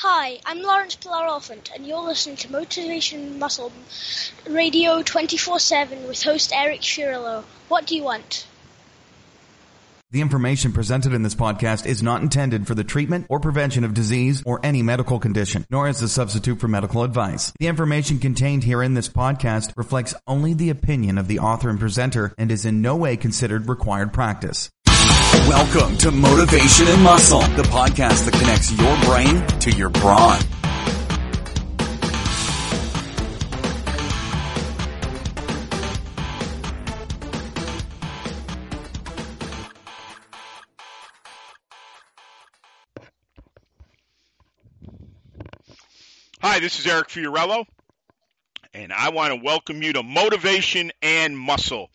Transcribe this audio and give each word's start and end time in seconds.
Hi, 0.00 0.40
I'm 0.44 0.60
Lawrence 0.60 0.94
Pilar-Oliphant, 0.94 1.70
and 1.74 1.86
you're 1.86 2.04
listening 2.04 2.36
to 2.36 2.52
Motivation 2.52 3.38
Muscle 3.38 3.72
Radio 4.46 5.00
24-7 5.00 6.06
with 6.06 6.22
host 6.22 6.52
Eric 6.54 6.82
Fiorillo. 6.82 7.44
What 7.68 7.86
do 7.86 7.96
you 7.96 8.02
want? 8.02 8.46
The 10.10 10.20
information 10.20 10.72
presented 10.72 11.14
in 11.14 11.22
this 11.22 11.34
podcast 11.34 11.86
is 11.86 12.02
not 12.02 12.20
intended 12.20 12.66
for 12.66 12.74
the 12.74 12.84
treatment 12.84 13.24
or 13.30 13.40
prevention 13.40 13.84
of 13.84 13.94
disease 13.94 14.42
or 14.44 14.60
any 14.62 14.82
medical 14.82 15.18
condition, 15.18 15.64
nor 15.70 15.88
is 15.88 16.02
a 16.02 16.10
substitute 16.10 16.60
for 16.60 16.68
medical 16.68 17.02
advice. 17.02 17.54
The 17.58 17.66
information 17.66 18.18
contained 18.18 18.64
here 18.64 18.82
in 18.82 18.92
this 18.92 19.08
podcast 19.08 19.72
reflects 19.78 20.14
only 20.26 20.52
the 20.52 20.68
opinion 20.68 21.16
of 21.16 21.26
the 21.26 21.38
author 21.38 21.70
and 21.70 21.80
presenter 21.80 22.34
and 22.36 22.52
is 22.52 22.66
in 22.66 22.82
no 22.82 22.96
way 22.96 23.16
considered 23.16 23.66
required 23.66 24.12
practice. 24.12 24.70
Welcome 25.48 25.96
to 25.98 26.10
Motivation 26.10 26.88
and 26.88 27.02
Muscle, 27.02 27.38
the 27.38 27.62
podcast 27.62 28.24
that 28.24 28.32
connects 28.32 28.72
your 28.72 28.96
brain 29.04 29.46
to 29.60 29.70
your 29.70 29.90
brawn. 29.90 30.40
Hi, 46.40 46.58
this 46.58 46.80
is 46.80 46.88
Eric 46.88 47.06
Fiorillo, 47.06 47.66
and 48.74 48.92
I 48.92 49.10
want 49.10 49.32
to 49.32 49.40
welcome 49.44 49.80
you 49.80 49.92
to 49.92 50.02
Motivation 50.02 50.90
and 51.02 51.38
Muscle, 51.38 51.88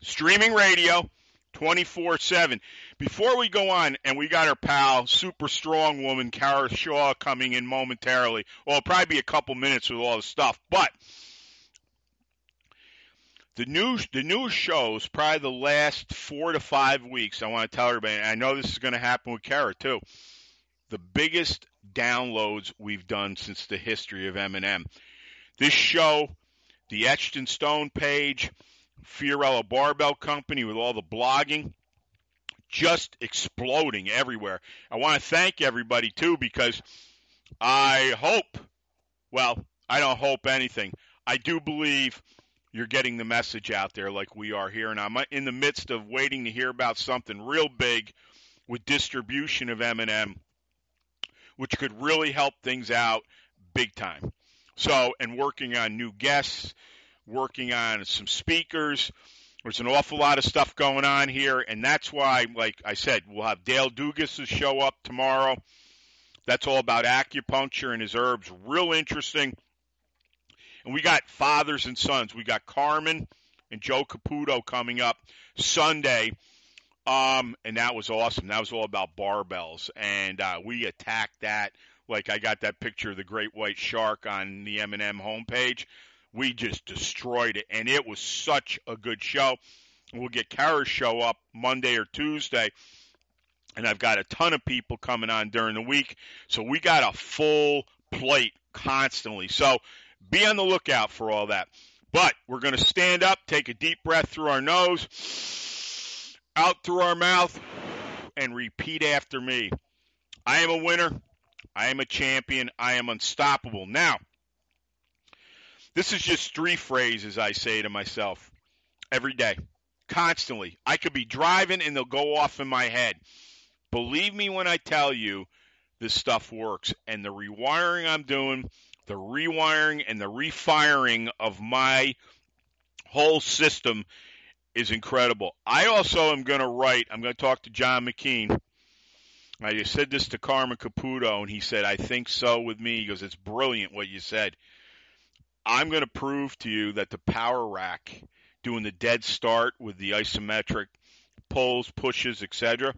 streaming 0.00 0.54
radio 0.54 1.10
24 1.52 2.18
7. 2.18 2.60
Before 2.98 3.38
we 3.38 3.48
go 3.48 3.70
on, 3.70 3.96
and 4.04 4.16
we 4.16 4.28
got 4.28 4.48
our 4.48 4.56
pal, 4.56 5.06
super 5.06 5.48
strong 5.48 6.02
woman, 6.02 6.30
Kara 6.30 6.68
Shaw, 6.68 7.14
coming 7.14 7.52
in 7.52 7.66
momentarily. 7.66 8.44
Well, 8.66 8.78
it'll 8.78 8.84
probably 8.84 9.06
be 9.06 9.18
a 9.18 9.22
couple 9.22 9.54
minutes 9.54 9.90
with 9.90 10.00
all 10.00 10.16
the 10.16 10.22
stuff, 10.22 10.58
but 10.70 10.90
the 13.56 13.66
news 13.66 14.08
the 14.12 14.22
news 14.22 14.52
shows 14.52 15.06
probably 15.08 15.38
the 15.38 15.50
last 15.50 16.14
four 16.14 16.52
to 16.52 16.60
five 16.60 17.04
weeks. 17.04 17.42
I 17.42 17.48
want 17.48 17.70
to 17.70 17.76
tell 17.76 17.88
everybody. 17.88 18.20
I 18.20 18.34
know 18.34 18.56
this 18.56 18.70
is 18.70 18.78
going 18.78 18.94
to 18.94 18.98
happen 18.98 19.32
with 19.32 19.42
Kara 19.42 19.74
too. 19.74 20.00
The 20.90 20.98
biggest 20.98 21.66
downloads 21.92 22.72
we've 22.78 23.06
done 23.06 23.36
since 23.36 23.66
the 23.66 23.76
history 23.76 24.28
of 24.28 24.36
M&M. 24.36 24.86
This 25.58 25.72
show, 25.72 26.28
the 26.88 27.08
Etched 27.08 27.36
in 27.36 27.46
Stone 27.46 27.90
page, 27.90 28.50
Fiorillo 29.04 29.68
Barbell 29.68 30.14
Company 30.14 30.64
with 30.64 30.76
all 30.76 30.92
the 30.92 31.02
blogging, 31.02 31.72
just 32.68 33.16
exploding 33.20 34.08
everywhere. 34.08 34.60
I 34.90 34.96
want 34.96 35.14
to 35.14 35.28
thank 35.28 35.60
everybody 35.60 36.10
too 36.10 36.36
because 36.36 36.80
I 37.60 38.14
hope, 38.18 38.58
well, 39.30 39.64
I 39.88 40.00
don't 40.00 40.18
hope 40.18 40.46
anything. 40.46 40.92
I 41.26 41.36
do 41.36 41.60
believe 41.60 42.20
you're 42.72 42.86
getting 42.86 43.18
the 43.18 43.24
message 43.24 43.70
out 43.70 43.92
there 43.92 44.10
like 44.10 44.34
we 44.34 44.52
are 44.52 44.70
here, 44.70 44.90
and 44.90 44.98
I'm 44.98 45.16
in 45.30 45.44
the 45.44 45.52
midst 45.52 45.90
of 45.90 46.08
waiting 46.08 46.44
to 46.44 46.50
hear 46.50 46.70
about 46.70 46.96
something 46.96 47.44
real 47.44 47.68
big 47.68 48.12
with 48.66 48.84
distribution 48.86 49.68
of 49.68 49.82
M&M, 49.82 50.40
which 51.56 51.76
could 51.78 52.00
really 52.00 52.32
help 52.32 52.54
things 52.62 52.90
out 52.90 53.22
big 53.74 53.94
time. 53.94 54.32
So, 54.76 55.12
and 55.20 55.36
working 55.36 55.76
on 55.76 55.98
new 55.98 56.12
guests, 56.12 56.74
working 57.32 57.72
on 57.72 58.04
some 58.04 58.26
speakers. 58.26 59.10
There's 59.62 59.80
an 59.80 59.86
awful 59.86 60.18
lot 60.18 60.38
of 60.38 60.44
stuff 60.44 60.74
going 60.74 61.04
on 61.04 61.28
here, 61.28 61.60
and 61.60 61.84
that's 61.84 62.12
why, 62.12 62.46
like 62.54 62.82
I 62.84 62.94
said, 62.94 63.22
we'll 63.28 63.46
have 63.46 63.64
Dale 63.64 63.90
Dugas 63.90 64.44
show 64.46 64.80
up 64.80 64.94
tomorrow. 65.04 65.56
That's 66.46 66.66
all 66.66 66.78
about 66.78 67.04
acupuncture 67.04 67.92
and 67.92 68.02
his 68.02 68.16
herbs. 68.16 68.50
Real 68.64 68.92
interesting. 68.92 69.56
And 70.84 70.92
we 70.92 71.00
got 71.00 71.28
fathers 71.28 71.86
and 71.86 71.96
sons. 71.96 72.34
We 72.34 72.42
got 72.42 72.66
Carmen 72.66 73.28
and 73.70 73.80
Joe 73.80 74.04
Caputo 74.04 74.64
coming 74.64 75.00
up 75.00 75.16
Sunday. 75.56 76.32
Um, 77.06 77.56
and 77.64 77.76
that 77.76 77.94
was 77.94 78.10
awesome. 78.10 78.48
That 78.48 78.60
was 78.60 78.72
all 78.72 78.84
about 78.84 79.16
barbells, 79.16 79.90
and 79.96 80.40
uh, 80.40 80.60
we 80.64 80.86
attacked 80.86 81.40
that. 81.40 81.72
Like 82.08 82.30
I 82.30 82.38
got 82.38 82.60
that 82.60 82.78
picture 82.78 83.10
of 83.10 83.16
the 83.16 83.24
great 83.24 83.54
white 83.54 83.78
shark 83.78 84.26
on 84.26 84.64
the 84.64 84.80
M&M 84.80 85.20
homepage. 85.20 85.86
We 86.34 86.54
just 86.54 86.86
destroyed 86.86 87.56
it, 87.56 87.66
and 87.70 87.88
it 87.88 88.06
was 88.06 88.18
such 88.18 88.78
a 88.86 88.96
good 88.96 89.22
show. 89.22 89.56
We'll 90.14 90.28
get 90.28 90.48
Kara's 90.48 90.88
show 90.88 91.20
up 91.20 91.36
Monday 91.54 91.96
or 91.96 92.04
Tuesday, 92.04 92.70
and 93.76 93.86
I've 93.86 93.98
got 93.98 94.18
a 94.18 94.24
ton 94.24 94.52
of 94.52 94.64
people 94.64 94.96
coming 94.96 95.30
on 95.30 95.50
during 95.50 95.74
the 95.74 95.82
week. 95.82 96.16
So 96.48 96.62
we 96.62 96.80
got 96.80 97.02
a 97.02 97.16
full 97.16 97.84
plate 98.10 98.52
constantly. 98.72 99.48
So 99.48 99.78
be 100.30 100.46
on 100.46 100.56
the 100.56 100.64
lookout 100.64 101.10
for 101.10 101.30
all 101.30 101.48
that. 101.48 101.68
But 102.12 102.34
we're 102.46 102.60
going 102.60 102.76
to 102.76 102.84
stand 102.84 103.22
up, 103.22 103.38
take 103.46 103.68
a 103.70 103.74
deep 103.74 103.98
breath 104.04 104.28
through 104.28 104.48
our 104.48 104.60
nose, 104.60 105.08
out 106.54 106.84
through 106.84 107.00
our 107.00 107.14
mouth, 107.14 107.58
and 108.36 108.54
repeat 108.54 109.02
after 109.02 109.40
me. 109.40 109.70
I 110.44 110.58
am 110.58 110.70
a 110.70 110.84
winner. 110.84 111.10
I 111.74 111.88
am 111.88 112.00
a 112.00 112.04
champion. 112.04 112.70
I 112.78 112.94
am 112.94 113.08
unstoppable. 113.08 113.86
Now, 113.86 114.18
this 115.94 116.12
is 116.12 116.22
just 116.22 116.54
three 116.54 116.76
phrases 116.76 117.38
I 117.38 117.52
say 117.52 117.82
to 117.82 117.88
myself 117.88 118.50
every 119.10 119.34
day, 119.34 119.58
constantly. 120.08 120.78
I 120.86 120.96
could 120.96 121.12
be 121.12 121.24
driving 121.24 121.82
and 121.82 121.94
they'll 121.94 122.04
go 122.04 122.36
off 122.36 122.60
in 122.60 122.68
my 122.68 122.84
head. 122.84 123.16
Believe 123.90 124.34
me 124.34 124.48
when 124.48 124.66
I 124.66 124.78
tell 124.78 125.12
you 125.12 125.44
this 126.00 126.14
stuff 126.14 126.50
works. 126.50 126.94
And 127.06 127.24
the 127.24 127.28
rewiring 127.28 128.08
I'm 128.08 128.22
doing, 128.22 128.68
the 129.06 129.14
rewiring 129.14 130.04
and 130.06 130.20
the 130.20 130.28
refiring 130.28 131.28
of 131.38 131.60
my 131.60 132.14
whole 133.06 133.40
system 133.40 134.04
is 134.74 134.90
incredible. 134.90 135.54
I 135.66 135.86
also 135.86 136.32
am 136.32 136.44
going 136.44 136.60
to 136.60 136.68
write, 136.68 137.08
I'm 137.10 137.20
going 137.20 137.34
to 137.34 137.40
talk 137.40 137.62
to 137.62 137.70
John 137.70 138.06
McKean. 138.06 138.58
I 139.60 139.74
just 139.74 139.92
said 139.92 140.10
this 140.10 140.28
to 140.28 140.38
Carmen 140.38 140.76
Caputo, 140.76 141.40
and 141.40 141.50
he 141.50 141.60
said, 141.60 141.84
I 141.84 141.96
think 141.96 142.28
so 142.28 142.62
with 142.62 142.80
me. 142.80 143.00
He 143.00 143.06
goes, 143.06 143.22
It's 143.22 143.36
brilliant 143.36 143.94
what 143.94 144.08
you 144.08 144.18
said. 144.18 144.56
I'm 145.64 145.90
going 145.90 146.02
to 146.02 146.10
prove 146.10 146.58
to 146.58 146.70
you 146.70 146.92
that 146.94 147.10
the 147.10 147.18
power 147.18 147.66
rack, 147.66 148.22
doing 148.62 148.82
the 148.82 148.92
dead 148.92 149.24
start 149.24 149.74
with 149.78 149.96
the 149.96 150.12
isometric 150.12 150.86
pulls, 151.48 151.90
pushes, 151.90 152.42
etc., 152.42 152.94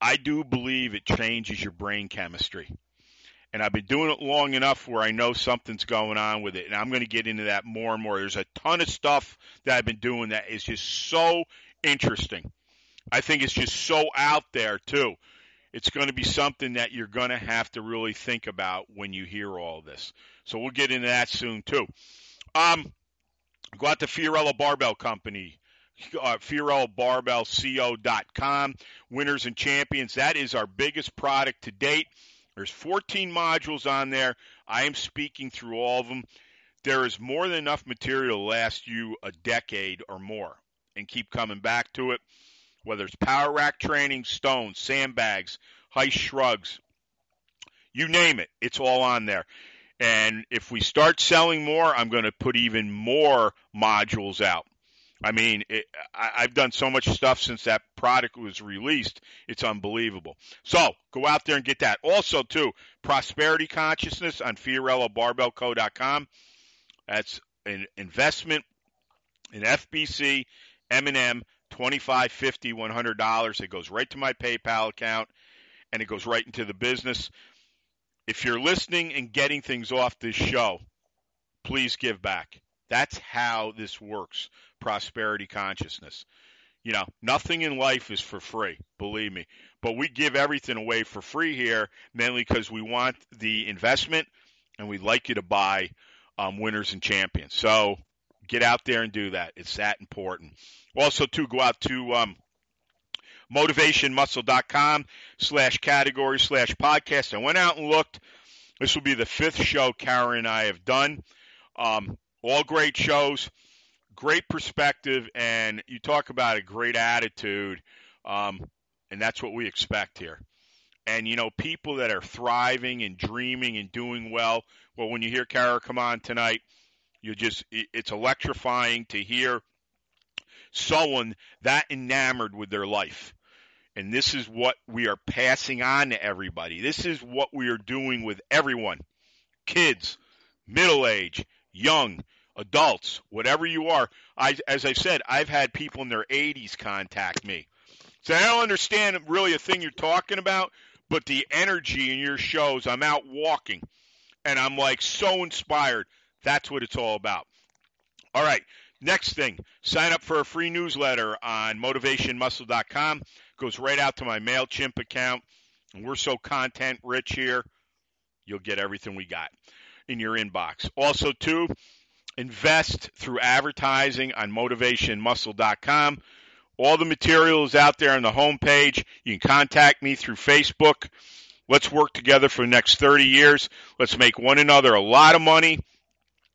I 0.00 0.16
do 0.16 0.44
believe 0.44 0.94
it 0.94 1.04
changes 1.04 1.62
your 1.62 1.72
brain 1.72 2.08
chemistry. 2.08 2.68
And 3.52 3.62
I've 3.62 3.72
been 3.72 3.84
doing 3.84 4.10
it 4.10 4.22
long 4.22 4.54
enough 4.54 4.86
where 4.88 5.02
I 5.02 5.10
know 5.10 5.32
something's 5.32 5.84
going 5.84 6.16
on 6.16 6.42
with 6.42 6.56
it. 6.56 6.66
And 6.66 6.74
I'm 6.74 6.88
going 6.88 7.00
to 7.00 7.06
get 7.06 7.26
into 7.26 7.44
that 7.44 7.64
more 7.64 7.92
and 7.92 8.02
more. 8.02 8.18
There's 8.18 8.36
a 8.36 8.44
ton 8.54 8.80
of 8.80 8.88
stuff 8.88 9.36
that 9.64 9.76
I've 9.76 9.84
been 9.84 9.98
doing 9.98 10.30
that 10.30 10.48
is 10.48 10.62
just 10.62 10.84
so 10.84 11.44
interesting. 11.82 12.50
I 13.10 13.20
think 13.20 13.42
it's 13.42 13.52
just 13.52 13.74
so 13.74 14.06
out 14.16 14.44
there, 14.52 14.78
too. 14.86 15.16
It's 15.72 15.90
going 15.90 16.08
to 16.08 16.12
be 16.12 16.24
something 16.24 16.72
that 16.74 16.92
you're 16.92 17.06
going 17.06 17.30
to 17.30 17.36
have 17.36 17.70
to 17.72 17.82
really 17.82 18.12
think 18.12 18.46
about 18.46 18.86
when 18.94 19.12
you 19.12 19.24
hear 19.24 19.58
all 19.58 19.82
this. 19.82 20.12
So 20.44 20.58
we'll 20.58 20.70
get 20.70 20.90
into 20.90 21.06
that 21.06 21.28
soon, 21.28 21.62
too. 21.62 21.86
Um, 22.54 22.92
go 23.78 23.86
out 23.86 24.00
to 24.00 24.06
Fiorillo 24.06 24.56
Barbell 24.56 24.94
Company, 24.96 25.60
uh. 26.20 26.38
Winners 29.10 29.46
and 29.46 29.56
champions. 29.56 30.14
That 30.14 30.36
is 30.36 30.54
our 30.54 30.66
biggest 30.66 31.14
product 31.14 31.62
to 31.62 31.72
date. 31.72 32.06
There's 32.56 32.70
14 32.70 33.30
modules 33.32 33.90
on 33.90 34.10
there. 34.10 34.34
I 34.66 34.84
am 34.84 34.94
speaking 34.94 35.50
through 35.50 35.76
all 35.78 36.00
of 36.00 36.08
them. 36.08 36.24
There 36.82 37.04
is 37.04 37.20
more 37.20 37.46
than 37.46 37.58
enough 37.58 37.86
material 37.86 38.38
to 38.38 38.42
last 38.42 38.88
you 38.88 39.16
a 39.22 39.30
decade 39.30 40.02
or 40.08 40.18
more 40.18 40.56
and 40.96 41.06
keep 41.06 41.30
coming 41.30 41.60
back 41.60 41.92
to 41.94 42.12
it. 42.12 42.20
Whether 42.84 43.04
it's 43.04 43.16
power 43.16 43.52
rack 43.52 43.78
training, 43.78 44.24
stones, 44.24 44.78
sandbags, 44.78 45.58
high 45.90 46.08
shrugs, 46.08 46.80
you 47.92 48.08
name 48.08 48.40
it, 48.40 48.48
it's 48.60 48.80
all 48.80 49.02
on 49.02 49.26
there. 49.26 49.44
And 49.98 50.46
if 50.50 50.70
we 50.70 50.80
start 50.80 51.20
selling 51.20 51.64
more, 51.64 51.94
I'm 51.94 52.08
going 52.08 52.24
to 52.24 52.32
put 52.32 52.56
even 52.56 52.90
more 52.90 53.52
modules 53.76 54.40
out. 54.40 54.66
I 55.22 55.32
mean, 55.32 55.64
it, 55.68 55.84
I, 56.14 56.30
I've 56.38 56.54
done 56.54 56.72
so 56.72 56.88
much 56.88 57.06
stuff 57.08 57.42
since 57.42 57.64
that 57.64 57.82
product 57.96 58.38
was 58.38 58.62
released. 58.62 59.20
It's 59.46 59.62
unbelievable. 59.62 60.36
So 60.62 60.92
go 61.12 61.26
out 61.26 61.44
there 61.44 61.56
and 61.56 61.64
get 61.64 61.80
that. 61.80 61.98
Also, 62.02 62.42
too, 62.42 62.72
prosperity 63.02 63.66
consciousness 63.66 64.40
on 64.40 64.56
FiorilloBarbellCo.com. 64.56 66.28
That's 67.06 67.40
an 67.66 67.86
investment 67.98 68.64
in 69.52 69.62
FBC, 69.62 70.46
M&M, 70.90 71.42
twenty-five, 71.70 72.32
fifty, 72.32 72.72
one 72.72 72.90
hundred 72.90 73.18
dollars. 73.18 73.60
It 73.60 73.70
goes 73.70 73.90
right 73.90 74.08
to 74.10 74.18
my 74.18 74.32
PayPal 74.32 74.90
account, 74.90 75.28
and 75.92 76.02
it 76.02 76.06
goes 76.06 76.26
right 76.26 76.44
into 76.44 76.64
the 76.64 76.74
business. 76.74 77.30
If 78.26 78.44
you're 78.44 78.60
listening 78.60 79.12
and 79.14 79.32
getting 79.32 79.62
things 79.62 79.90
off 79.90 80.18
this 80.18 80.36
show, 80.36 80.78
please 81.64 81.96
give 81.96 82.22
back. 82.22 82.60
That's 82.88 83.18
how 83.18 83.72
this 83.76 84.00
works 84.00 84.50
prosperity 84.80 85.46
consciousness. 85.46 86.24
You 86.82 86.92
know, 86.92 87.04
nothing 87.20 87.62
in 87.62 87.76
life 87.76 88.10
is 88.10 88.20
for 88.20 88.40
free, 88.40 88.78
believe 88.98 89.32
me. 89.32 89.46
But 89.82 89.96
we 89.96 90.08
give 90.08 90.34
everything 90.34 90.76
away 90.76 91.02
for 91.02 91.20
free 91.20 91.54
here, 91.54 91.88
mainly 92.14 92.44
because 92.46 92.70
we 92.70 92.82
want 92.82 93.16
the 93.38 93.68
investment 93.68 94.26
and 94.78 94.88
we'd 94.88 95.02
like 95.02 95.28
you 95.28 95.34
to 95.34 95.42
buy 95.42 95.90
um, 96.38 96.58
winners 96.58 96.92
and 96.94 97.02
champions. 97.02 97.54
So 97.54 97.96
get 98.50 98.62
out 98.62 98.84
there 98.84 99.02
and 99.02 99.12
do 99.12 99.30
that. 99.30 99.52
It's 99.56 99.76
that 99.76 99.98
important. 100.00 100.52
Also, 100.96 101.24
to 101.24 101.46
go 101.46 101.60
out 101.60 101.80
to 101.82 102.14
um, 102.14 102.36
motivationmuscle.com 103.54 105.06
slash 105.38 105.78
category 105.78 106.38
slash 106.38 106.74
podcast. 106.74 107.32
I 107.32 107.38
went 107.38 107.58
out 107.58 107.78
and 107.78 107.88
looked. 107.88 108.20
This 108.80 108.94
will 108.94 109.02
be 109.02 109.14
the 109.14 109.26
fifth 109.26 109.62
show 109.62 109.92
Kara 109.92 110.36
and 110.36 110.48
I 110.48 110.64
have 110.64 110.84
done. 110.84 111.22
Um, 111.76 112.18
all 112.42 112.64
great 112.64 112.96
shows, 112.96 113.50
great 114.16 114.48
perspective, 114.48 115.28
and 115.34 115.82
you 115.86 115.98
talk 115.98 116.30
about 116.30 116.56
a 116.56 116.62
great 116.62 116.96
attitude, 116.96 117.80
um, 118.24 118.60
and 119.10 119.20
that's 119.20 119.42
what 119.42 119.52
we 119.52 119.66
expect 119.66 120.18
here. 120.18 120.40
And 121.06 121.28
you 121.28 121.36
know, 121.36 121.50
people 121.56 121.96
that 121.96 122.10
are 122.10 122.20
thriving 122.20 123.02
and 123.02 123.16
dreaming 123.16 123.76
and 123.76 123.92
doing 123.92 124.30
well. 124.30 124.62
Well, 124.96 125.08
when 125.08 125.22
you 125.22 125.30
hear 125.30 125.44
Kara 125.44 125.80
come 125.80 125.98
on 125.98 126.20
tonight, 126.20 126.60
you 127.22 127.34
just 127.34 127.64
it's 127.70 128.12
electrifying 128.12 129.06
to 129.06 129.22
hear 129.22 129.60
someone 130.72 131.34
that 131.62 131.86
enamored 131.90 132.54
with 132.54 132.70
their 132.70 132.86
life. 132.86 133.34
And 133.96 134.14
this 134.14 134.34
is 134.34 134.48
what 134.48 134.76
we 134.86 135.08
are 135.08 135.18
passing 135.26 135.82
on 135.82 136.10
to 136.10 136.22
everybody. 136.22 136.80
This 136.80 137.04
is 137.04 137.22
what 137.22 137.48
we 137.52 137.68
are 137.68 137.78
doing 137.78 138.22
with 138.22 138.40
everyone 138.50 139.00
kids, 139.66 140.18
middle 140.66 141.06
age, 141.06 141.44
young, 141.72 142.22
adults, 142.56 143.20
whatever 143.30 143.66
you 143.66 143.88
are. 143.88 144.08
I, 144.36 144.56
as 144.66 144.84
I 144.84 144.92
said, 144.92 145.22
I've 145.28 145.48
had 145.48 145.72
people 145.72 146.02
in 146.02 146.08
their 146.08 146.26
80s 146.28 146.76
contact 146.76 147.44
me. 147.44 147.68
So 148.22 148.34
I 148.34 148.40
don't 148.40 148.62
understand 148.62 149.18
really 149.28 149.54
a 149.54 149.58
thing 149.58 149.80
you're 149.82 149.90
talking 149.92 150.38
about, 150.38 150.72
but 151.08 151.24
the 151.24 151.46
energy 151.50 152.12
in 152.12 152.18
your 152.18 152.38
shows, 152.38 152.86
I'm 152.86 153.02
out 153.02 153.22
walking 153.26 153.82
and 154.44 154.58
I'm 154.58 154.76
like 154.76 155.02
so 155.02 155.42
inspired. 155.44 156.06
That's 156.44 156.70
what 156.70 156.82
it's 156.82 156.96
all 156.96 157.16
about. 157.16 157.46
All 158.34 158.44
right. 158.44 158.62
Next 159.02 159.32
thing, 159.32 159.58
sign 159.82 160.12
up 160.12 160.20
for 160.20 160.40
a 160.40 160.44
free 160.44 160.68
newsletter 160.68 161.34
on 161.42 161.78
motivationmuscle.com. 161.78 163.18
It 163.18 163.26
Goes 163.58 163.78
right 163.78 163.98
out 163.98 164.16
to 164.16 164.26
my 164.26 164.40
MailChimp 164.40 164.98
account. 164.98 165.42
And 165.94 166.06
we're 166.06 166.16
so 166.16 166.36
content 166.36 167.00
rich 167.02 167.32
here, 167.32 167.64
you'll 168.44 168.58
get 168.58 168.78
everything 168.78 169.14
we 169.14 169.24
got 169.24 169.48
in 170.06 170.20
your 170.20 170.36
inbox. 170.36 170.90
Also, 170.96 171.32
too, 171.32 171.66
invest 172.36 173.10
through 173.16 173.40
advertising 173.40 174.32
on 174.34 174.52
motivationmuscle.com. 174.52 176.22
All 176.76 176.96
the 176.96 177.04
material 177.04 177.64
is 177.64 177.74
out 177.74 177.98
there 177.98 178.12
on 178.12 178.22
the 178.22 178.30
homepage. 178.30 179.04
You 179.24 179.38
can 179.38 179.48
contact 179.48 180.02
me 180.02 180.14
through 180.14 180.36
Facebook. 180.36 181.08
Let's 181.68 181.92
work 181.92 182.12
together 182.12 182.48
for 182.48 182.62
the 182.62 182.68
next 182.68 182.98
30 182.98 183.24
years. 183.24 183.68
Let's 183.98 184.18
make 184.18 184.38
one 184.38 184.58
another 184.58 184.94
a 184.94 185.00
lot 185.00 185.34
of 185.34 185.42
money, 185.42 185.80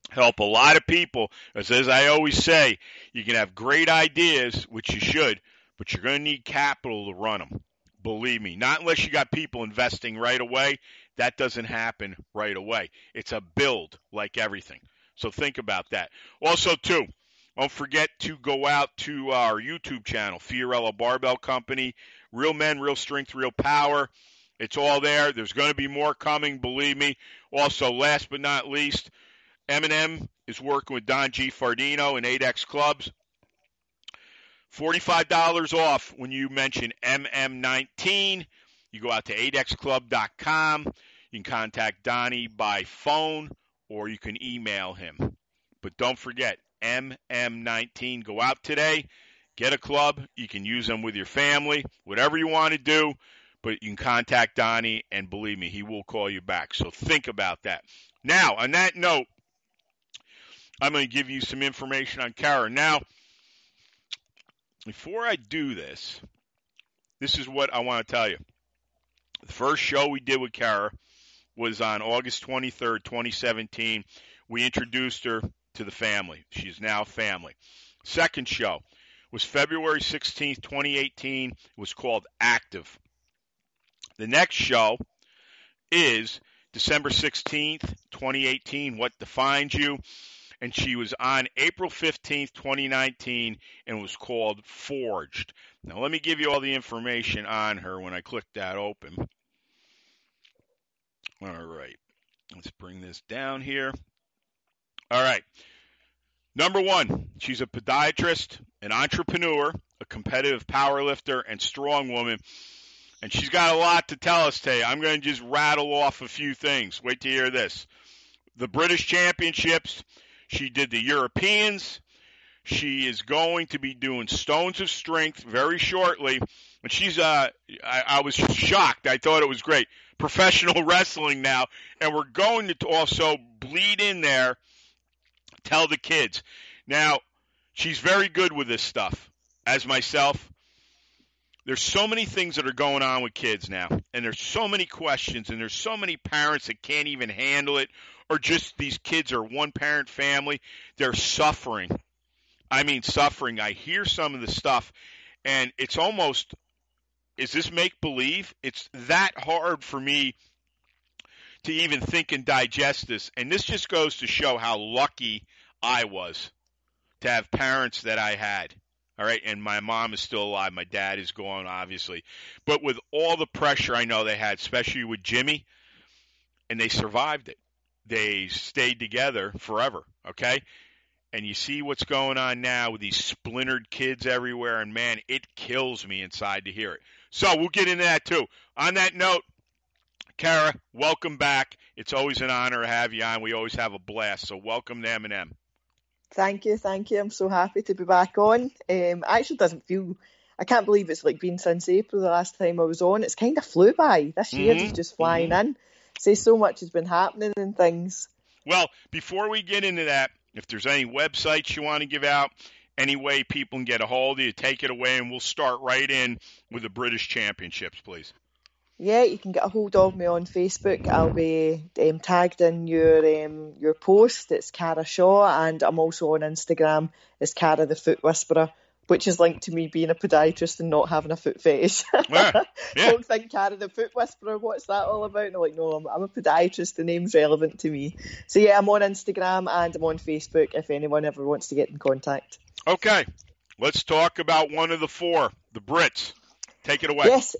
help 0.10 0.40
a 0.40 0.44
lot 0.44 0.78
of 0.78 0.88
people. 0.88 1.32
As, 1.54 1.72
as 1.72 1.88
I 1.88 2.08
always 2.08 2.44
say, 2.44 2.80
you 3.14 3.24
can 3.24 3.36
have 3.36 3.56
great 3.56 3.90
ideas, 3.90 4.64
which 4.70 4.94
you 4.94 5.00
should, 5.00 5.40
but 5.78 5.94
you're 5.94 6.04
going 6.04 6.20
to 6.20 6.24
need 6.24 6.46
capital 6.46 7.08
to 7.08 7.18
run 7.18 7.40
them. 7.40 7.62
Believe 8.04 8.42
me, 8.42 8.56
not 8.56 8.82
unless 8.82 9.04
you 9.04 9.12
got 9.12 9.32
people 9.32 9.64
investing 9.64 10.18
right 10.18 10.40
away. 10.40 10.78
That 11.18 11.38
doesn't 11.38 11.66
happen 11.66 12.16
right 12.34 12.56
away. 12.56 12.92
It's 13.14 13.32
a 13.32 13.42
build 13.56 13.98
like 14.12 14.38
everything. 14.38 14.82
So 15.16 15.32
think 15.32 15.58
about 15.58 15.90
that. 15.92 16.12
Also, 16.42 16.76
too, 16.76 17.06
don't 17.58 17.72
forget 17.72 18.10
to 18.20 18.38
go 18.38 18.68
out 18.68 18.90
to 18.98 19.32
our 19.32 19.56
YouTube 19.56 20.04
channel, 20.04 20.40
Fiorillo 20.40 20.96
Barbell 20.96 21.38
Company. 21.38 21.96
Real 22.32 22.54
men, 22.54 22.80
real 22.80 22.98
strength, 22.98 23.34
real 23.34 23.52
power. 23.52 24.10
It's 24.60 24.78
all 24.78 25.02
there. 25.02 25.32
There's 25.32 25.54
going 25.54 25.70
to 25.70 25.76
be 25.76 25.88
more 25.88 26.14
coming, 26.14 26.60
believe 26.60 26.98
me. 26.98 27.18
Also, 27.52 27.92
last 27.92 28.30
but 28.30 28.42
not 28.42 28.68
least, 28.68 29.10
M&M 29.68 30.30
is 30.48 30.62
working 30.62 30.94
with 30.94 31.06
Don 31.06 31.32
G. 31.32 31.50
Fardino 31.50 32.18
and 32.18 32.26
8X 32.26 32.66
Clubs. 32.66 33.12
$45 34.76 35.74
off 35.74 36.14
when 36.18 36.32
you 36.32 36.50
mention 36.50 36.92
MM19. 37.02 38.46
You 38.92 39.02
go 39.02 39.12
out 39.12 39.26
to 39.26 39.36
8xclub.com. 39.36 40.84
You 41.32 41.44
can 41.44 41.52
contact 41.52 42.04
Donnie 42.04 42.48
by 42.48 42.84
phone 42.84 43.50
or 43.90 44.08
you 44.08 44.18
can 44.18 44.42
email 44.44 44.94
him. 44.94 45.38
But 45.82 45.98
don't 45.98 46.18
forget, 46.18 46.58
MM19. 46.82 48.24
Go 48.24 48.42
out 48.42 48.62
today, 48.64 49.06
get 49.56 49.74
a 49.74 49.78
club. 49.78 50.22
You 50.36 50.48
can 50.48 50.66
use 50.66 50.88
them 50.88 51.02
with 51.02 51.16
your 51.16 51.26
family, 51.26 51.86
whatever 52.04 52.38
you 52.38 52.48
want 52.48 52.74
to 52.74 52.78
do. 52.78 53.14
But 53.62 53.82
you 53.82 53.90
can 53.90 53.96
contact 53.96 54.58
Donnie, 54.58 55.04
and 55.12 55.30
believe 55.30 55.58
me, 55.58 55.70
he 55.70 55.82
will 55.82 56.04
call 56.04 56.30
you 56.30 56.40
back. 56.40 56.76
So 56.76 56.92
think 56.92 57.28
about 57.28 57.64
that. 57.64 57.84
Now, 58.24 58.56
on 58.56 58.72
that 58.72 58.96
note, 58.96 59.26
I'm 60.82 60.92
going 60.92 61.08
to 61.08 61.14
give 61.14 61.30
you 61.30 61.42
some 61.42 61.64
information 61.64 62.22
on 62.22 62.34
Kara. 62.34 62.70
Now, 62.70 63.02
before 64.86 65.26
I 65.26 65.36
do 65.36 65.74
this, 65.74 66.20
this 67.20 67.38
is 67.38 67.48
what 67.48 67.74
I 67.74 67.80
want 67.80 68.08
to 68.08 68.14
tell 68.14 68.30
you. 68.30 68.38
The 69.46 69.54
first 69.54 69.82
show 69.82 70.08
we 70.08 70.20
did 70.20 70.42
with 70.42 70.52
Kara 70.52 70.92
was 71.56 71.82
on 71.82 72.02
August 72.02 72.46
23rd, 72.46 73.04
2017. 73.04 74.04
We 74.50 74.66
introduced 74.66 75.24
her 75.24 75.42
to 75.76 75.84
the 75.84 75.92
family. 75.92 76.46
She's 76.50 76.82
now 76.82 77.04
family. 77.04 77.54
Second 78.04 78.48
show 78.48 78.80
was 79.32 79.44
February 79.44 80.02
16th, 80.02 80.62
2018. 80.62 81.52
It 81.52 81.58
was 81.78 81.94
called 81.94 82.26
Active. 82.40 83.00
The 84.18 84.28
next 84.28 84.56
show 84.56 84.98
is 85.92 86.40
December 86.74 87.10
16th, 87.10 87.82
2018. 88.12 88.98
What 88.98 89.18
defines 89.20 89.74
you? 89.74 90.00
And 90.66 90.74
she 90.74 90.96
was 90.96 91.14
on 91.20 91.46
April 91.58 91.92
15th, 91.92 92.52
2019, 92.54 93.58
and 93.86 94.02
was 94.02 94.16
called 94.16 94.66
Forged. 94.66 95.54
Now, 95.84 96.00
let 96.00 96.10
me 96.10 96.18
give 96.18 96.40
you 96.40 96.52
all 96.52 96.60
the 96.60 96.74
information 96.74 97.46
on 97.46 97.78
her 97.78 98.02
when 98.02 98.16
I 98.16 98.22
click 98.22 98.46
that 98.56 98.76
open. 98.76 99.16
All 101.40 101.66
right, 101.66 101.96
let's 102.56 102.72
bring 102.80 103.00
this 103.00 103.22
down 103.30 103.62
here. 103.62 103.94
All 105.12 105.22
right. 105.22 105.44
Number 106.56 106.82
one, 106.82 107.28
she's 107.38 107.62
a 107.62 107.68
podiatrist, 107.68 108.58
an 108.82 108.92
entrepreneur, 108.92 109.72
a 110.02 110.06
competitive 110.06 110.66
power 110.66 111.04
lifter, 111.04 111.42
and 111.42 111.62
strong 111.62 112.12
woman. 112.12 112.40
And 113.22 113.32
she's 113.32 113.50
got 113.50 113.76
a 113.76 113.78
lot 113.78 114.08
to 114.08 114.18
tell 114.18 114.48
us 114.48 114.60
today. 114.60 114.84
I'm 114.84 115.00
going 115.00 115.22
to 115.22 115.28
just 115.28 115.44
rattle 115.44 115.94
off 115.94 116.24
a 116.24 116.28
few 116.28 116.56
things. 116.56 117.04
Wait 117.04 117.22
to 117.22 117.30
hear 117.30 117.52
this. 117.52 117.86
The 118.58 118.68
British 118.68 119.06
Championships, 119.06 120.04
she 120.48 120.70
did 120.70 120.92
the 120.92 121.02
Europeans. 121.02 122.02
She 122.64 123.08
is 123.08 123.22
going 123.22 123.68
to 123.68 123.80
be 123.80 123.94
doing 123.94 124.28
Stones 124.28 124.82
of 124.82 124.90
Strength 124.90 125.44
very 125.44 125.78
shortly. 125.78 126.40
And 126.84 126.92
she's, 126.92 127.20
uh, 127.20 127.50
I, 127.84 128.04
I 128.08 128.22
was 128.22 128.36
shocked. 128.36 129.08
I 129.08 129.18
thought 129.18 129.44
it 129.44 129.50
was 129.50 129.62
great. 129.62 129.88
Professional 130.18 130.84
wrestling 130.86 131.42
now. 131.42 131.66
And 132.02 132.14
we're 132.14 132.24
going 132.24 132.68
to 132.68 132.76
also 132.88 133.38
bleed 133.60 134.02
in 134.02 134.22
there, 134.22 134.58
tell 135.64 135.88
the 135.88 135.98
kids. 135.98 136.42
Now, 136.88 137.20
she's 137.74 138.00
very 138.00 138.30
good 138.30 138.52
with 138.52 138.68
this 138.68 138.82
stuff, 138.82 139.30
as 139.66 139.86
myself. 139.86 140.52
There's 141.66 141.82
so 141.82 142.08
many 142.08 142.26
things 142.26 142.58
that 142.58 142.68
are 142.68 142.74
going 142.74 143.02
on 143.02 143.24
with 143.24 143.34
kids 143.34 143.72
now, 143.72 143.88
and 144.14 144.24
there's 144.24 144.40
so 144.40 144.68
many 144.68 144.86
questions, 144.86 145.50
and 145.50 145.60
there's 145.60 145.74
so 145.74 145.98
many 145.98 146.16
parents 146.16 146.68
that 146.68 146.84
can't 146.84 147.08
even 147.08 147.30
handle 147.30 147.80
it 147.80 147.90
or 148.30 148.40
just 148.40 148.78
these 148.78 148.98
kids 148.98 149.32
are 149.32 149.44
one 149.44 149.72
parent 149.72 150.10
family, 150.10 150.62
they're 150.98 151.14
suffering. 151.14 151.90
I 152.70 152.84
mean, 152.84 153.04
suffering. 153.04 153.60
I 153.60 153.72
hear 153.72 154.06
some 154.06 154.36
of 154.36 154.42
the 154.42 154.52
stuff, 154.52 154.92
and 155.44 155.72
it's 155.78 155.98
almost 155.98 156.54
is 157.38 157.52
this 157.52 157.72
make 157.72 158.00
believe? 158.02 158.54
It's 158.64 158.90
that 159.08 159.32
hard 159.38 159.84
for 159.84 160.00
me 160.00 160.36
to 161.64 161.74
even 161.74 162.00
think 162.00 162.32
and 162.32 162.46
digest 162.46 163.08
this. 163.08 163.32
And 163.36 163.52
this 163.52 163.64
just 163.64 163.90
goes 163.90 164.18
to 164.18 164.28
show 164.28 164.58
how 164.58 164.78
lucky 164.78 165.44
I 165.84 166.06
was 166.06 166.52
to 167.22 167.30
have 167.30 167.52
parents 167.52 168.04
that 168.04 168.20
I 168.20 168.36
had. 168.36 168.74
All 169.18 169.26
right. 169.26 169.42
And 169.46 169.62
my 169.62 169.80
mom 169.80 170.14
is 170.14 170.20
still 170.20 170.44
alive. 170.44 170.74
My 170.74 170.84
dad 170.84 171.20
is 171.20 171.32
gone, 171.32 171.68
obviously. 171.68 172.24
But 172.66 172.84
with 172.84 173.00
all 173.12 173.38
the 173.38 173.48
pressure 173.48 173.96
I 173.96 174.06
know 174.06 174.24
they 174.24 174.36
had, 174.36 174.60
especially 174.60 175.04
with 175.04 175.24
Jimmy, 175.24 175.66
and 176.70 176.80
they 176.80 176.90
survived 176.90 177.50
it 177.50 177.58
they 178.06 178.48
stayed 178.48 179.00
together 179.00 179.54
forever. 179.60 180.04
Okay. 180.30 180.62
And 181.34 181.46
you 181.46 181.54
see 181.54 181.82
what's 181.82 182.06
going 182.06 182.38
on 182.38 182.62
now 182.62 182.92
with 182.92 183.02
these 183.02 183.18
splintered 183.18 183.90
kids 183.90 184.26
everywhere, 184.26 184.80
and 184.80 184.94
man, 184.94 185.20
it 185.28 185.46
kills 185.56 186.08
me 186.08 186.22
inside 186.22 186.66
to 186.66 186.72
hear 186.72 186.94
it. 186.94 187.02
So 187.30 187.58
we'll 187.58 187.68
get 187.70 187.90
into 187.90 188.06
that 188.06 188.24
too. 188.24 188.46
On 188.78 188.94
that 188.94 189.16
note, 189.16 189.42
Kara, 190.38 190.74
welcome 190.94 191.38
back. 191.38 191.78
It's 191.98 192.14
always 192.14 192.42
an 192.42 192.50
honor 192.50 192.82
to 192.82 192.88
have 192.88 193.14
you 193.14 193.24
on. 193.24 193.42
We 193.42 193.54
always 193.54 193.76
have 193.76 193.94
a 193.94 194.00
blast. 194.00 194.48
So 194.48 194.56
welcome 194.58 195.02
to 195.02 195.10
M&M. 195.10 195.54
Thank 196.34 196.66
you, 196.66 196.78
thank 196.78 197.12
you. 197.12 197.20
I'm 197.20 197.30
so 197.32 197.48
happy 197.50 197.82
to 197.84 197.96
be 197.96 198.04
back 198.04 198.38
on. 198.38 198.72
Um, 198.90 199.24
actually 199.28 199.58
doesn't 199.58 199.86
feel. 199.88 200.18
I 200.58 200.64
can't 200.64 200.86
believe 200.86 201.10
it's 201.10 201.24
like 201.24 201.40
been 201.40 201.58
since 201.58 201.88
April 201.90 202.22
the 202.22 202.30
last 202.30 202.58
time 202.58 202.80
I 202.80 202.84
was 202.84 203.02
on. 203.02 203.24
It's 203.24 203.36
kind 203.36 203.58
of 203.58 203.66
flew 203.66 203.94
by. 203.94 204.34
This 204.36 204.54
year 204.54 204.74
Mhm, 204.74 204.86
is 204.86 204.92
just 204.94 205.16
flying 205.18 205.50
mhm. 205.50 205.60
in. 205.60 205.78
Say 206.20 206.36
so 206.36 206.58
much 206.58 206.80
has 206.80 206.90
been 206.90 207.06
happening 207.06 207.54
and 207.58 207.76
things. 207.76 208.28
Well, 208.66 208.90
before 209.12 209.50
we 209.50 209.62
get 209.62 209.84
into 209.84 210.06
that, 210.06 210.32
if 210.54 210.66
there's 210.68 210.86
any 210.86 211.06
websites 211.06 211.76
you 211.76 211.84
want 211.84 212.02
to 212.02 212.08
give 212.08 212.24
out, 212.24 212.52
any 212.98 213.16
way 213.16 213.44
people 213.44 213.78
can 213.78 213.86
get 213.86 214.02
a 214.02 214.08
hold 214.08 214.40
of 214.40 214.46
you, 214.46 214.52
take 214.52 214.84
it 214.84 214.90
away, 214.90 215.18
and 215.18 215.30
we'll 215.30 215.40
start 215.40 215.82
right 215.82 216.10
in 216.10 216.40
with 216.72 216.84
the 216.84 216.90
British 216.90 217.28
Championships, 217.28 218.00
please. 218.02 218.34
Yeah, 218.98 219.24
you 219.24 219.38
can 219.38 219.52
get 219.52 219.66
a 219.66 219.68
hold 219.68 219.98
of 219.98 220.16
me 220.16 220.26
on 220.26 220.46
Facebook. 220.46 221.10
I'll 221.10 221.30
be 221.30 221.84
um, 222.02 222.20
tagged 222.20 222.62
in 222.62 222.88
your 222.88 223.46
um, 223.46 223.74
your 223.82 223.94
post. 223.94 224.54
It's 224.54 224.72
Kara 224.72 225.04
Shaw, 225.04 225.46
and 225.66 225.84
I'm 225.84 226.00
also 226.00 226.34
on 226.34 226.40
Instagram 226.40 227.10
as 227.42 227.54
Kara 227.54 227.86
the 227.86 227.98
Foot 227.98 228.24
Whisperer, 228.24 228.72
which 229.08 229.28
is 229.28 229.40
linked 229.40 229.64
to 229.64 229.72
me 229.72 229.88
being 229.88 230.10
a 230.10 230.16
podiatrist 230.16 230.80
and 230.80 230.90
not 230.90 231.10
having 231.10 231.32
a 231.32 231.38
foot 231.38 231.62
fetish. 231.62 232.04
Yeah, 232.30 232.64
yeah. 232.96 233.12
Don't 233.12 233.26
think 233.26 233.52
Kara 233.52 233.76
the 233.76 233.88
Foot 233.88 234.12
Whisperer. 234.16 234.58
What's 234.58 234.88
that 234.88 235.06
all 235.06 235.24
about? 235.24 235.46
And 235.46 235.56
I'm 235.56 235.62
like, 235.62 235.76
no, 235.76 235.92
I'm, 235.92 236.08
I'm 236.08 236.24
a 236.24 236.28
podiatrist. 236.28 236.96
The 236.96 237.04
name's 237.04 237.36
relevant 237.36 237.80
to 237.82 237.90
me. 237.90 238.16
So 238.48 238.60
yeah, 238.60 238.78
I'm 238.78 238.90
on 238.90 239.02
Instagram 239.02 239.70
and 239.70 239.96
I'm 239.96 240.04
on 240.04 240.18
Facebook. 240.18 240.74
If 240.74 240.90
anyone 240.90 241.24
ever 241.24 241.46
wants 241.46 241.68
to 241.68 241.76
get 241.76 241.90
in 241.90 241.98
contact. 241.98 242.58
Okay, 242.88 243.26
let's 243.80 244.04
talk 244.04 244.40
about 244.40 244.72
one 244.72 244.92
of 244.92 245.00
the 245.00 245.08
four, 245.08 245.52
the 245.74 245.82
Brits. 245.82 246.34
Take 246.84 247.04
it 247.04 247.10
away. 247.10 247.26
Yes. 247.28 247.56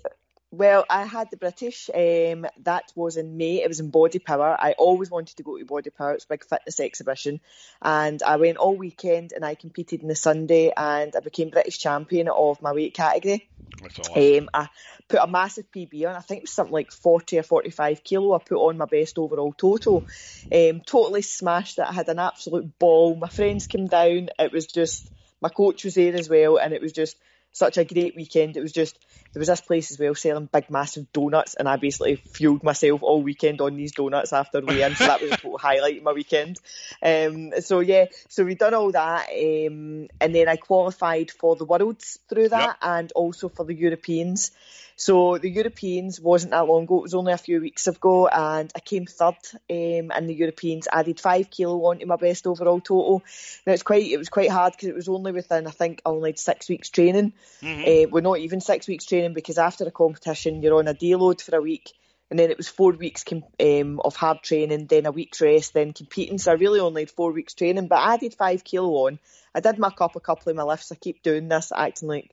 Well, 0.56 0.86
I 0.88 1.04
had 1.04 1.30
the 1.30 1.36
British. 1.36 1.90
Um, 1.94 2.46
that 2.62 2.90
was 2.94 3.18
in 3.18 3.36
May. 3.36 3.62
It 3.62 3.68
was 3.68 3.80
in 3.80 3.90
Body 3.90 4.18
Power. 4.18 4.56
I 4.58 4.72
always 4.78 5.10
wanted 5.10 5.36
to 5.36 5.42
go 5.42 5.58
to 5.58 5.64
Body 5.66 5.90
Power. 5.90 6.12
It's 6.12 6.24
a 6.24 6.28
big 6.28 6.46
fitness 6.46 6.80
exhibition, 6.80 7.40
and 7.82 8.22
I 8.22 8.36
went 8.36 8.56
all 8.56 8.74
weekend. 8.74 9.32
And 9.32 9.44
I 9.44 9.54
competed 9.54 10.00
on 10.00 10.08
the 10.08 10.16
Sunday, 10.16 10.72
and 10.74 11.14
I 11.14 11.20
became 11.20 11.50
British 11.50 11.78
champion 11.78 12.28
of 12.28 12.62
my 12.62 12.72
weight 12.72 12.94
category. 12.94 13.50
That's 13.82 13.98
awesome. 13.98 14.44
Um, 14.44 14.48
I 14.54 14.68
put 15.08 15.20
a 15.20 15.26
massive 15.26 15.70
PB 15.70 16.08
on. 16.08 16.16
I 16.16 16.20
think 16.20 16.38
it 16.38 16.44
was 16.44 16.52
something 16.52 16.72
like 16.72 16.90
40 16.90 17.38
or 17.38 17.42
45 17.42 18.02
kilo. 18.02 18.34
I 18.34 18.38
put 18.38 18.56
on 18.56 18.78
my 18.78 18.86
best 18.86 19.18
overall 19.18 19.52
total. 19.52 20.06
Um, 20.50 20.80
totally 20.80 21.20
smashed 21.20 21.78
it. 21.78 21.84
I 21.86 21.92
had 21.92 22.08
an 22.08 22.18
absolute 22.18 22.78
ball. 22.78 23.14
My 23.14 23.28
friends 23.28 23.66
came 23.66 23.88
down. 23.88 24.30
It 24.38 24.52
was 24.52 24.66
just, 24.66 25.10
my 25.42 25.50
coach 25.50 25.84
was 25.84 25.96
there 25.96 26.14
as 26.14 26.30
well. 26.30 26.56
And 26.56 26.72
it 26.72 26.80
was 26.80 26.92
just 26.92 27.18
such 27.56 27.78
a 27.78 27.84
great 27.84 28.14
weekend. 28.14 28.56
It 28.58 28.60
was 28.60 28.72
just, 28.72 28.98
there 29.32 29.40
was 29.40 29.48
this 29.48 29.62
place 29.62 29.90
as 29.90 29.98
well 29.98 30.14
selling 30.14 30.48
big, 30.52 30.70
massive 30.70 31.10
donuts. 31.12 31.54
And 31.54 31.66
I 31.66 31.76
basically 31.76 32.16
fueled 32.16 32.62
myself 32.62 33.02
all 33.02 33.22
weekend 33.22 33.62
on 33.62 33.76
these 33.76 33.92
donuts 33.92 34.34
after 34.34 34.60
weigh 34.60 34.82
in. 34.82 34.94
So 34.94 35.06
that 35.06 35.22
was 35.22 35.32
a 35.32 35.36
total 35.36 35.56
highlight 35.58 35.96
of 35.98 36.02
my 36.02 36.12
weekend. 36.12 36.58
Um, 37.02 37.52
so 37.60 37.80
yeah, 37.80 38.06
so 38.28 38.44
we 38.44 38.56
done 38.56 38.74
all 38.74 38.92
that. 38.92 39.30
Um, 39.30 40.08
and 40.20 40.34
then 40.34 40.48
I 40.48 40.56
qualified 40.56 41.30
for 41.30 41.56
the 41.56 41.64
Worlds 41.64 42.18
through 42.28 42.50
that 42.50 42.76
and 42.82 43.10
also 43.12 43.48
for 43.48 43.64
the 43.64 43.74
Europeans. 43.74 44.50
So 44.98 45.36
the 45.36 45.50
Europeans 45.50 46.18
wasn't 46.18 46.52
that 46.52 46.66
long 46.66 46.84
ago. 46.84 46.98
It 46.98 47.02
was 47.02 47.14
only 47.14 47.34
a 47.34 47.38
few 47.38 47.60
weeks 47.60 47.86
ago, 47.86 48.28
and 48.28 48.72
I 48.74 48.80
came 48.80 49.04
third 49.04 49.36
um, 49.70 50.10
in 50.10 50.26
the 50.26 50.34
Europeans. 50.34 50.88
Added 50.90 51.20
five 51.20 51.50
kilo 51.50 51.76
onto 51.84 52.06
my 52.06 52.16
best 52.16 52.46
overall 52.46 52.80
total. 52.80 53.22
Now 53.66 53.74
it's 53.74 53.82
quite 53.82 54.10
it 54.10 54.16
was 54.16 54.30
quite 54.30 54.50
hard 54.50 54.72
because 54.72 54.88
it 54.88 54.94
was 54.94 55.08
only 55.08 55.32
within 55.32 55.66
I 55.66 55.70
think 55.70 56.00
I 56.06 56.08
only 56.08 56.30
had 56.30 56.38
six 56.38 56.70
weeks 56.70 56.88
training. 56.88 57.34
Mhm. 57.60 58.06
Uh, 58.06 58.08
we're 58.10 58.22
not 58.22 58.38
even 58.38 58.62
six 58.62 58.88
weeks 58.88 59.04
training 59.04 59.34
because 59.34 59.58
after 59.58 59.84
a 59.84 59.90
competition 59.90 60.62
you're 60.62 60.78
on 60.78 60.88
a 60.88 60.94
deload 60.94 61.42
for 61.42 61.56
a 61.56 61.62
week. 61.62 61.92
And 62.28 62.38
then 62.40 62.50
it 62.50 62.56
was 62.56 62.68
four 62.68 62.90
weeks 62.90 63.24
um, 63.60 64.00
of 64.00 64.16
hard 64.16 64.42
training, 64.42 64.86
then 64.86 65.06
a 65.06 65.12
week's 65.12 65.40
rest, 65.40 65.74
then 65.74 65.92
competing. 65.92 66.38
So 66.38 66.50
I 66.50 66.54
really 66.54 66.80
only 66.80 67.02
had 67.02 67.10
four 67.10 67.30
weeks 67.30 67.54
training, 67.54 67.86
but 67.86 67.98
I 68.00 68.14
added 68.14 68.34
five 68.34 68.64
kilo 68.64 69.06
on. 69.06 69.20
I 69.54 69.60
did 69.60 69.78
muck 69.78 70.00
up 70.00 70.16
a 70.16 70.20
couple 70.20 70.50
of 70.50 70.56
my 70.56 70.64
lifts. 70.64 70.90
I 70.90 70.96
keep 70.96 71.22
doing 71.22 71.46
this, 71.46 71.70
acting 71.70 72.08
like 72.08 72.32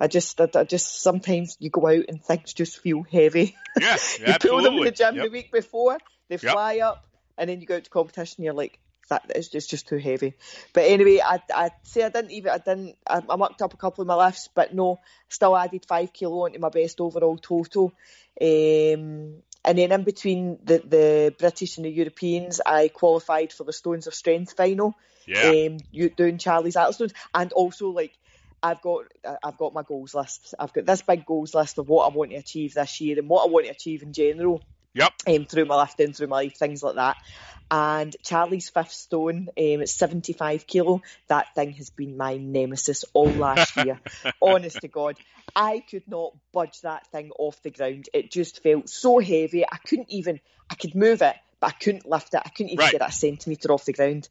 I 0.00 0.06
just, 0.06 0.40
I, 0.40 0.48
I 0.54 0.64
just 0.64 1.02
sometimes 1.02 1.56
you 1.58 1.70
go 1.70 1.86
out 1.88 2.04
and 2.08 2.22
things 2.22 2.52
just 2.54 2.80
feel 2.80 3.02
heavy. 3.02 3.56
Yeah, 3.80 3.96
you 4.26 4.34
pull 4.40 4.62
them 4.62 4.74
in 4.74 4.84
the 4.84 4.90
gym 4.92 5.16
Yep. 5.16 5.24
the 5.24 5.30
week 5.30 5.52
before, 5.52 5.98
they 6.28 6.36
Yep. 6.36 6.52
fly 6.52 6.78
up, 6.78 7.04
and 7.36 7.48
then 7.50 7.60
you 7.60 7.66
go 7.66 7.76
out 7.76 7.84
to 7.84 7.90
competition, 7.90 8.44
you're 8.44 8.54
like, 8.54 8.78
that 9.10 9.32
is 9.34 9.48
just, 9.48 9.70
just 9.70 9.88
too 9.88 9.96
heavy. 9.96 10.34
But 10.74 10.84
anyway, 10.84 11.20
I, 11.24 11.40
I 11.54 11.70
say 11.82 12.04
I 12.04 12.10
didn't 12.10 12.30
even, 12.30 12.52
I 12.52 12.58
didn't, 12.58 12.96
I, 13.08 13.22
I 13.28 13.36
mucked 13.36 13.62
up 13.62 13.74
a 13.74 13.78
couple 13.78 14.02
of 14.02 14.08
my 14.08 14.14
lifts, 14.14 14.48
but 14.54 14.74
no, 14.74 15.00
still 15.28 15.56
added 15.56 15.86
five 15.86 16.12
kilo 16.12 16.44
onto 16.44 16.58
my 16.58 16.68
best 16.68 17.00
overall 17.00 17.38
total. 17.38 17.92
Um, 18.40 19.42
and 19.64 19.76
then 19.76 19.92
in 19.92 20.04
between 20.04 20.58
the, 20.62 20.78
the 20.78 21.34
British 21.38 21.76
and 21.78 21.86
the 21.86 21.90
Europeans, 21.90 22.60
I 22.64 22.88
qualified 22.88 23.52
for 23.52 23.64
the 23.64 23.72
Stones 23.72 24.06
of 24.06 24.14
Strength 24.14 24.52
final 24.56 24.94
Yeah. 25.26 25.50
um, 25.50 25.78
you 25.90 26.10
doing 26.10 26.38
Charlie's 26.38 26.76
Atlas 26.76 27.12
and 27.34 27.52
also 27.52 27.88
like 27.90 28.16
I've 28.62 28.82
got 28.82 29.04
I've 29.42 29.56
got 29.58 29.74
my 29.74 29.82
goals 29.82 30.14
list. 30.14 30.54
I've 30.58 30.72
got 30.72 30.86
this 30.86 31.02
big 31.02 31.24
goals 31.26 31.54
list 31.54 31.78
of 31.78 31.88
what 31.88 32.10
I 32.10 32.14
want 32.14 32.30
to 32.30 32.36
achieve 32.36 32.74
this 32.74 33.00
year 33.00 33.18
and 33.18 33.28
what 33.28 33.44
I 33.44 33.48
want 33.50 33.66
to 33.66 33.72
achieve 33.72 34.02
in 34.02 34.12
general. 34.12 34.62
Yep. 34.94 35.12
Um, 35.26 35.44
through 35.44 35.66
my 35.66 35.76
lifting, 35.76 36.12
through 36.12 36.28
my 36.28 36.36
life, 36.36 36.56
things 36.56 36.82
like 36.82 36.94
that. 36.96 37.16
And 37.70 38.16
Charlie's 38.24 38.70
fifth 38.70 38.92
stone, 38.92 39.48
um, 39.48 39.82
it's 39.82 39.92
75 39.92 40.66
kilo. 40.66 41.02
That 41.28 41.54
thing 41.54 41.72
has 41.72 41.90
been 41.90 42.16
my 42.16 42.38
nemesis 42.38 43.04
all 43.12 43.36
last 43.36 43.76
year. 43.76 44.00
Honest 44.42 44.80
to 44.80 44.88
God, 44.88 45.18
I 45.54 45.80
could 45.80 46.08
not 46.08 46.32
budge 46.52 46.80
that 46.82 47.06
thing 47.08 47.30
off 47.38 47.60
the 47.62 47.70
ground. 47.70 48.08
It 48.14 48.30
just 48.32 48.62
felt 48.62 48.88
so 48.88 49.18
heavy. 49.18 49.66
I 49.66 49.76
couldn't 49.76 50.10
even, 50.10 50.40
I 50.70 50.76
could 50.76 50.94
move 50.94 51.20
it, 51.20 51.36
but 51.60 51.66
I 51.68 51.72
couldn't 51.72 52.08
lift 52.08 52.32
it. 52.34 52.42
I 52.44 52.48
couldn't 52.48 52.70
even 52.72 52.84
Right. 52.84 52.92
get 52.92 53.02
it 53.02 53.08
a 53.08 53.12
centimetre 53.12 53.70
off 53.72 53.84
the 53.84 53.92
ground. 53.92 54.28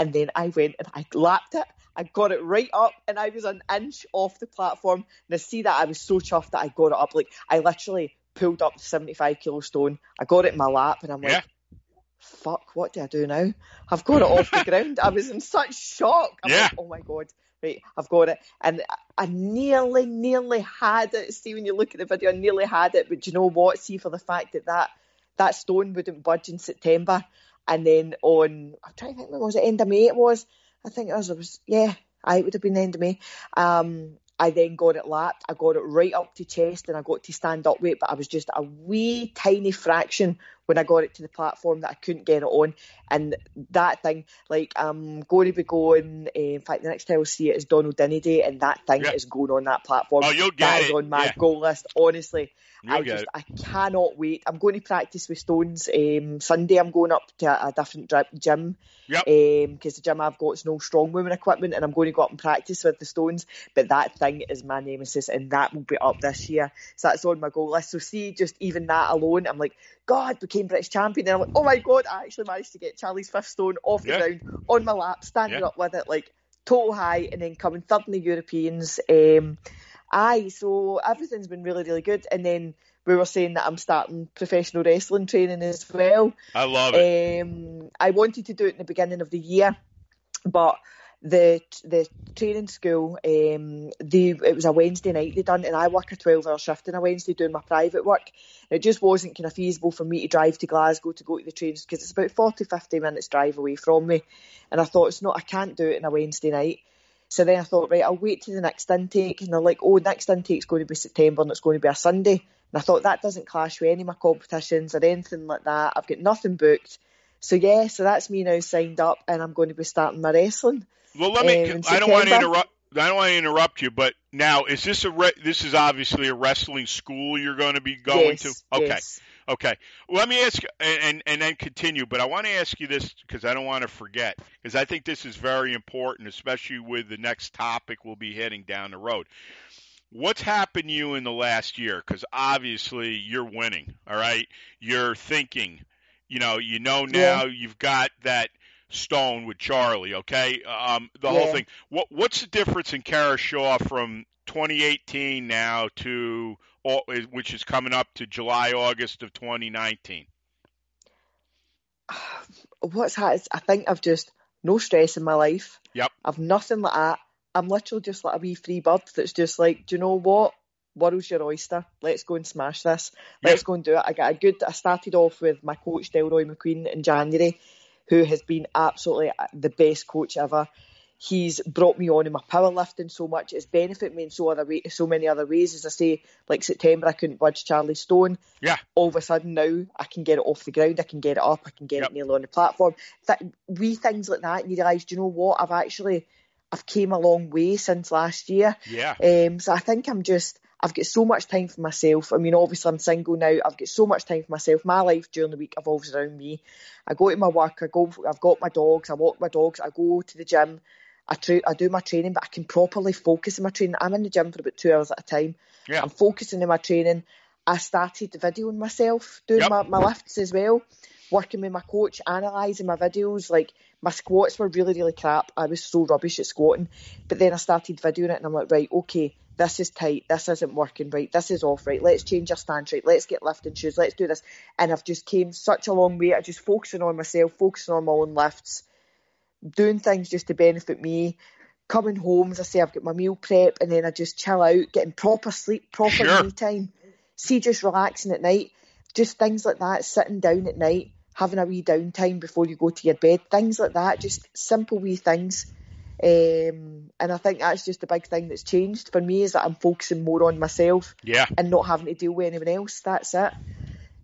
And 0.00 0.14
then 0.14 0.30
I 0.34 0.48
went 0.48 0.76
and 0.78 0.88
I 0.94 1.04
lapped 1.14 1.54
it. 1.54 1.66
I 1.94 2.04
got 2.04 2.32
it 2.32 2.42
right 2.42 2.70
up 2.72 2.94
and 3.06 3.18
I 3.18 3.28
was 3.28 3.44
an 3.44 3.62
inch 3.74 4.06
off 4.14 4.38
the 4.38 4.46
platform. 4.46 5.04
And 5.28 5.34
I 5.34 5.36
see 5.36 5.62
that 5.62 5.78
I 5.78 5.84
was 5.84 6.00
so 6.00 6.18
chuffed 6.20 6.52
that 6.52 6.60
I 6.62 6.68
got 6.68 6.86
it 6.86 6.92
up. 6.98 7.14
Like 7.14 7.30
I 7.50 7.58
literally 7.58 8.16
pulled 8.34 8.62
up 8.62 8.78
the 8.78 8.82
75 8.82 9.40
kilo 9.40 9.60
stone. 9.60 9.98
I 10.18 10.24
got 10.24 10.46
it 10.46 10.52
in 10.52 10.58
my 10.58 10.66
lap 10.68 11.02
and 11.02 11.12
I'm 11.12 11.20
like, 11.20 11.44
fuck, 12.18 12.74
what 12.74 12.94
do 12.94 13.02
I 13.02 13.08
do 13.08 13.26
now? 13.26 13.52
I've 13.90 14.04
got 14.04 14.22
it 14.22 14.28
off 14.28 14.50
the 14.52 14.60
ground. 14.64 15.00
I 15.00 15.10
was 15.10 15.28
in 15.30 15.40
such 15.42 15.74
shock. 15.74 16.38
I'm 16.42 16.50
Yeah. 16.50 16.62
like, 16.62 16.72
oh 16.78 16.86
my 16.88 17.00
God. 17.02 17.26
Right, 17.62 17.82
I've 17.94 18.08
got 18.08 18.30
it. 18.30 18.38
And 18.62 18.82
I- 19.18 19.26
nearly, 19.26 20.06
nearly 20.06 20.60
had 20.80 21.12
it. 21.12 21.34
See, 21.34 21.52
when 21.54 21.66
you 21.66 21.76
look 21.76 21.94
at 21.94 21.98
the 21.98 22.06
video, 22.06 22.30
I 22.30 22.34
nearly 22.34 22.64
had 22.64 22.94
it. 22.94 23.10
But 23.10 23.20
do 23.20 23.30
you 23.30 23.34
know 23.34 23.50
what? 23.50 23.78
See, 23.78 23.98
for 23.98 24.08
the 24.08 24.18
fact 24.18 24.54
that 24.54 24.64
that, 24.64 24.88
that 25.36 25.54
stone 25.54 25.92
wouldn't 25.92 26.22
budge 26.22 26.48
in 26.48 26.58
September. 26.58 27.22
And 27.66 27.86
then 27.86 28.14
on, 28.22 28.74
I'm 28.82 28.92
trying 28.96 29.12
to 29.14 29.18
think, 29.18 29.30
when 29.30 29.40
was 29.40 29.56
it? 29.56 29.64
End 29.64 29.80
of 29.80 29.88
May 29.88 30.06
it 30.06 30.16
was. 30.16 30.46
I 30.84 30.88
think 30.88 31.10
it 31.10 31.14
was, 31.14 31.30
it 31.30 31.36
was 31.36 31.60
yeah, 31.66 31.94
I 32.24 32.38
it 32.38 32.44
would 32.44 32.54
have 32.54 32.62
been 32.62 32.76
end 32.76 32.94
of 32.94 33.00
May. 33.00 33.18
Um, 33.56 34.16
I 34.38 34.50
then 34.50 34.74
got 34.74 34.96
it 34.96 35.06
lapped. 35.06 35.44
I 35.48 35.54
got 35.54 35.76
it 35.76 35.80
right 35.80 36.14
up 36.14 36.34
to 36.36 36.46
chest 36.46 36.88
and 36.88 36.96
I 36.96 37.02
got 37.02 37.24
to 37.24 37.32
stand 37.32 37.66
up 37.66 37.82
weight, 37.82 37.98
but 38.00 38.10
I 38.10 38.14
was 38.14 38.26
just 38.26 38.48
a 38.54 38.62
wee 38.62 39.32
tiny 39.34 39.70
fraction 39.70 40.38
when 40.70 40.78
I 40.78 40.84
got 40.84 41.02
it 41.02 41.14
to 41.14 41.22
the 41.22 41.28
platform 41.28 41.80
that 41.80 41.90
I 41.90 41.94
couldn't 41.94 42.26
get 42.26 42.44
it 42.44 42.46
on. 42.46 42.74
And 43.10 43.34
that 43.72 44.04
thing, 44.04 44.24
like, 44.48 44.72
I'm 44.76 45.22
going 45.22 45.48
to 45.48 45.52
be 45.52 45.64
going, 45.64 46.28
uh, 46.28 46.38
in 46.38 46.60
fact, 46.60 46.84
the 46.84 46.90
next 46.90 47.06
time 47.06 47.18
I'll 47.18 47.24
see 47.24 47.50
it 47.50 47.56
is 47.56 47.64
Donald 47.64 47.96
Dinnie 47.96 48.20
Day, 48.20 48.44
and 48.44 48.60
that 48.60 48.86
thing 48.86 49.02
Yeah. 49.02 49.10
is 49.10 49.24
going 49.24 49.50
on 49.50 49.64
that 49.64 49.82
platform. 49.82 50.22
Oh, 50.24 50.30
you'll 50.30 50.52
get 50.52 50.68
That 50.68 50.82
it. 50.82 50.84
is 50.84 50.90
on 50.92 51.08
my 51.08 51.24
Yeah. 51.24 51.32
goal 51.36 51.58
list, 51.58 51.88
honestly. 51.96 52.52
You'll 52.84 52.98
I 52.98 53.02
just, 53.02 53.24
it. 53.24 53.28
I 53.34 53.44
cannot 53.64 54.16
wait. 54.16 54.44
I'm 54.46 54.58
going 54.58 54.74
to 54.74 54.80
practice 54.80 55.28
with 55.28 55.38
Stones. 55.38 55.88
Um, 55.92 56.40
Sunday, 56.40 56.76
I'm 56.76 56.92
going 56.92 57.10
up 57.10 57.36
to 57.38 57.46
a, 57.46 57.68
a 57.68 57.72
different 57.72 58.12
gym 58.38 58.76
Yep. 59.08 59.24
because 59.24 59.96
the 59.96 60.02
gym 60.02 60.20
I've 60.20 60.38
got 60.38 60.52
is 60.52 60.64
no 60.64 60.78
strong 60.78 61.10
women 61.10 61.32
equipment, 61.32 61.74
and 61.74 61.84
I'm 61.84 61.90
going 61.90 62.06
to 62.06 62.12
go 62.12 62.22
up 62.22 62.30
and 62.30 62.38
practice 62.38 62.84
with 62.84 63.00
the 63.00 63.04
Stones. 63.04 63.44
But 63.74 63.88
that 63.88 64.16
thing 64.18 64.42
is 64.48 64.62
my 64.62 64.78
nemesis, 64.78 65.28
and 65.28 65.50
that 65.50 65.74
will 65.74 65.82
be 65.82 65.98
up 65.98 66.20
this 66.20 66.48
year. 66.48 66.70
So 66.94 67.08
that's 67.08 67.24
on 67.24 67.40
my 67.40 67.50
goal 67.50 67.70
list. 67.72 67.90
So 67.90 67.98
see, 67.98 68.32
just 68.32 68.54
even 68.60 68.86
that 68.86 69.10
alone, 69.10 69.48
I'm 69.48 69.58
like, 69.58 69.74
God, 70.10 70.40
became 70.40 70.66
British 70.66 70.90
champion, 70.90 71.26
and 71.28 71.34
I'm 71.34 71.40
like, 71.40 71.50
oh 71.54 71.64
my 71.64 71.78
God, 71.78 72.04
I 72.10 72.24
actually 72.24 72.48
managed 72.48 72.72
to 72.72 72.78
get 72.78 72.98
Charlie's 72.98 73.30
fifth 73.30 73.46
stone 73.46 73.76
off 73.84 74.02
the 74.02 74.08
Yeah. 74.10 74.18
ground 74.18 74.40
on 74.66 74.84
my 74.84 74.92
lap, 74.92 75.24
standing 75.24 75.60
Yeah. 75.60 75.66
up 75.68 75.78
with 75.78 75.94
it, 75.94 76.08
like 76.08 76.32
total 76.66 76.92
high, 76.92 77.28
and 77.32 77.40
then 77.40 77.54
coming 77.54 77.82
third 77.82 78.02
in 78.06 78.12
the 78.12 78.20
Europeans. 78.20 78.98
Um, 79.08 79.58
aye, 80.12 80.48
so 80.48 80.98
everything's 80.98 81.46
been 81.48 81.62
really, 81.62 81.84
really 81.84 82.02
good, 82.02 82.26
and 82.32 82.44
then. 82.44 82.74
We 83.06 83.16
were 83.16 83.24
saying 83.24 83.54
that 83.54 83.66
I'm 83.66 83.78
starting 83.78 84.28
professional 84.34 84.84
wrestling 84.84 85.26
training 85.26 85.62
as 85.62 85.90
well. 85.90 86.34
I 86.54 86.64
love 86.64 86.94
it. 86.94 87.40
Um, 87.42 87.88
I 87.98 88.10
wanted 88.10 88.46
to 88.46 88.54
do 88.54 88.66
it 88.66 88.72
in 88.72 88.78
the 88.78 88.84
beginning 88.84 89.22
of 89.22 89.30
the 89.30 89.38
year, 89.38 89.74
but 90.44 90.76
the 91.22 91.60
the 91.84 92.08
training 92.34 92.68
school, 92.68 93.18
um, 93.24 93.90
they 94.02 94.30
it 94.30 94.54
was 94.54 94.64
a 94.64 94.72
Wednesday 94.72 95.12
night 95.12 95.34
they 95.34 95.42
done, 95.42 95.64
and 95.64 95.76
I 95.76 95.88
work 95.88 96.12
a 96.12 96.16
twelve 96.16 96.46
hour 96.46 96.58
shift 96.58 96.88
on 96.88 96.94
a 96.94 97.00
Wednesday 97.00 97.34
doing 97.34 97.52
my 97.52 97.60
private 97.60 98.04
work. 98.04 98.30
It 98.70 98.80
just 98.80 99.02
wasn't 99.02 99.36
kind 99.36 99.46
of 99.46 99.52
feasible 99.52 99.90
for 99.90 100.04
me 100.04 100.22
to 100.22 100.28
drive 100.28 100.58
to 100.58 100.66
Glasgow 100.66 101.12
to 101.12 101.24
go 101.24 101.38
to 101.38 101.44
the 101.44 101.52
trains 101.52 101.84
because 101.84 102.02
it's 102.02 102.12
about 102.12 102.30
40, 102.30 102.64
50 102.64 103.00
minutes 103.00 103.28
drive 103.28 103.58
away 103.58 103.76
from 103.76 104.06
me, 104.06 104.22
and 104.70 104.80
I 104.80 104.84
thought 104.84 105.08
it's 105.08 105.22
not, 105.22 105.36
I 105.36 105.40
can't 105.40 105.76
do 105.76 105.88
it 105.88 105.98
on 105.98 106.04
a 106.04 106.10
Wednesday 106.10 106.50
night. 106.50 106.80
So 107.28 107.44
then 107.44 107.60
I 107.60 107.62
thought, 107.62 107.90
right, 107.90 108.02
I'll 108.02 108.16
wait 108.16 108.42
to 108.42 108.52
the 108.52 108.60
next 108.60 108.90
intake, 108.90 109.40
and 109.40 109.52
they're 109.52 109.60
like, 109.60 109.78
oh, 109.82 109.96
next 109.98 110.28
intake's 110.28 110.64
going 110.64 110.80
to 110.80 110.86
be 110.86 110.96
September, 110.96 111.42
and 111.42 111.50
it's 111.50 111.60
going 111.60 111.76
to 111.76 111.80
be 111.80 111.88
a 111.88 111.94
Sunday. 111.94 112.42
And 112.72 112.80
I 112.80 112.80
thought 112.80 113.04
that 113.04 113.22
doesn't 113.22 113.46
clash 113.46 113.80
with 113.80 113.90
any 113.90 114.02
of 114.02 114.06
my 114.08 114.14
competitions 114.14 114.94
or 114.94 115.04
anything 115.04 115.46
like 115.46 115.64
that. 115.64 115.92
I've 115.94 116.08
got 116.08 116.18
nothing 116.18 116.56
booked. 116.56 116.98
So 117.38 117.56
yeah, 117.56 117.86
so 117.86 118.02
that's 118.02 118.30
me 118.30 118.42
now 118.42 118.58
signed 118.60 119.00
up, 119.00 119.18
and 119.28 119.42
I'm 119.42 119.52
going 119.52 119.68
to 119.68 119.74
be 119.76 119.84
starting 119.84 120.20
my 120.20 120.32
wrestling. 120.32 120.86
Well, 121.18 121.32
let 121.32 121.46
me. 121.46 121.82
I 121.88 121.98
don't 121.98 122.10
want 122.10 122.28
to 122.28 122.36
interrupt. 122.36 122.70
I 122.96 123.06
don't 123.06 123.16
want 123.16 123.28
to 123.28 123.38
interrupt 123.38 123.82
you, 123.82 123.90
but 123.90 124.14
now 124.32 124.64
is 124.64 124.82
this 124.82 125.04
a 125.04 125.10
re- 125.10 125.32
this 125.44 125.64
is 125.64 125.74
obviously 125.74 126.26
a 126.26 126.34
wrestling 126.34 126.86
school 126.86 127.38
you're 127.38 127.56
going 127.56 127.74
to 127.74 127.80
be 127.80 127.96
going 127.96 128.30
yes, 128.30 128.42
to? 128.42 128.76
Okay, 128.76 128.86
yes. 128.86 129.20
okay. 129.48 129.74
Let 130.08 130.28
me 130.28 130.44
ask 130.44 130.62
and 130.80 131.02
and, 131.02 131.22
and 131.26 131.42
then 131.42 131.54
continue, 131.54 132.06
but 132.06 132.20
I 132.20 132.26
want 132.26 132.46
to 132.46 132.52
ask 132.52 132.78
you 132.80 132.88
this 132.88 133.14
because 133.26 133.44
I 133.44 133.54
don't 133.54 133.64
want 133.64 133.82
to 133.82 133.88
forget 133.88 134.38
because 134.62 134.74
I 134.74 134.84
think 134.84 135.04
this 135.04 135.24
is 135.24 135.36
very 135.36 135.72
important, 135.72 136.28
especially 136.28 136.80
with 136.80 137.08
the 137.08 137.16
next 137.16 137.54
topic 137.54 138.04
we'll 138.04 138.16
be 138.16 138.34
heading 138.34 138.64
down 138.66 138.90
the 138.90 138.98
road. 138.98 139.26
What's 140.12 140.42
happened 140.42 140.88
to 140.88 140.94
you 140.94 141.14
in 141.14 141.22
the 141.22 141.30
last 141.30 141.78
year? 141.78 142.02
Because 142.04 142.24
obviously 142.32 143.14
you're 143.14 143.44
winning. 143.44 143.94
All 144.08 144.16
right, 144.16 144.48
you're 144.80 145.14
thinking. 145.14 145.80
You 146.26 146.38
know, 146.38 146.58
you 146.58 146.78
know 146.78 147.06
now 147.06 147.44
you've 147.44 147.78
got 147.78 148.10
that 148.22 148.50
stone 148.90 149.46
with 149.46 149.58
Charlie. 149.58 150.14
Okay, 150.14 150.62
um, 150.62 151.10
the 151.20 151.30
whole 151.30 151.46
thing. 151.46 151.66
What 151.88 152.06
what's 152.10 152.42
the 152.42 152.46
difference 152.46 152.92
in 152.92 153.02
Kara 153.02 153.36
Shaw 153.36 153.78
from 153.78 154.24
2018 154.46 155.46
now 155.46 155.88
to 155.96 156.56
which 157.30 157.54
is 157.54 157.64
coming 157.64 157.92
up 157.92 158.08
to 158.14 158.26
July 158.26 158.72
August 158.72 159.22
of 159.22 159.32
2019? 159.32 160.26
What's 162.80 163.16
that? 163.16 163.46
I 163.52 163.58
think 163.58 163.84
I've 163.88 164.00
just 164.00 164.30
no 164.62 164.78
stress 164.78 165.16
in 165.16 165.22
my 165.22 165.34
life. 165.34 165.80
Yep. 165.94 166.10
I've 166.24 166.38
nothing 166.38 166.80
like 166.80 166.94
that. 166.94 167.18
I'm 167.54 167.68
literally 167.68 168.02
just 168.02 168.24
like 168.24 168.36
a 168.36 168.38
wee 168.38 168.54
free 168.54 168.80
bird 168.80 169.02
that's 169.14 169.32
just 169.32 169.58
like, 169.58 169.86
do 169.86 169.96
you 169.96 170.00
know 170.00 170.14
what? 170.14 170.54
World's 170.94 171.30
your 171.30 171.42
oyster. 171.42 171.84
Let's 172.02 172.24
go 172.24 172.34
and 172.34 172.46
smash 172.46 172.82
this. 172.82 173.12
Let's 173.42 173.62
go 173.62 173.74
and 173.74 173.84
do 173.84 173.96
it. 173.96 174.02
I 174.04 174.12
got 174.12 174.32
a 174.32 174.34
good. 174.34 174.62
I 174.62 174.72
started 174.72 175.14
off 175.14 175.40
with 175.40 175.62
my 175.62 175.76
coach 175.76 176.10
Delroy 176.10 176.44
McQueen 176.44 176.92
in 176.92 177.02
January, 177.02 177.58
who 178.10 178.24
has 178.24 178.42
been 178.42 178.66
absolutely 178.74 179.30
the 179.54 179.70
best 179.70 180.06
coach 180.06 180.36
ever. 180.36 180.68
He's 181.16 181.60
brought 181.60 181.98
me 181.98 182.10
on 182.10 182.26
in 182.26 182.32
my 182.32 182.40
powerlifting 182.50 183.10
so 183.10 183.28
much. 183.28 183.52
It's 183.52 183.66
benefited 183.66 184.14
me 184.16 184.24
in 184.24 184.30
so 184.30 184.48
other 184.48 184.64
way, 184.64 184.82
so 184.88 185.06
many 185.06 185.28
other 185.28 185.46
ways. 185.46 185.74
As 185.74 185.86
I 185.86 185.90
say, 185.90 186.22
like 186.48 186.64
September, 186.64 187.06
I 187.06 187.12
couldn't 187.12 187.38
budge 187.38 187.64
Charlie 187.64 187.94
Stone. 187.94 188.38
Yeah. 188.60 188.78
All 188.94 189.08
of 189.08 189.16
a 189.16 189.20
sudden 189.20 189.54
now, 189.54 189.84
I 189.96 190.04
can 190.04 190.24
get 190.24 190.38
it 190.38 190.44
off 190.44 190.64
the 190.64 190.72
ground. 190.72 190.98
I 190.98 191.04
can 191.04 191.20
get 191.20 191.36
it 191.36 191.42
up. 191.42 191.60
I 191.66 191.70
can 191.70 191.86
get 191.86 192.00
Yep. 192.00 192.10
it 192.10 192.14
nearly 192.14 192.34
on 192.34 192.42
the 192.42 192.48
platform. 192.48 192.94
Th- 193.26 193.52
wee 193.68 193.94
things 193.94 194.28
like 194.28 194.40
that, 194.40 194.62
and 194.62 194.70
you 194.70 194.76
realise, 194.76 195.04
do 195.04 195.14
you 195.14 195.20
know 195.20 195.26
what? 195.26 195.60
I've 195.60 195.70
actually, 195.70 196.26
I've 196.72 196.86
came 196.86 197.12
a 197.12 197.18
long 197.18 197.50
way 197.50 197.76
since 197.76 198.10
last 198.10 198.48
year. 198.48 198.76
Yeah. 198.86 199.14
Um, 199.22 199.60
so 199.60 199.72
I 199.72 199.78
think 199.78 200.08
I'm 200.08 200.22
just, 200.22 200.58
I've 200.82 200.94
got 200.94 201.06
so 201.06 201.24
much 201.24 201.46
time 201.46 201.68
for 201.68 201.80
myself. 201.82 202.32
I 202.32 202.38
mean, 202.38 202.54
obviously 202.54 202.88
I'm 202.88 202.98
single 202.98 203.36
now. 203.36 203.58
I've 203.64 203.76
got 203.76 203.88
so 203.88 204.06
much 204.06 204.24
time 204.24 204.42
for 204.42 204.52
myself. 204.52 204.84
My 204.84 205.02
life 205.02 205.30
during 205.30 205.50
the 205.50 205.58
week 205.58 205.74
evolves 205.78 206.14
around 206.14 206.36
me. 206.36 206.62
I 207.06 207.14
go 207.14 207.30
to 207.30 207.36
my 207.36 207.48
work. 207.48 207.80
I 207.82 207.86
go. 207.86 208.10
I've 208.26 208.40
got 208.40 208.60
my 208.60 208.70
dogs. 208.70 209.10
I 209.10 209.14
walk 209.14 209.40
my 209.40 209.48
dogs. 209.48 209.80
I 209.80 209.90
go 209.90 210.22
to 210.22 210.38
the 210.38 210.44
gym. 210.44 210.80
I 211.28 211.34
tra- 211.34 211.60
I 211.66 211.74
do 211.74 211.88
my 211.90 212.00
training, 212.00 212.32
but 212.32 212.44
I 212.44 212.48
can 212.48 212.64
properly 212.64 213.12
focus 213.12 213.58
on 213.58 213.64
my 213.64 213.70
training. 213.70 213.96
I'm 214.00 214.14
in 214.14 214.22
the 214.22 214.30
gym 214.30 214.52
for 214.52 214.60
about 214.60 214.76
two 214.76 214.92
hours 214.92 215.10
at 215.10 215.20
a 215.20 215.22
time. 215.22 215.54
Yeah. 215.88 216.02
I'm 216.02 216.08
focusing 216.08 216.62
on 216.62 216.68
my 216.68 216.78
training. 216.78 217.24
I 217.66 217.76
started 217.76 218.32
videoing 218.32 218.78
myself, 218.78 219.42
doing 219.46 219.60
Yep. 219.60 219.70
my, 219.70 219.82
my 219.82 219.98
lifts 219.98 220.38
as 220.38 220.52
well, 220.52 220.82
working 221.30 221.60
with 221.60 221.72
my 221.72 221.82
coach, 221.82 222.20
analysing 222.26 222.86
my 222.86 222.96
videos. 222.96 223.50
Like 223.50 223.72
my 224.02 224.10
squats 224.10 224.58
were 224.58 224.68
really, 224.68 224.94
really 224.94 225.12
crap. 225.12 225.52
I 225.56 225.66
was 225.66 225.84
so 225.84 226.04
rubbish 226.04 226.40
at 226.40 226.46
squatting. 226.46 226.88
But 227.28 227.38
then 227.38 227.52
I 227.52 227.56
started 227.56 228.00
videoing 228.00 228.30
it 228.30 228.38
and 228.38 228.46
I'm 228.46 228.54
like, 228.54 228.72
right, 228.72 228.88
okay, 228.90 229.36
this 229.60 229.78
is 229.78 229.90
tight, 229.90 230.24
this 230.26 230.48
isn't 230.48 230.72
working 230.72 231.10
right, 231.10 231.30
this 231.30 231.50
is 231.50 231.62
off 231.62 231.86
right, 231.86 232.02
let's 232.02 232.22
change 232.22 232.50
our 232.50 232.56
stance 232.56 232.94
right, 232.94 233.04
let's 233.04 233.26
get 233.26 233.42
lifting 233.42 233.74
shoes, 233.74 233.98
let's 233.98 234.14
do 234.14 234.26
this. 234.26 234.42
And 234.78 234.90
I've 234.90 235.04
just 235.04 235.26
came 235.26 235.52
such 235.52 235.86
a 235.86 235.92
long 235.92 236.16
way. 236.16 236.32
I 236.32 236.40
just 236.40 236.60
focusing 236.60 237.02
on 237.02 237.14
myself, 237.16 237.52
focusing 237.52 237.92
on 237.92 238.06
my 238.06 238.12
own 238.12 238.32
lifts, 238.32 238.84
doing 239.76 239.98
things 239.98 240.30
just 240.30 240.46
to 240.46 240.54
benefit 240.54 241.02
me. 241.02 241.36
Coming 241.88 242.16
home, 242.16 242.52
as 242.52 242.60
I 242.60 242.62
say, 242.62 242.80
I've 242.80 242.94
got 242.94 243.02
my 243.02 243.12
meal 243.12 243.36
prep 243.36 243.76
and 243.82 243.92
then 243.92 244.06
I 244.06 244.12
just 244.12 244.38
chill 244.38 244.62
out, 244.62 244.92
getting 244.92 245.12
proper 245.12 245.50
sleep, 245.50 245.92
proper 245.92 246.24
Sure. 246.24 246.42
me 246.42 246.52
time. 246.52 246.90
See, 247.36 247.60
just 247.60 247.82
relaxing 247.82 248.32
at 248.32 248.40
night, 248.40 248.70
just 249.14 249.38
things 249.38 249.66
like 249.66 249.80
that, 249.80 250.06
sitting 250.06 250.40
down 250.40 250.68
at 250.68 250.78
night, 250.78 251.12
having 251.34 251.58
a 251.58 251.66
wee 251.66 251.82
downtime 251.82 252.40
before 252.40 252.64
you 252.64 252.76
go 252.76 252.88
to 252.88 253.06
your 253.06 253.16
bed, 253.16 253.40
things 253.50 253.78
like 253.78 253.92
that, 253.92 254.20
just 254.20 254.48
simple 254.54 254.98
wee 254.98 255.16
things. 255.16 255.66
Um, 256.22 257.10
and 257.18 257.32
I 257.32 257.36
think 257.38 257.60
that's 257.60 257.84
just 257.84 258.00
the 258.00 258.06
big 258.06 258.26
thing 258.26 258.48
that's 258.48 258.62
changed 258.62 259.10
for 259.10 259.20
me 259.20 259.42
is 259.42 259.52
that 259.52 259.64
I'm 259.64 259.74
focusing 259.74 260.22
more 260.22 260.44
on 260.44 260.58
myself 260.58 261.14
Yeah. 261.22 261.46
and 261.56 261.70
not 261.70 261.86
having 261.86 262.06
to 262.06 262.14
deal 262.14 262.32
with 262.32 262.46
anyone 262.46 262.68
else. 262.68 263.00
That's 263.00 263.34
it. 263.34 263.52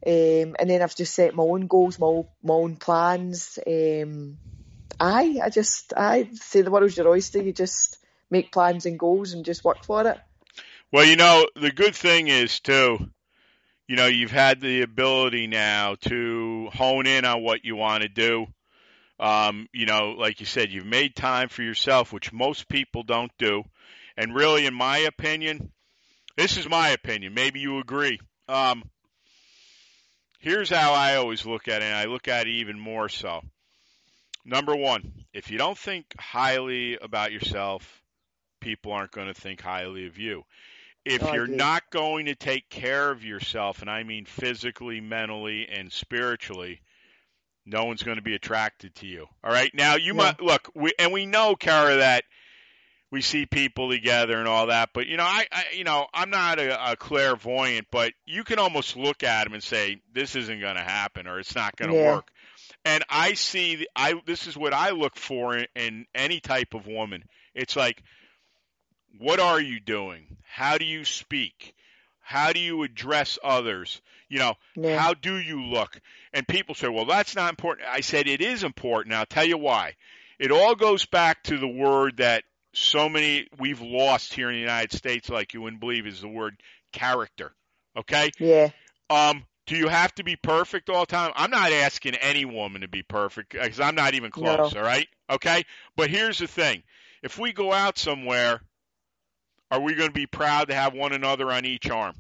Um, 0.06 0.56
and 0.58 0.68
then 0.68 0.82
I've 0.82 0.94
just 0.94 1.14
set 1.14 1.34
my 1.34 1.42
own 1.42 1.66
goals, 1.66 1.98
my 1.98 2.06
own, 2.06 2.26
my 2.42 2.54
own 2.54 2.76
plans. 2.76 3.58
Um, 3.66 4.36
I, 5.00 5.40
I 5.42 5.50
just, 5.50 5.94
I 5.96 6.28
say 6.34 6.62
the 6.62 6.70
world's 6.70 6.96
your 6.96 7.08
oyster. 7.08 7.42
You 7.42 7.52
just 7.52 7.98
make 8.30 8.52
plans 8.52 8.86
and 8.86 8.98
goals 8.98 9.32
and 9.32 9.44
just 9.44 9.64
work 9.64 9.84
for 9.84 10.06
it. 10.06 10.18
Well, 10.92 11.04
you 11.04 11.16
know, 11.16 11.46
the 11.56 11.72
good 11.72 11.94
thing 11.94 12.28
is 12.28 12.60
too, 12.60 13.10
you 13.88 13.96
know, 13.96 14.06
you've 14.06 14.30
had 14.30 14.60
the 14.60 14.82
ability 14.82 15.46
now 15.46 15.96
to 16.02 16.68
hone 16.72 17.06
in 17.06 17.24
on 17.24 17.42
what 17.42 17.64
you 17.64 17.74
want 17.74 18.02
to 18.02 18.08
do. 18.08 18.46
Um, 19.18 19.68
you 19.72 19.86
know, 19.86 20.14
like 20.18 20.40
you 20.40 20.46
said, 20.46 20.70
you've 20.70 20.86
made 20.86 21.16
time 21.16 21.48
for 21.48 21.62
yourself, 21.62 22.12
which 22.12 22.32
most 22.32 22.68
people 22.68 23.02
don't 23.02 23.32
do. 23.38 23.62
And 24.16 24.34
really, 24.34 24.66
in 24.66 24.74
my 24.74 24.98
opinion, 24.98 25.72
this 26.36 26.56
is 26.56 26.68
my 26.68 26.90
opinion. 26.90 27.34
Maybe 27.34 27.60
you 27.60 27.78
agree. 27.78 28.20
Um, 28.48 28.84
here's 30.38 30.70
how 30.70 30.92
I 30.92 31.16
always 31.16 31.46
look 31.46 31.68
at 31.68 31.82
it, 31.82 31.86
and 31.86 31.94
I 31.94 32.04
look 32.04 32.28
at 32.28 32.46
it 32.46 32.50
even 32.50 32.78
more 32.78 33.08
so. 33.08 33.42
Number 34.44 34.76
one, 34.76 35.12
if 35.32 35.50
you 35.50 35.58
don't 35.58 35.76
think 35.76 36.06
highly 36.18 36.96
about 36.96 37.32
yourself, 37.32 38.02
people 38.60 38.92
aren't 38.92 39.10
going 39.12 39.26
to 39.26 39.34
think 39.34 39.60
highly 39.60 40.06
of 40.06 40.18
you. 40.18 40.44
If 41.04 41.24
I 41.24 41.34
you're 41.34 41.46
not 41.46 41.90
going 41.90 42.26
to 42.26 42.34
take 42.34 42.68
care 42.68 43.10
of 43.10 43.24
yourself, 43.24 43.80
and 43.80 43.90
I 43.90 44.02
mean 44.02 44.24
physically, 44.24 45.00
mentally, 45.00 45.68
and 45.68 45.92
spiritually, 45.92 46.80
no 47.66 47.84
one's 47.84 48.02
going 48.02 48.16
to 48.16 48.22
be 48.22 48.34
attracted 48.34 48.94
to 48.96 49.06
you. 49.06 49.26
All 49.44 49.52
right. 49.52 49.70
Now 49.74 49.96
you 49.96 50.14
Yeah. 50.14 50.22
might 50.22 50.40
look, 50.40 50.70
we, 50.74 50.92
and 50.98 51.12
we 51.12 51.26
know, 51.26 51.56
Kara, 51.56 51.96
that 51.96 52.24
we 53.10 53.20
see 53.22 53.46
people 53.46 53.90
together 53.90 54.38
and 54.38 54.48
all 54.48 54.66
that. 54.68 54.90
But 54.92 55.06
you 55.06 55.16
know, 55.16 55.24
I, 55.24 55.46
I 55.52 55.64
you 55.74 55.84
know, 55.84 56.06
I'm 56.14 56.30
not 56.30 56.58
a, 56.58 56.92
a 56.92 56.96
clairvoyant, 56.96 57.88
but 57.90 58.12
you 58.24 58.44
can 58.44 58.58
almost 58.58 58.96
look 58.96 59.22
at 59.22 59.44
them 59.44 59.54
and 59.54 59.62
say, 59.62 60.00
"This 60.12 60.34
isn't 60.36 60.60
going 60.60 60.76
to 60.76 60.82
happen," 60.82 61.26
or 61.26 61.38
"It's 61.38 61.54
not 61.54 61.76
going 61.76 61.96
to 61.96 62.02
Yeah. 62.02 62.14
work." 62.14 62.28
And 62.84 63.04
I 63.08 63.34
see, 63.34 63.86
I 63.94 64.20
this 64.26 64.46
is 64.46 64.56
what 64.56 64.72
I 64.72 64.90
look 64.90 65.16
for 65.16 65.56
in, 65.56 65.66
in 65.74 66.06
any 66.14 66.40
type 66.40 66.74
of 66.74 66.86
woman. 66.86 67.24
It's 67.54 67.76
like, 67.76 68.02
what 69.18 69.40
are 69.40 69.60
you 69.60 69.80
doing? 69.80 70.36
How 70.44 70.78
do 70.78 70.84
you 70.84 71.04
speak? 71.04 71.74
How 72.26 72.52
do 72.52 72.58
you 72.58 72.82
address 72.82 73.38
others? 73.44 74.02
You 74.28 74.40
know, 74.40 74.54
Yeah. 74.74 74.98
how 74.98 75.14
do 75.14 75.36
you 75.36 75.62
look? 75.62 76.00
And 76.32 76.46
people 76.46 76.74
say, 76.74 76.88
well, 76.88 77.04
that's 77.04 77.36
not 77.36 77.50
important. 77.50 77.86
I 77.88 78.00
said, 78.00 78.26
it 78.26 78.40
is 78.40 78.64
important. 78.64 79.14
I'll 79.14 79.26
tell 79.26 79.44
you 79.44 79.58
why. 79.58 79.94
It 80.40 80.50
all 80.50 80.74
goes 80.74 81.06
back 81.06 81.44
to 81.44 81.56
the 81.56 81.68
word 81.68 82.16
that 82.16 82.42
so 82.72 83.08
many 83.08 83.46
we've 83.58 83.80
lost 83.80 84.34
here 84.34 84.48
in 84.48 84.56
the 84.56 84.60
United 84.60 84.92
States, 84.92 85.28
like 85.28 85.54
you 85.54 85.62
wouldn't 85.62 85.78
believe, 85.78 86.04
is 86.04 86.20
the 86.20 86.28
word 86.28 86.60
character. 86.92 87.52
Okay? 87.96 88.32
Yeah. 88.40 88.70
Um, 89.08 89.46
do 89.66 89.76
you 89.76 89.86
have 89.86 90.12
to 90.16 90.24
be 90.24 90.34
perfect 90.34 90.90
all 90.90 91.02
the 91.02 91.06
time? 91.06 91.32
I'm 91.36 91.50
not 91.50 91.70
asking 91.70 92.16
any 92.16 92.44
woman 92.44 92.80
to 92.80 92.88
be 92.88 93.04
perfect 93.04 93.52
because 93.52 93.78
I'm 93.78 93.94
not 93.94 94.14
even 94.14 94.32
close. 94.32 94.74
No. 94.74 94.80
All 94.80 94.84
right, 94.86 95.06
okay. 95.30 95.62
But 95.94 96.10
here's 96.10 96.38
the 96.38 96.48
thing: 96.48 96.82
if 97.22 97.38
we 97.38 97.52
go 97.52 97.72
out 97.72 97.98
somewhere, 97.98 98.60
are 99.70 99.80
we 99.80 99.94
going 99.94 100.08
to 100.08 100.14
be 100.14 100.26
proud 100.26 100.68
to 100.68 100.74
have 100.74 100.94
one 100.94 101.12
another 101.12 101.50
on 101.50 101.64
each 101.64 101.90
arm? 101.90 102.14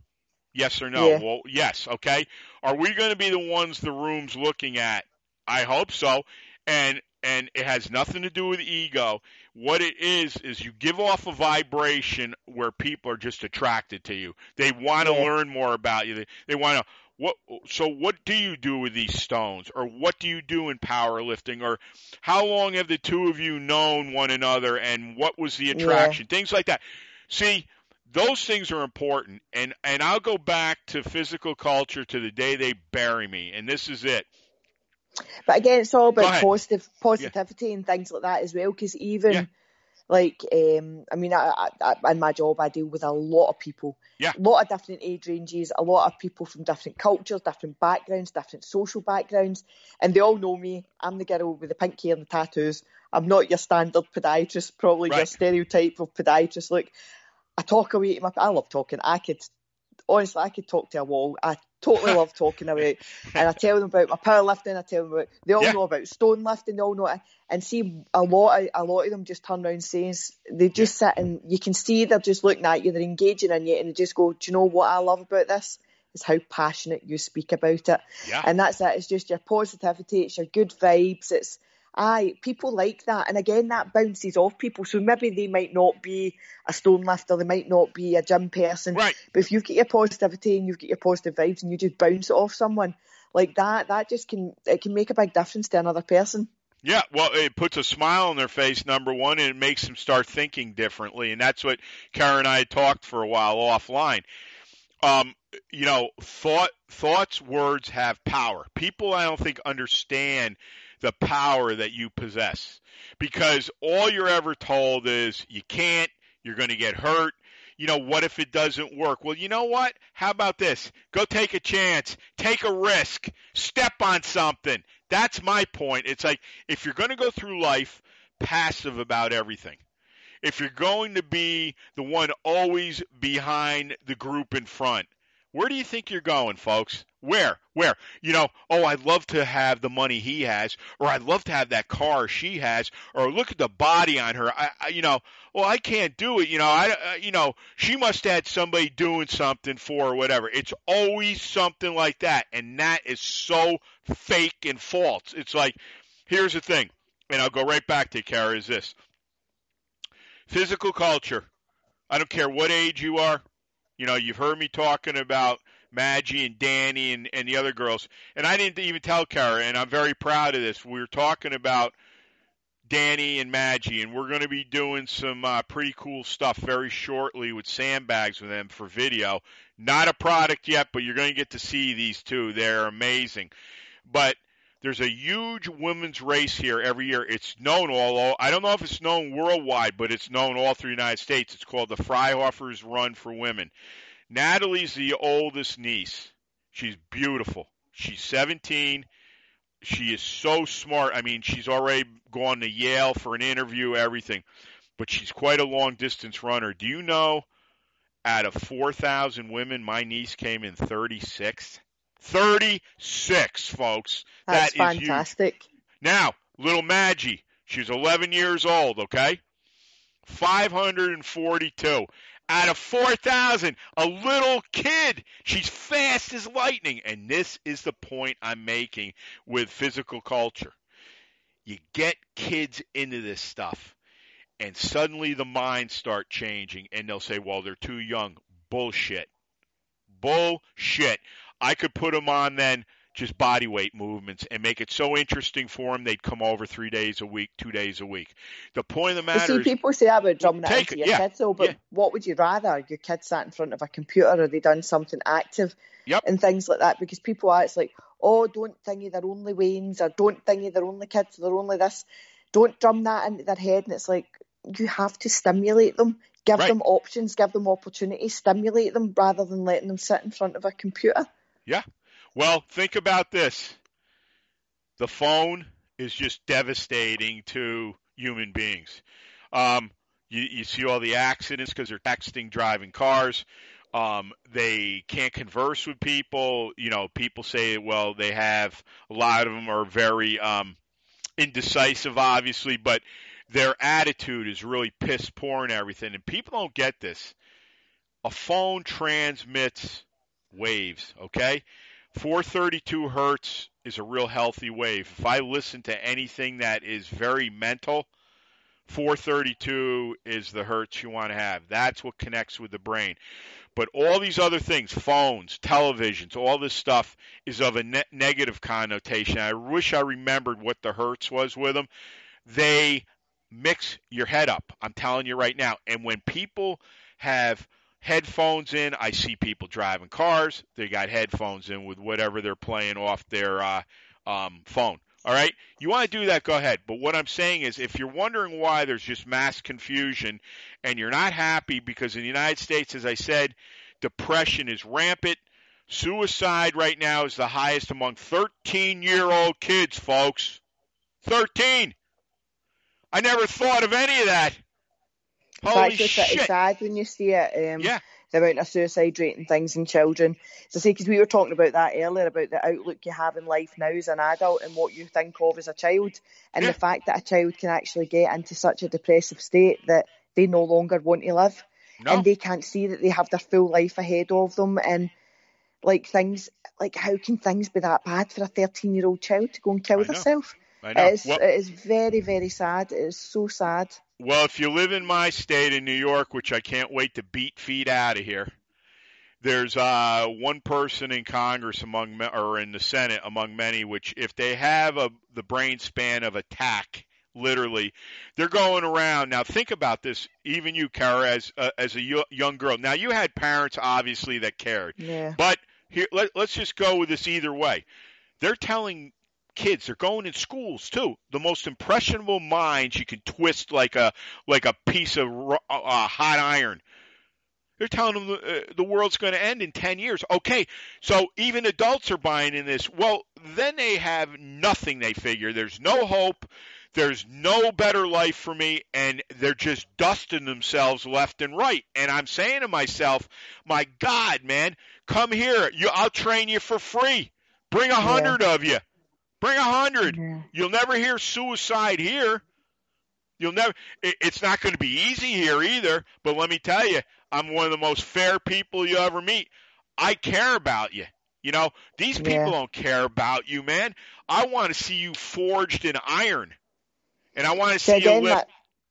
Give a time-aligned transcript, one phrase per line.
[0.52, 1.08] Yes or no?
[1.08, 1.18] Yeah.
[1.18, 1.86] Well, yes.
[1.86, 2.26] Okay.
[2.62, 5.04] Are we going to be the ones the room's looking at?
[5.46, 6.22] I hope so.
[6.66, 9.20] And and it has nothing to do with ego.
[9.54, 14.14] What it is is you give off a vibration where people are just attracted to
[14.14, 14.34] you.
[14.56, 15.22] They want to Yeah.
[15.24, 16.14] learn more about you.
[16.14, 16.84] They, they want to
[17.18, 20.78] what so what do you do with these stones or what do you do in
[20.78, 21.78] powerlifting or
[22.20, 26.26] how long have the two of you known one another and what was the attraction
[26.26, 26.80] things like that
[27.28, 27.66] see
[28.12, 32.56] those things are important and and I'll go back to physical culture to the day
[32.56, 34.26] they bury me and this is it
[35.46, 38.70] But again, it's all about positive positivity and things like that as well.
[38.70, 39.44] Because even Yeah.
[40.08, 43.58] Like, um, I mean, I, I, in my job, I deal with a lot of
[43.58, 43.98] people.
[44.18, 44.32] Yeah.
[44.36, 48.30] A lot of different age ranges, a lot of people from different cultures, different backgrounds,
[48.30, 49.64] different social backgrounds,
[50.00, 50.84] and they all know me.
[51.00, 52.84] I'm the girl with the pink hair and the tattoos.
[53.12, 55.18] I'm not your standard podiatrist, probably Right.
[55.18, 56.70] your stereotype of podiatrist.
[56.70, 56.86] Look,
[57.56, 58.30] I talk away to my.
[58.36, 58.98] I love talking.
[59.02, 59.40] I could,
[60.08, 61.38] honestly, I could talk to a wall.
[61.42, 62.82] I totally love talking about,
[63.34, 64.76] and I tell them about my powerlifting.
[64.76, 65.28] I tell them about.
[65.46, 65.72] They all Yeah.
[65.72, 66.76] know about stone lifting.
[66.76, 67.08] They all know.
[67.48, 70.14] And see, a lot, of, a lot of them just turn around saying
[70.50, 72.92] they just sit and you can see they're just looking at you.
[72.92, 75.48] They're engaging in you, and they just go, "Do you know what I love about
[75.48, 75.78] this?"
[76.14, 78.00] Is how passionate you speak about it.
[78.26, 78.42] Yeah.
[78.44, 78.96] And that's it.
[78.96, 80.22] It's just your positivity.
[80.22, 81.30] It's your good vibes.
[81.30, 81.58] It's
[81.96, 83.28] aye, people like that.
[83.28, 84.84] And again, that bounces off people.
[84.84, 88.50] So maybe they might not be a stone lifter, they might not be a gym
[88.50, 88.94] person.
[88.94, 89.14] Right.
[89.32, 91.98] But if you've got your positivity and you've got your positive vibes and you just
[91.98, 92.94] bounce it off someone
[93.32, 96.48] like that, that just can it can make a big difference to another person.
[96.82, 99.96] Yeah, well, it puts a smile on their face, number one, and it makes them
[99.96, 101.32] start thinking differently.
[101.32, 101.80] And that's what
[102.12, 104.22] Karen and I talked for a while offline.
[105.02, 105.34] Um,
[105.72, 108.66] you know, thought, thoughts, words have power.
[108.74, 110.56] People, I don't think, understand
[111.00, 112.80] the power that you possess
[113.18, 116.10] because all you're ever told is you can't,
[116.42, 117.34] you're going to get hurt.
[117.78, 119.22] You know, what if it doesn't work?
[119.22, 119.92] Well, you know what?
[120.14, 120.90] How about this?
[121.12, 124.82] Go take a chance, take a risk, step on something.
[125.10, 126.06] That's my point.
[126.06, 128.00] It's like if you're going to go through life
[128.40, 129.76] passive about everything,
[130.42, 135.06] if you're going to be the one always behind the group in front,
[135.56, 137.06] where do you think you're going, folks?
[137.20, 137.56] Where?
[137.72, 137.94] Where?
[138.20, 141.52] You know, oh, I'd love to have the money he has, or I'd love to
[141.52, 144.52] have that car she has, or look at the body on her.
[144.52, 145.20] I, I you know,
[145.54, 146.50] well, I can't do it.
[146.50, 150.14] You know, I, uh, you know, she must have had somebody doing something for her,
[150.14, 150.50] whatever.
[150.50, 155.32] It's always something like that, and that is so fake and false.
[155.34, 155.74] It's like,
[156.26, 156.90] here's the thing,
[157.30, 158.58] and I'll go right back to Kara.
[158.58, 158.94] Is this
[160.48, 161.46] physical culture?
[162.10, 163.42] I don't care what age you are.
[163.96, 168.08] You know, you've heard me talking about Maggie and Danny and, and the other girls.
[168.34, 170.84] And I didn't even tell Kara, and I'm very proud of this.
[170.84, 171.94] We were talking about
[172.88, 176.90] Danny and Maggie, and we're going to be doing some uh, pretty cool stuff very
[176.90, 179.40] shortly with sandbags with them for video.
[179.78, 182.52] Not a product yet, but you're going to get to see these two.
[182.52, 183.50] They're amazing.
[184.10, 184.36] But
[184.86, 187.24] there's a huge women's race here every year.
[187.24, 188.36] It's known all.
[188.38, 191.56] I don't know if it's known worldwide, but it's known all through the United States.
[191.56, 193.72] It's called the Freihofer's Run for Women.
[194.30, 196.30] Natalie's the oldest niece.
[196.70, 197.66] She's beautiful.
[197.90, 199.04] She's 17.
[199.82, 201.14] She is so smart.
[201.16, 204.44] I mean, she's already gone to Yale for an interview, everything.
[204.98, 206.72] But she's quite a long distance runner.
[206.72, 207.42] Do you know
[208.24, 211.80] out of 4,000 women, my niece came in 36th?
[212.20, 214.24] 36, folks.
[214.46, 215.08] That's That is huge.
[215.08, 215.66] fantastic.
[216.02, 219.40] Now, little Maggie, she's 11 years old, okay?
[220.26, 222.06] 542.
[222.48, 225.24] Out of 4,000, a little kid.
[225.44, 227.00] She's fast as lightning.
[227.04, 229.14] And this is the point I'm making
[229.46, 230.72] with physical culture.
[231.64, 233.96] You get kids into this stuff,
[234.60, 238.36] and suddenly the minds start changing, and they'll say, well, they're too young.
[238.70, 239.28] Bullshit.
[240.20, 241.18] Bullshit.
[241.60, 245.68] I could put them on then just body weight movements and make it so interesting
[245.68, 248.34] for them they'd come over three days a week, two days a week.
[248.74, 250.98] The point of the You matter see, is, people say that about drumming it into
[250.98, 251.74] your yeah, kids, though, but yeah.
[251.90, 252.84] what would you rather?
[252.88, 255.74] Your kid sat in front of a computer or they done something active
[256.06, 256.24] Yep.
[256.26, 257.00] and things like that?
[257.00, 260.84] Because people are, it's like, oh, don't thingy they're only wains or don't thingy they're
[260.84, 262.04] only kids, they're only this.
[262.52, 263.84] Don't drum that into their head.
[263.84, 264.26] And it's like,
[264.78, 266.68] you have to stimulate them, give Right.
[266.68, 270.64] them options, give them opportunities, stimulate them rather than letting them sit in front of
[270.64, 271.26] a computer.
[271.66, 271.82] Yeah.
[272.34, 273.74] Well, think about this.
[274.98, 275.66] The phone
[275.98, 279.02] is just devastating to human beings.
[279.52, 279.90] Um,
[280.30, 283.44] you, you see all the accidents because they're texting, driving cars.
[283.92, 286.72] Um, they can't converse with people.
[286.76, 290.76] You know, people say, well, they have a lot of them are very um,
[291.38, 293.02] indecisive, obviously, but
[293.48, 296.14] their attitude is really piss poor and everything.
[296.14, 297.34] And people don't get this.
[298.24, 300.02] A phone transmits
[300.56, 301.62] waves, okay?
[302.14, 305.12] 432 hertz is a real healthy wave.
[305.18, 308.06] If I listen to anything that is very mental,
[308.88, 311.62] 432 is the hertz you want to have.
[311.68, 313.16] That's what connects with the brain.
[313.74, 318.60] But all these other things, phones, televisions, all this stuff is of a ne- negative
[318.60, 319.38] connotation.
[319.38, 321.88] I wish I remembered what the hertz was with them.
[322.46, 323.04] They
[323.50, 324.72] mix your head up.
[324.80, 325.76] I'm telling you right now.
[325.86, 326.80] And when people
[327.18, 327.66] have
[328.06, 330.62] headphones in, I see people driving cars.
[330.76, 333.82] They got headphones in with whatever they're playing off their uh,
[334.26, 334.98] um, phone.
[335.24, 335.52] All right?
[335.80, 336.78] You want to do that, go ahead.
[336.86, 340.38] But what I'm saying is if you're wondering why there's just mass confusion
[340.84, 343.56] and you're not happy because in the United States, as I said,
[344.00, 345.38] depression is rampant.
[345.88, 350.60] Suicide right now is the highest among 13 year old kids, folks.
[351.24, 351.92] 13.
[353.12, 354.56] I never thought of any of that.
[355.64, 356.30] Holy it's shit.
[356.32, 357.74] It's sad when you see it.
[357.74, 357.98] Um, Yeah.
[358.32, 360.36] The amount of suicide rate and things in children.
[360.74, 363.46] I say, because we were talking about that earlier about the outlook you have in
[363.46, 366.18] life now as an adult and what you think of as a child,
[366.52, 366.72] and Yeah.
[366.72, 370.48] the fact that a child can actually get into such a depressive state that they
[370.48, 371.64] no longer want to live,
[372.00, 372.14] No.
[372.14, 375.08] and they can't see that they have their full life ahead of them, and
[375.84, 379.52] like things like how can things be that bad for a 13 year old child
[379.52, 380.52] to go and kill themselves?
[380.86, 381.06] I know.
[381.06, 382.92] It is, Well- it is very, very sad.
[382.92, 383.88] It is so sad.
[384.18, 387.22] Well, if you live in my state in New York, which I can't wait to
[387.22, 388.50] beat feet out of here,
[389.42, 394.34] there's uh, one person in Congress among or in the Senate among many, which if
[394.34, 397.92] they have a the brain span of a tack, literally,
[398.36, 399.28] they're going around.
[399.28, 400.26] Now think about this.
[400.44, 402.78] Even you, Kara, as uh, as a young girl.
[402.78, 405.34] Now you had parents obviously that cared, Yeah.
[405.36, 405.58] but
[405.90, 407.84] here let, let's just go with this either way.
[408.40, 409.12] They're telling
[409.56, 409.86] kids.
[409.86, 411.16] They're going in schools too.
[411.32, 414.12] The most impressionable minds you can twist like a
[414.46, 416.80] like a piece of ro- uh, hot iron.
[417.78, 420.22] They're telling them the, uh, the world's going to end in 10 years.
[420.30, 420.66] Okay
[421.00, 422.88] so even adults are buying in this.
[422.88, 423.22] Well
[423.56, 425.52] then they have nothing they figure.
[425.52, 426.46] There's no hope.
[426.94, 431.84] There's no better life for me and they're just dusting themselves left and right.
[431.94, 433.28] And i'm saying to myself
[433.66, 435.70] my god man come here.
[435.74, 437.32] You i'll train you for free.
[437.70, 438.78] Bring a hundred of you
[439.40, 440.16] Bring a hundred.
[440.16, 440.42] Yeah.
[440.52, 442.42] You'll never hear suicide here.
[443.38, 443.72] You'll never.
[444.02, 446.04] It, it's not going to be easy here either.
[446.22, 449.48] But let me tell you, I'm one of the most fair people you ever meet.
[449.98, 451.04] I care about you.
[451.42, 452.50] You know, these people Yeah.
[452.50, 453.94] don't care about you, man.
[454.28, 456.52] I want to see you forged in iron,
[457.36, 458.34] and I want to see you again, lift.
[458.36, 458.48] that,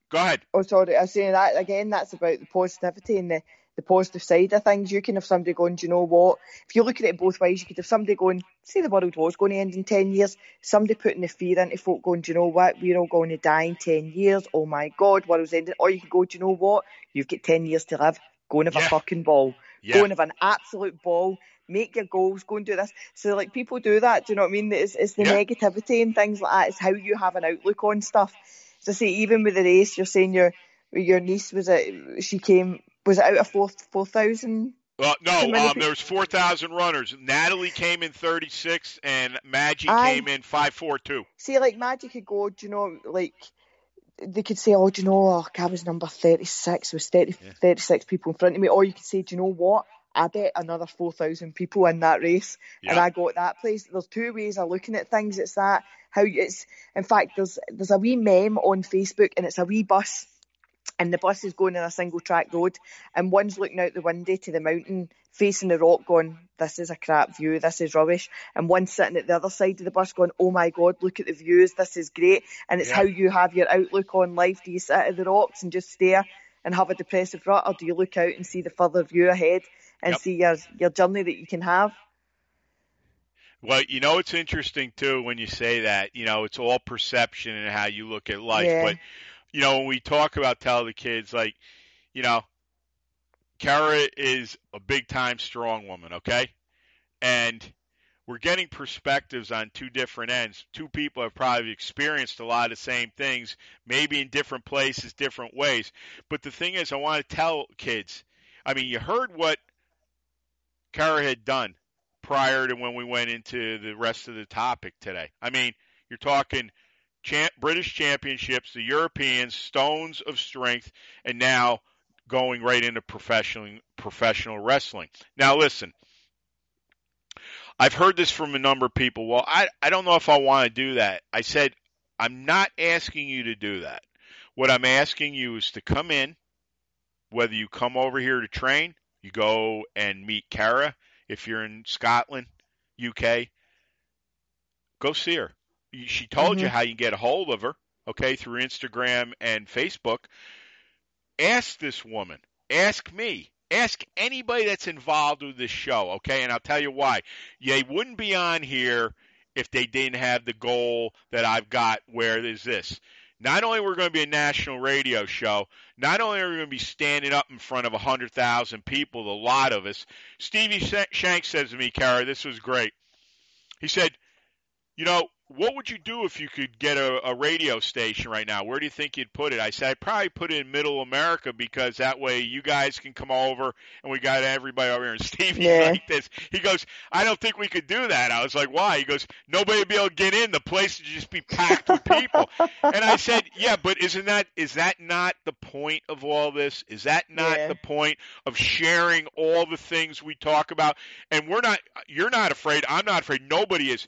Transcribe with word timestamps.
Go 0.10 0.18
ahead. 0.20 0.42
oh 0.54 0.62
sorry, 0.62 0.96
I 0.96 1.02
was 1.02 1.12
saying 1.12 1.34
that 1.34 1.58
again. 1.58 1.90
That's 1.90 2.14
about 2.14 2.40
the 2.40 2.46
positivity 2.46 3.18
and 3.18 3.30
the, 3.32 3.42
the 3.76 3.82
positive 3.82 4.24
side 4.24 4.54
of 4.54 4.64
things. 4.64 4.92
You 4.92 5.02
can 5.02 5.16
have 5.16 5.26
somebody 5.26 5.54
going, 5.54 5.76
do 5.76 5.86
you 5.86 5.90
know 5.90 6.04
what? 6.04 6.40
If 6.70 6.76
you 6.76 6.84
look 6.84 7.00
at 7.00 7.06
it 7.08 7.18
both 7.18 7.40
ways, 7.40 7.62
you 7.62 7.68
could 7.68 7.78
have 7.78 7.86
somebody 7.86 8.16
going, 8.16 8.44
say 8.64 8.82
the 8.82 8.90
world 8.90 9.16
was 9.16 9.36
going 9.36 9.52
to 9.52 9.58
end 9.58 9.76
in 9.76 9.84
ten 9.84 10.12
years. 10.12 10.38
Somebody 10.62 10.96
putting 10.96 11.22
the 11.22 11.28
fear 11.28 11.60
into 11.60 11.78
folk 11.78 12.02
going, 12.02 12.22
do 12.22 12.32
you 12.32 12.38
know 12.38 12.48
what? 12.48 12.80
We're 12.80 12.98
all 12.98 13.08
going 13.08 13.30
to 13.30 13.38
die 13.38 13.64
in 13.64 13.76
ten 13.76 14.12
years. 14.12 14.48
Oh 14.54 14.66
my 14.66 14.94
God, 14.98 15.26
world's 15.26 15.54
ending. 15.54 15.76
Or 15.80 15.90
you 15.90 16.00
could 16.00 16.10
go, 16.10 16.26
do 16.26 16.38
you 16.38 16.44
know 16.44 16.56
what? 16.56 16.86
You've 17.14 17.28
got 17.28 17.44
ten 17.44 17.66
years 17.66 17.86
to 17.86 17.98
live. 17.98 18.20
Go 18.50 18.62
and 18.62 18.68
have 18.68 18.76
Yeah. 18.76 18.86
a 18.86 18.90
fucking 18.90 19.24
ball. 19.24 19.56
Yeah. 19.82 19.98
Go 19.98 20.04
and 20.04 20.12
have 20.12 20.20
an 20.20 20.34
absolute 20.42 21.02
ball. 21.02 21.38
Make 21.68 21.96
your 21.96 22.06
goals. 22.06 22.44
Go 22.44 22.58
and 22.58 22.66
do 22.66 22.76
this. 22.76 22.94
So 23.16 23.36
like 23.36 23.52
people 23.54 23.80
do 23.80 24.00
that. 24.00 24.28
Do 24.28 24.34
you 24.34 24.38
know 24.38 24.44
what 24.44 24.50
I 24.50 24.52
mean? 24.52 24.72
It's, 24.72 24.96
it's 24.96 25.14
the 25.14 25.24
Yeah. 25.24 25.44
negativity 25.44 26.02
and 26.04 26.14
things 26.14 26.40
like 26.40 26.52
that. 26.52 26.70
It's 26.70 26.80
how 26.80 26.92
you 26.92 27.18
have 27.18 27.36
an 27.36 27.44
outlook 27.44 27.84
on 27.84 28.02
stuff. 28.02 28.34
So 28.80 28.92
say 28.92 29.08
even 29.08 29.44
with 29.44 29.56
the 29.56 29.64
race, 29.64 29.98
you're 29.98 30.06
saying 30.06 30.34
your 30.34 30.54
your 30.94 31.20
niece 31.20 31.52
was 31.52 31.68
it? 31.68 32.24
She 32.24 32.38
came. 32.40 32.80
Was 33.06 33.18
it 33.18 33.24
out 33.24 33.38
of 33.38 33.48
four 33.48 33.70
four 33.92 34.06
thousand? 34.06 34.74
Uh, 34.98 35.14
no, 35.22 35.42
um, 35.42 35.74
pe- 35.74 35.82
there's 35.82 36.00
4,000 36.00 36.72
runners. 36.72 37.14
Natalie 37.20 37.70
came 37.70 38.02
in 38.02 38.14
36, 38.14 38.98
and 39.04 39.38
Maggie 39.44 39.90
came 39.90 40.30
in 40.30 40.42
542. 40.42 41.26
See, 41.36 41.60
like 41.60 41.78
Magic 41.78 42.14
could 42.14 42.26
go. 42.26 42.50
Do 42.50 42.66
you 42.66 42.70
know? 42.72 42.98
Like 43.04 43.34
they 44.24 44.42
could 44.42 44.58
say, 44.58 44.74
oh, 44.74 44.90
do 44.90 45.02
you 45.02 45.08
know? 45.10 45.28
Oh, 45.28 45.46
I 45.58 45.66
was 45.66 45.86
number 45.86 46.08
thirty 46.08 46.46
six. 46.46 46.94
Was 46.94 47.10
30, 47.10 47.36
Yeah. 47.44 47.52
36 47.62 48.06
people 48.06 48.32
in 48.32 48.38
front 48.38 48.56
of 48.56 48.62
me. 48.62 48.70
Or 48.70 48.86
you 48.86 48.94
could 48.94 49.04
say, 49.04 49.22
do 49.22 49.36
you 49.36 49.42
know 49.42 49.52
what? 49.52 49.86
I 50.18 50.30
bet 50.30 50.54
another 50.56 50.86
four 50.86 51.12
thousand 51.12 51.56
people 51.56 51.86
in 51.88 52.00
that 52.00 52.22
race, 52.22 52.58
and 52.82 52.96
Yeah. 52.96 53.04
I 53.04 53.10
got 53.10 53.36
that 53.36 53.60
place. 53.60 53.84
There's 53.92 54.08
two 54.08 54.32
ways 54.32 54.58
of 54.58 54.70
looking 54.70 54.96
at 54.96 55.12
things. 55.12 55.40
It's 55.40 55.56
that 55.56 55.84
how 56.10 56.24
it's. 56.26 56.66
In 56.96 57.04
fact, 57.04 57.34
there's 57.36 57.60
there's 57.68 57.92
a 57.92 57.98
wee 57.98 58.16
meme 58.16 58.58
on 58.58 58.82
Facebook, 58.82 59.32
and 59.36 59.46
it's 59.46 59.58
a 59.58 59.66
wee 59.66 59.84
bus, 59.84 60.26
and 60.98 61.14
the 61.14 61.18
bus 61.18 61.44
is 61.44 61.54
going 61.54 61.76
on 61.76 61.84
a 61.84 61.92
single 61.92 62.20
track 62.20 62.54
road, 62.54 62.78
and 63.14 63.32
one's 63.32 63.58
looking 63.60 63.80
out 63.80 63.94
the 63.94 64.02
window 64.02 64.36
to 64.36 64.52
the 64.52 64.60
mountain, 64.60 65.10
facing 65.32 65.70
the 65.70 65.78
rock, 65.78 66.06
going, 66.06 66.38
"This 66.58 66.80
is 66.80 66.90
a 66.90 66.96
crap 66.96 67.36
view. 67.38 67.60
This 67.60 67.82
is 67.82 67.96
rubbish," 67.96 68.30
and 68.56 68.70
one's 68.70 68.94
sitting 68.94 69.18
at 69.18 69.28
the 69.28 69.36
other 69.36 69.50
side 69.50 69.80
of 69.80 69.86
the 69.86 69.92
bus, 69.92 70.14
going, 70.14 70.32
"Oh 70.40 70.52
my 70.52 70.70
God, 70.70 70.96
look 71.02 71.20
at 71.20 71.26
the 71.26 71.34
views. 71.34 71.74
This 71.74 71.98
is 71.98 72.10
great." 72.10 72.44
And 72.70 72.80
it's 72.80 72.90
Yeah. 72.90 72.96
how 72.98 73.04
you 73.04 73.30
have 73.30 73.54
your 73.54 73.70
outlook 73.70 74.16
on 74.16 74.36
life. 74.36 74.64
Do 74.64 74.72
you 74.72 74.80
sit 74.80 74.96
at 74.96 75.18
the 75.18 75.26
rocks 75.26 75.64
and 75.64 75.72
just 75.72 75.92
stare 75.92 76.26
and 76.64 76.74
have 76.74 76.90
a 76.90 76.96
depressive 76.96 77.46
rut, 77.46 77.68
or 77.68 77.74
do 77.74 77.86
you 77.86 77.94
look 77.94 78.18
out 78.18 78.34
and 78.34 78.46
see 78.46 78.62
the 78.62 78.70
further 78.70 79.04
view 79.04 79.30
ahead 79.30 79.64
and 80.02 80.14
Yep. 80.14 80.22
see 80.22 80.36
your 80.36 80.58
your 80.80 80.90
journey 80.90 81.24
that 81.24 81.38
you 81.38 81.46
can 81.46 81.62
have? 81.62 81.92
Well, 83.62 83.82
you 83.88 84.00
know, 84.00 84.20
it's 84.20 84.34
interesting 84.34 84.94
too 84.96 85.24
when 85.24 85.38
you 85.38 85.48
say 85.48 85.82
that. 85.82 86.16
You 86.16 86.26
know, 86.26 86.44
it's 86.44 86.60
all 86.60 86.78
perception 86.80 87.56
and 87.56 87.70
how 87.70 87.86
you 87.88 88.08
look 88.08 88.30
at 88.30 88.42
life. 88.42 88.68
Yeah. 88.68 88.82
But 88.82 88.98
you 89.56 89.62
know, 89.62 89.78
when 89.78 89.88
we 89.88 90.02
talk 90.02 90.36
about 90.36 90.60
tell 90.60 90.84
the 90.84 90.92
kids, 90.92 91.32
like, 91.32 91.56
you 92.14 92.22
know, 92.22 92.42
Kara 93.58 94.06
is 94.18 94.58
a 94.74 94.82
big 94.82 95.08
time 95.08 95.40
strong 95.40 95.88
woman, 95.88 96.12
okay? 96.12 96.50
And 97.22 97.66
we're 98.28 98.38
getting 98.38 98.68
perspectives 98.68 99.54
on 99.54 99.72
two 99.74 99.90
different 99.90 100.32
ends. 100.32 100.66
Two 100.74 100.90
people 100.90 101.24
have 101.24 101.34
probably 101.34 101.72
experienced 101.72 102.42
a 102.42 102.46
lot 102.46 102.70
of 102.70 102.78
the 102.78 102.84
same 102.84 103.14
things, 103.16 103.56
maybe 103.88 104.20
in 104.20 104.28
different 104.28 104.66
places, 104.66 105.14
different 105.14 105.56
ways. 105.56 105.94
But 106.30 106.42
the 106.42 106.52
thing 106.52 106.74
is, 106.74 106.92
I 106.92 106.98
want 106.98 107.26
to 107.26 107.36
tell 107.36 107.68
kids. 107.78 108.26
I 108.66 108.74
mean, 108.74 108.88
you 108.88 109.00
heard 109.00 109.34
what 109.38 109.58
Kara 110.92 111.24
had 111.24 111.46
done 111.46 111.76
prior 112.22 112.68
to 112.68 112.76
when 112.76 112.94
we 112.94 113.06
went 113.06 113.30
into 113.30 113.78
the 113.78 113.96
rest 113.96 114.28
of 114.28 114.36
the 114.36 114.48
topic 114.48 114.96
today. 115.00 115.32
I 115.42 115.50
mean, 115.50 115.72
you're 116.10 116.18
talking 116.18 116.72
champ, 117.26 117.52
British 117.60 117.94
championships, 117.94 118.72
the 118.74 118.82
Europeans, 118.82 119.56
stones 119.56 120.22
of 120.22 120.40
strength, 120.40 120.92
and 121.26 121.40
now 121.40 121.80
going 122.30 122.62
right 122.62 122.84
into 122.84 123.02
professional 123.02 123.80
professional 123.98 124.60
wrestling. 124.60 125.10
Now, 125.36 125.58
listen. 125.58 125.92
I've 127.78 127.94
heard 127.94 128.16
this 128.16 128.32
from 128.32 128.56
a 128.56 128.60
number 128.60 128.86
of 128.86 128.94
people. 128.94 129.28
Well, 129.28 129.44
I, 129.46 129.68
I 129.82 129.90
don't 129.90 130.06
know 130.06 130.16
if 130.16 130.30
I 130.30 130.38
want 130.38 130.64
to 130.64 130.70
do 130.70 130.94
that. 130.94 131.24
I 131.34 131.42
said, 131.42 131.74
I'm 132.18 132.46
not 132.46 132.72
asking 132.80 133.28
you 133.28 133.44
to 133.44 133.56
do 133.56 133.82
that. 133.82 134.04
What 134.54 134.72
I'm 134.72 134.86
asking 134.86 135.34
you 135.34 135.58
is 135.58 135.72
to 135.72 135.82
come 135.82 136.10
in, 136.10 136.38
whether 137.32 137.54
you 137.54 137.68
come 137.68 137.98
over 137.98 138.18
here 138.18 138.40
to 138.40 138.48
train, 138.48 138.96
you 139.22 139.32
go 139.32 139.84
and 139.94 140.26
meet 140.26 140.46
Kara. 140.50 140.96
If 141.28 141.48
you're 141.48 141.66
in 141.66 141.84
Scotland, 141.86 142.48
UK, 143.06 143.48
go 145.02 145.12
see 145.12 145.36
her. 145.36 145.52
She 146.06 146.28
told 146.28 146.60
you 146.60 146.68
Mhm. 146.68 146.72
how 146.72 146.82
you 146.82 146.90
can 146.90 146.98
get 146.98 147.14
a 147.14 147.18
hold 147.18 147.50
of 147.50 147.62
her, 147.62 147.76
okay, 148.08 148.36
through 148.36 148.62
Instagram 148.62 149.34
and 149.40 149.68
Facebook. 149.68 150.26
Ask 151.40 151.80
this 151.80 152.04
woman. 152.04 152.40
Ask 152.70 153.12
me. 153.14 153.52
Ask 153.72 154.04
anybody 154.16 154.66
that's 154.66 154.88
involved 154.88 155.42
with 155.42 155.58
this 155.58 155.72
show, 155.72 156.12
okay? 156.12 156.44
And 156.44 156.52
I'll 156.52 156.60
tell 156.60 156.80
you 156.80 156.92
why. 156.92 157.22
They 157.60 157.84
wouldn't 157.84 158.18
be 158.18 158.36
on 158.36 158.62
here 158.62 159.14
if 159.56 159.72
they 159.72 159.86
didn't 159.86 160.20
have 160.20 160.46
the 160.46 160.54
goal 160.54 161.14
that 161.32 161.46
I've 161.46 161.70
got 161.70 162.00
where 162.08 162.42
there's 162.42 162.64
this. 162.64 163.00
Not 163.40 163.64
only 163.64 163.82
we're 163.82 163.96
going 163.96 164.08
to 164.08 164.14
be 164.14 164.24
a 164.24 164.28
national 164.28 164.80
radio 164.80 165.26
show, 165.26 165.68
not 165.98 166.22
only 166.22 166.40
are 166.40 166.50
we 166.50 166.56
going 166.56 166.68
to 166.68 166.72
be 166.72 166.78
standing 166.78 167.34
up 167.34 167.48
in 167.50 167.60
front 167.60 167.86
of 167.86 167.92
100,000 167.94 168.86
people, 168.86 169.30
a 169.30 169.36
lot 169.44 169.74
of 169.74 169.86
us. 169.86 170.06
Stevie 170.40 170.80
Shank 171.12 171.44
says 171.44 171.72
to 171.72 171.78
me, 171.78 171.92
Kara, 171.92 172.24
this 172.24 172.46
was 172.46 172.60
great. 172.60 172.94
He 173.82 173.88
said, 173.88 174.12
you 174.96 175.04
know, 175.06 175.28
what 175.48 175.76
would 175.76 175.90
you 175.90 175.98
do 176.00 176.26
if 176.26 176.40
you 176.40 176.50
could 176.50 176.78
get 176.80 176.98
a, 176.98 177.30
a 177.30 177.36
radio 177.36 177.80
station 177.80 178.32
right 178.32 178.48
now? 178.48 178.64
Where 178.64 178.80
do 178.80 178.86
you 178.86 178.90
think 178.90 179.18
you'd 179.18 179.32
put 179.32 179.54
it? 179.54 179.60
I 179.60 179.70
said 179.70 179.92
I'd 179.92 180.00
probably 180.00 180.30
put 180.30 180.52
it 180.52 180.66
in 180.66 180.72
Middle 180.72 181.02
America 181.02 181.54
because 181.54 181.98
that 181.98 182.20
way 182.20 182.40
you 182.42 182.64
guys 182.64 183.00
can 183.00 183.14
come 183.14 183.30
over 183.30 183.74
and 184.04 184.12
we 184.12 184.20
got 184.20 184.42
everybody 184.44 184.90
over 184.92 185.04
here. 185.04 185.14
And 185.14 185.22
Stevie 185.26 185.64
Yeah. 185.66 185.90
like 185.92 186.08
this. 186.08 186.30
He 186.52 186.60
goes, 186.60 186.86
I 187.12 187.24
don't 187.24 187.40
think 187.40 187.58
we 187.60 187.68
could 187.68 187.86
do 187.86 188.08
that. 188.08 188.32
I 188.32 188.44
was 188.44 188.56
like, 188.56 188.72
why? 188.74 188.98
He 188.98 189.04
goes, 189.04 189.28
nobody 189.48 189.80
would 189.80 189.88
be 189.88 189.96
able 189.96 190.10
to 190.10 190.16
get 190.16 190.34
in. 190.34 190.52
The 190.52 190.60
place 190.60 191.00
would 191.00 191.06
just 191.08 191.30
be 191.30 191.42
packed 191.42 191.90
with 191.90 192.04
people. 192.04 192.50
and 192.84 193.04
I 193.06 193.16
said, 193.18 193.44
yeah, 193.56 193.76
but 193.82 194.02
isn't 194.02 194.26
that 194.26 194.48
is 194.56 194.74
that 194.74 195.00
not 195.00 195.36
the 195.46 195.54
point 195.54 196.02
of 196.10 196.24
all 196.24 196.52
this? 196.52 196.84
Is 196.88 197.04
that 197.04 197.26
not 197.30 197.58
Yeah. 197.58 197.68
the 197.68 197.76
point 197.76 198.18
of 198.48 198.58
sharing 198.58 199.28
all 199.38 199.66
the 199.68 199.78
things 199.78 200.24
we 200.24 200.34
talk 200.36 200.72
about? 200.72 200.98
And 201.30 201.48
we're 201.48 201.62
not. 201.62 201.80
You're 202.08 202.30
not 202.32 202.52
afraid. 202.52 202.84
I'm 202.90 203.06
not 203.06 203.22
afraid. 203.22 203.42
Nobody 203.50 203.92
is. 203.92 204.08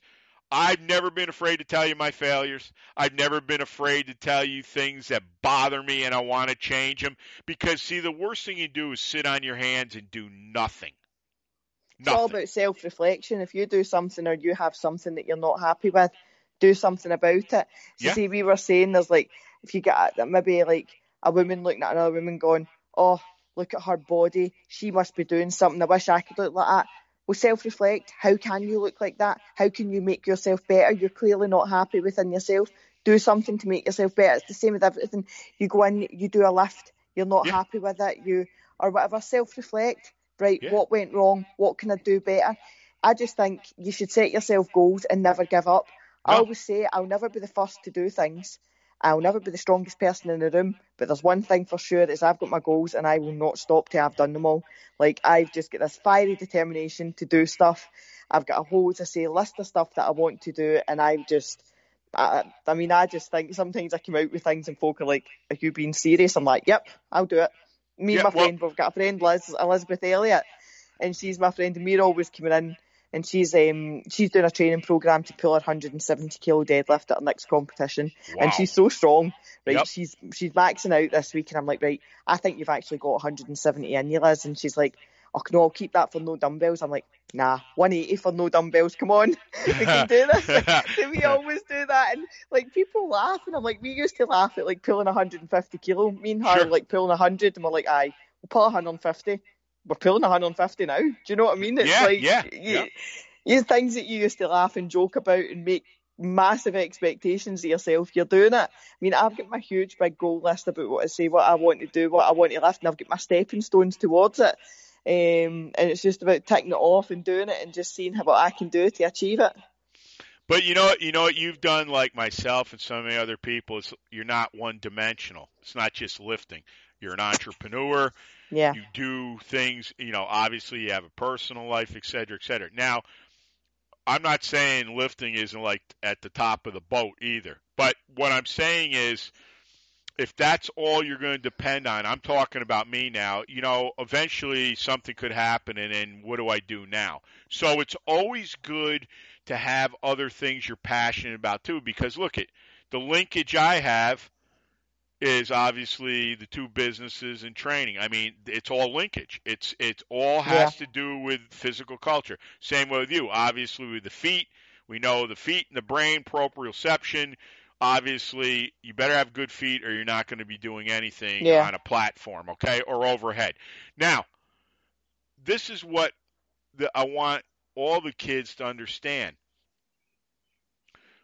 I've 0.49 0.79
never 0.81 1.11
been 1.11 1.29
afraid 1.29 1.57
to 1.57 1.65
tell 1.65 1.85
you 1.85 1.95
my 1.95 2.11
failures. 2.11 2.71
I've 2.95 3.13
never 3.13 3.41
been 3.41 3.61
afraid 3.61 4.07
to 4.07 4.13
tell 4.13 4.45
you 4.45 4.63
things 4.63 5.09
that 5.09 5.23
bother 5.41 5.83
me 5.83 6.05
and 6.05 6.15
I 6.15 6.21
want 6.21 6.49
to 6.49 6.55
change 6.55 7.01
them. 7.01 7.17
Because, 7.45 7.81
see, 7.81 7.99
the 7.99 8.11
worst 8.11 8.45
thing 8.45 8.57
you 8.57 8.69
do 8.69 8.93
is 8.93 9.01
sit 9.01 9.25
on 9.25 9.43
your 9.43 9.55
hands 9.57 9.95
and 9.95 10.09
do 10.09 10.29
nothing. 10.29 10.93
It's 11.99 12.07
all 12.07 12.25
about 12.25 12.47
self 12.47 12.83
reflection. 12.83 13.41
If 13.41 13.53
you 13.55 13.65
do 13.65 13.83
something 13.83 14.25
or 14.27 14.33
you 14.33 14.55
have 14.55 14.75
something 14.75 15.15
that 15.15 15.27
you're 15.27 15.35
not 15.35 15.59
happy 15.59 15.89
with, 15.89 16.11
do 16.59 16.73
something 16.73 17.11
about 17.11 17.35
it. 17.35 17.51
So 17.51 17.65
Yeah. 17.99 18.13
see, 18.13 18.27
we 18.27 18.43
were 18.43 18.57
saying 18.57 18.91
there's 18.91 19.09
like 19.09 19.31
if 19.63 19.73
you 19.73 19.81
get 19.81 20.17
maybe 20.27 20.63
like 20.63 20.89
a 21.23 21.31
woman 21.31 21.63
looking 21.63 21.83
at 21.83 21.91
another 21.91 22.13
woman 22.13 22.37
going, 22.37 22.67
Oh, 22.95 23.19
look 23.55 23.73
at 23.73 23.83
her 23.83 23.97
body, 23.97 24.53
she 24.67 24.91
must 24.91 25.15
be 25.15 25.23
doing 25.23 25.49
something. 25.49 25.81
I 25.81 25.85
wish 25.85 26.07
I 26.07 26.21
could 26.21 26.37
look 26.37 26.53
like 26.53 26.67
that. 26.67 26.87
Well, 27.27 27.35
self 27.35 27.65
reflect. 27.65 28.13
How 28.17 28.37
can 28.37 28.63
you 28.63 28.79
look 28.79 29.01
like 29.01 29.17
that? 29.17 29.41
How 29.55 29.69
can 29.69 29.91
you 29.91 30.01
make 30.01 30.25
yourself 30.27 30.65
better? 30.65 30.91
You're 30.93 31.09
clearly 31.09 31.49
not 31.49 31.69
happy 31.69 31.99
within 31.99 32.31
yourself. 32.31 32.69
Do 33.03 33.19
something 33.19 33.57
to 33.59 33.67
make 33.67 33.85
yourself 33.85 34.15
better. 34.15 34.37
It's 34.37 34.47
the 34.47 34.53
same 34.53 34.73
with 34.73 34.83
everything. 34.83 35.27
You 35.59 35.67
go 35.67 35.83
in, 35.83 36.07
you 36.11 36.29
do 36.29 36.47
a 36.47 36.51
lift, 36.51 36.93
you're 37.15 37.25
not 37.25 37.45
Yeah. 37.45 37.53
happy 37.53 37.79
with 37.79 37.99
it, 37.99 38.19
you 38.25 38.47
or 38.79 38.91
whatever. 38.91 39.19
Self 39.21 39.57
reflect. 39.57 40.13
Right, 40.39 40.61
Yeah. 40.61 40.71
what 40.71 40.91
went 40.91 41.13
wrong? 41.13 41.45
What 41.57 41.77
can 41.77 41.91
I 41.91 41.95
do 41.95 42.19
better? 42.21 42.55
I 43.03 43.13
just 43.13 43.35
think 43.35 43.61
you 43.77 43.91
should 43.91 44.11
set 44.11 44.31
yourself 44.31 44.71
goals 44.71 45.05
and 45.05 45.21
never 45.23 45.45
give 45.45 45.67
up. 45.67 45.87
I 46.23 46.35
always 46.35 46.59
say 46.59 46.87
I'll 46.91 47.07
never 47.07 47.29
be 47.29 47.39
the 47.39 47.47
first 47.47 47.83
to 47.83 47.91
do 47.91 48.09
things. 48.09 48.59
I'll 49.01 49.21
never 49.21 49.39
be 49.39 49.51
the 49.51 49.57
strongest 49.57 49.99
person 49.99 50.31
in 50.31 50.39
the 50.39 50.49
room, 50.49 50.75
but 50.97 51.07
there's 51.07 51.23
one 51.23 51.43
thing 51.43 51.65
for 51.65 51.77
sure 51.77 52.01
is 52.01 52.23
I've 52.23 52.39
got 52.39 52.49
my 52.49 52.59
goals 52.59 52.95
and 52.95 53.05
I 53.05 53.19
will 53.19 53.31
not 53.33 53.59
stop 53.59 53.89
till 53.89 54.03
I've 54.03 54.15
done 54.15 54.33
them 54.33 54.45
all. 54.45 54.63
Like 54.99 55.19
I've 55.23 55.51
just 55.53 55.71
got 55.71 55.81
this 55.81 55.97
fiery 55.97 56.35
determination 56.35 57.13
to 57.13 57.25
do 57.25 57.45
stuff. 57.45 57.87
I've 58.29 58.45
got 58.47 58.59
a 58.59 58.63
whole, 58.63 58.89
as 58.89 58.99
I 58.99 59.03
say, 59.03 59.27
list 59.27 59.59
of 59.59 59.67
stuff 59.67 59.93
that 59.95 60.07
I 60.07 60.11
want 60.11 60.41
to 60.41 60.51
do, 60.51 60.81
and 60.87 60.99
I've 60.99 61.27
just, 61.27 61.61
I, 62.13 62.43
I 62.65 62.73
mean, 62.73 62.91
I 62.91 63.05
just 63.05 63.29
think 63.31 63.53
sometimes 63.53 63.93
I 63.93 63.99
come 63.99 64.15
out 64.15 64.31
with 64.31 64.43
things 64.43 64.67
and 64.67 64.77
folk 64.77 64.99
are 64.99 65.05
like, 65.05 65.25
"Are 65.51 65.57
you 65.59 65.71
being 65.71 65.93
serious?" 65.93 66.35
I'm 66.35 66.43
like, 66.43 66.63
"Yep, 66.65 66.87
I'll 67.11 67.25
do 67.27 67.39
it." 67.41 67.51
Me 67.99 68.15
Yeah, 68.15 68.19
and 68.21 68.23
my 68.25 68.29
well- 68.35 68.45
friend, 68.45 68.59
we've 68.59 68.75
got 68.75 68.89
a 68.89 68.91
friend, 68.91 69.21
Liz, 69.21 69.55
Elizabeth 69.59 70.03
Elliott, 70.03 70.43
and 70.99 71.15
she's 71.15 71.39
my 71.39 71.51
friend, 71.51 71.75
and 71.77 71.85
we're 71.85 72.01
always 72.01 72.29
coming 72.29 72.51
in 72.51 72.75
and 73.13 73.25
she's 73.25 73.53
um 73.55 74.03
she's 74.09 74.29
doing 74.31 74.45
a 74.45 74.51
training 74.51 74.81
program 74.81 75.23
to 75.23 75.33
pull 75.33 75.51
her 75.53 75.59
170 75.59 76.37
kilo 76.39 76.63
deadlift 76.63 77.11
at 77.11 77.17
her 77.19 77.23
next 77.23 77.47
competition, 77.47 78.11
Wow. 78.35 78.43
and 78.45 78.53
she's 78.53 78.71
so 78.71 78.89
strong. 78.89 79.33
Right, 79.65 79.77
Yep. 79.77 79.87
she's 79.87 80.15
she's 80.33 80.51
maxing 80.53 80.93
out 80.93 81.11
this 81.11 81.33
week, 81.33 81.51
and 81.51 81.57
I'm 81.57 81.65
like, 81.65 81.81
right, 81.81 82.01
I 82.25 82.37
think 82.37 82.59
you've 82.59 82.69
actually 82.69 82.97
got 82.99 83.11
170 83.23 83.93
in 83.93 84.09
you, 84.09 84.19
Liz, 84.19 84.45
and 84.45 84.57
she's 84.57 84.75
like, 84.77 84.95
oh 85.35 85.41
no, 85.51 85.61
I'll 85.61 85.69
keep 85.69 85.93
that 85.93 86.11
for 86.11 86.19
no 86.19 86.35
dumbbells. 86.35 86.81
I'm 86.81 86.89
like, 86.91 87.05
nah, 87.33 87.59
180 87.75 88.15
for 88.17 88.31
no 88.31 88.49
dumbbells. 88.49 88.95
Come 88.95 89.11
on, 89.11 89.29
we 89.67 89.73
can 89.73 90.07
do 90.07 90.25
this. 90.27 90.47
We 91.09 91.23
always 91.23 91.61
do 91.63 91.85
that, 91.85 92.15
and 92.17 92.27
like 92.51 92.73
people 92.73 93.09
laugh, 93.09 93.41
and 93.47 93.55
I'm 93.55 93.63
like, 93.63 93.81
we 93.81 93.91
used 93.91 94.17
to 94.17 94.25
laugh 94.25 94.57
at 94.57 94.65
like 94.65 94.81
pulling 94.83 95.05
150 95.05 95.77
kilo. 95.79 96.11
Me 96.11 96.31
and 96.31 96.45
her 96.45 96.57
Sure. 96.59 96.65
like 96.65 96.87
pulling 96.89 97.09
100, 97.09 97.55
and 97.55 97.63
we're 97.63 97.71
like, 97.71 97.87
aye, 97.87 98.13
we'll 98.41 98.47
pull 98.49 98.63
150. 98.63 99.41
We're 99.87 99.95
pulling 99.95 100.21
150 100.21 100.85
now. 100.85 100.97
Do 100.99 101.15
you 101.27 101.35
know 101.35 101.45
what 101.45 101.57
I 101.57 101.61
mean? 101.61 101.77
It's 101.77 101.89
Yeah, 101.89 102.05
like 102.05 102.21
yeah, 102.21 102.43
you, 102.51 102.59
yeah. 102.61 102.85
you 103.45 103.61
things 103.61 103.95
that 103.95 104.05
you 104.05 104.19
used 104.19 104.39
to 104.39 104.47
laugh 104.47 104.75
and 104.75 104.91
joke 104.91 105.15
about 105.15 105.39
and 105.39 105.63
make 105.63 105.85
massive 106.19 106.75
expectations 106.75 107.63
of 107.63 107.69
yourself. 107.69 108.15
You're 108.15 108.25
doing 108.25 108.53
it. 108.53 108.55
I 108.55 108.69
mean, 109.01 109.13
I've 109.13 109.37
got 109.37 109.49
my 109.49 109.59
huge 109.59 109.97
big 109.97 110.17
goal 110.17 110.41
list 110.43 110.67
about 110.67 110.89
what 110.89 111.03
I 111.03 111.07
say, 111.07 111.29
what 111.29 111.47
I 111.47 111.55
want 111.55 111.79
to 111.81 111.87
do, 111.87 112.09
what 112.09 112.27
I 112.27 112.31
want 112.31 112.51
to 112.51 112.59
lift, 112.59 112.81
and 112.81 112.89
I've 112.89 112.97
got 112.97 113.09
my 113.09 113.17
stepping 113.17 113.61
stones 113.61 113.97
towards 113.97 114.39
it. 114.39 114.55
Um, 115.05 115.71
and 115.75 115.89
it's 115.89 116.01
just 116.01 116.21
about 116.21 116.45
ticking 116.45 116.71
it 116.71 116.75
off 116.75 117.11
and 117.11 117.23
doing 117.23 117.47
it 117.47 117.57
and 117.61 117.73
just 117.73 117.95
seeing 117.95 118.13
how, 118.13 118.23
what 118.23 118.37
I 118.43 118.49
can 118.49 118.67
do 118.67 118.89
to 118.89 119.03
achieve 119.03 119.39
it. 119.39 119.53
But 120.49 120.63
you 120.63 120.75
know 120.75 120.85
what? 120.85 121.01
You 121.01 121.11
know 121.11 121.23
what 121.23 121.35
you've 121.35 121.61
done, 121.61 121.87
like 121.87 122.15
myself 122.15 122.71
and 122.71 122.81
so 122.81 123.01
many 123.01 123.15
other 123.15 123.37
people. 123.37 123.77
Is 123.77 123.93
you're 124.11 124.25
not 124.25 124.55
one 124.55 124.79
dimensional. 124.81 125.49
It's 125.61 125.75
not 125.75 125.93
just 125.93 126.19
lifting. 126.19 126.63
You're 126.99 127.13
an 127.13 127.19
entrepreneur. 127.19 128.11
Yeah. 128.51 128.73
You 128.73 128.83
do 128.93 129.37
things. 129.43 129.93
You 129.97 130.11
know, 130.11 130.25
obviously 130.27 130.79
you 130.79 130.91
have 130.91 131.05
a 131.05 131.09
personal 131.11 131.67
life, 131.67 131.95
et 131.95 132.05
cetera, 132.05 132.37
et 132.41 132.45
cetera. 132.45 132.69
Now, 132.73 133.01
I'm 134.05 134.21
not 134.21 134.43
saying 134.43 134.95
lifting 134.97 135.33
isn't 135.33 135.61
like 135.61 135.81
at 136.01 136.21
the 136.21 136.29
top 136.29 136.65
of 136.65 136.73
the 136.73 136.81
boat 136.81 137.13
either. 137.21 137.57
But 137.75 137.95
what 138.15 138.31
I'm 138.31 138.45
saying 138.45 138.93
is, 138.93 139.31
if 140.17 140.35
that's 140.35 140.71
all 140.75 141.03
you're 141.03 141.19
going 141.19 141.35
to 141.35 141.37
depend 141.37 141.85
on, 141.85 142.07
I'm 142.07 142.21
talking 142.21 142.63
about 142.63 142.89
me 142.89 143.11
now. 143.11 143.43
You 143.47 143.61
know, 143.61 143.91
eventually 143.99 144.73
something 144.73 145.13
could 145.13 145.31
happen, 145.31 145.77
and 145.77 145.93
then 145.93 146.21
what 146.23 146.37
do 146.37 146.49
I 146.49 146.59
do 146.59 146.87
now? 146.87 147.21
So 147.51 147.81
it's 147.81 147.95
always 148.07 148.55
good 148.63 149.07
to 149.45 149.55
have 149.55 149.95
other 150.01 150.29
things 150.29 150.67
you're 150.67 150.75
passionate 150.75 151.35
about 151.35 151.63
too. 151.63 151.81
Because 151.81 152.17
look 152.17 152.39
at 152.39 152.47
the 152.89 152.99
linkage 152.99 153.55
I 153.55 153.75
have 153.79 154.31
is 155.19 155.49
obviously 155.51 156.35
the 156.35 156.45
two 156.45 156.67
businesses 156.67 157.43
and 157.43 157.55
training. 157.55 157.97
I 157.99 158.07
mean, 158.07 158.35
it's 158.45 158.69
all 158.69 158.93
linkage. 158.93 159.41
It's 159.45 159.75
it's 159.79 160.03
all 160.09 160.41
has 160.41 160.75
to 160.75 160.87
do 160.87 161.19
with 161.19 161.41
physical 161.49 161.97
culture. 161.97 162.37
Same 162.59 162.89
way 162.89 162.99
with 162.99 163.11
you. 163.11 163.29
Obviously 163.29 163.87
with 163.87 164.03
the 164.03 164.09
feet, 164.11 164.47
we 164.87 164.99
know 164.99 165.25
the 165.27 165.35
feet 165.35 165.65
and 165.69 165.77
the 165.77 165.81
brain, 165.81 166.23
proprioception. 166.23 167.35
Obviously, 167.81 168.73
you 168.81 168.93
better 168.93 169.13
have 169.13 169.33
good 169.33 169.51
feet 169.51 169.83
or 169.83 169.93
you're 169.93 170.05
not 170.05 170.27
going 170.27 170.39
to 170.39 170.45
be 170.45 170.57
doing 170.57 170.89
anything 170.89 171.45
Yeah. 171.45 171.65
on 171.67 171.75
a 171.75 171.79
platform, 171.79 172.49
okay, 172.49 172.81
or 172.81 173.05
overhead. 173.05 173.55
Now, 173.97 174.25
this 175.43 175.69
is 175.69 175.83
what 175.83 176.11
the, 176.75 176.91
I 176.95 177.05
want 177.05 177.43
all 177.75 178.01
the 178.01 178.13
kids 178.13 178.55
to 178.55 178.65
understand. 178.65 179.35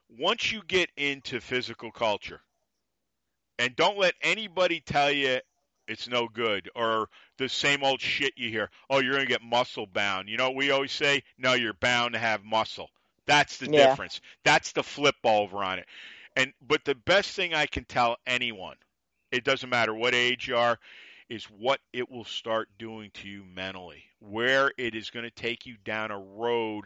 Once 0.09 0.51
you 0.51 0.61
get 0.67 0.91
into 0.95 1.39
physical 1.39 1.91
culture, 1.91 2.41
and 3.59 3.75
don't 3.75 3.97
let 3.97 4.15
anybody 4.21 4.81
tell 4.81 5.11
you 5.11 5.39
it's 5.87 6.07
no 6.07 6.27
good 6.27 6.69
or 6.75 7.09
the 7.37 7.49
same 7.49 7.83
old 7.83 8.01
shit 8.01 8.33
you 8.37 8.49
hear. 8.49 8.69
Oh, 8.89 8.99
you're 8.99 9.13
going 9.13 9.25
to 9.25 9.31
get 9.31 9.41
muscle 9.41 9.85
bound. 9.85 10.29
You 10.29 10.37
know 10.37 10.47
what 10.47 10.55
we 10.55 10.71
always 10.71 10.91
say? 10.91 11.23
No, 11.37 11.53
you're 11.53 11.73
bound 11.73 12.13
to 12.13 12.19
have 12.19 12.43
muscle. 12.43 12.89
That's 13.25 13.57
the 13.57 13.67
Yeah. 13.67 13.87
difference. 13.87 14.21
That's 14.43 14.71
the 14.71 14.83
flip 14.83 15.15
over 15.23 15.63
on 15.63 15.79
it. 15.79 15.85
And 16.35 16.53
but 16.67 16.83
the 16.85 16.95
best 16.95 17.31
thing 17.31 17.53
I 17.53 17.65
can 17.65 17.85
tell 17.85 18.17
anyone, 18.25 18.75
it 19.31 19.43
doesn't 19.43 19.69
matter 19.69 19.93
what 19.93 20.15
age 20.15 20.47
you 20.47 20.57
are, 20.57 20.79
is 21.33 21.45
what 21.45 21.79
it 21.91 22.11
will 22.11 22.25
start 22.25 22.69
doing 22.77 23.09
to 23.15 23.27
you 23.27 23.43
mentally. 23.43 24.03
Where 24.19 24.71
it 24.77 24.93
is 24.93 25.09
going 25.09 25.25
to 25.25 25.31
take 25.31 25.65
you 25.65 25.77
down 25.83 26.11
a 26.11 26.19
road 26.19 26.85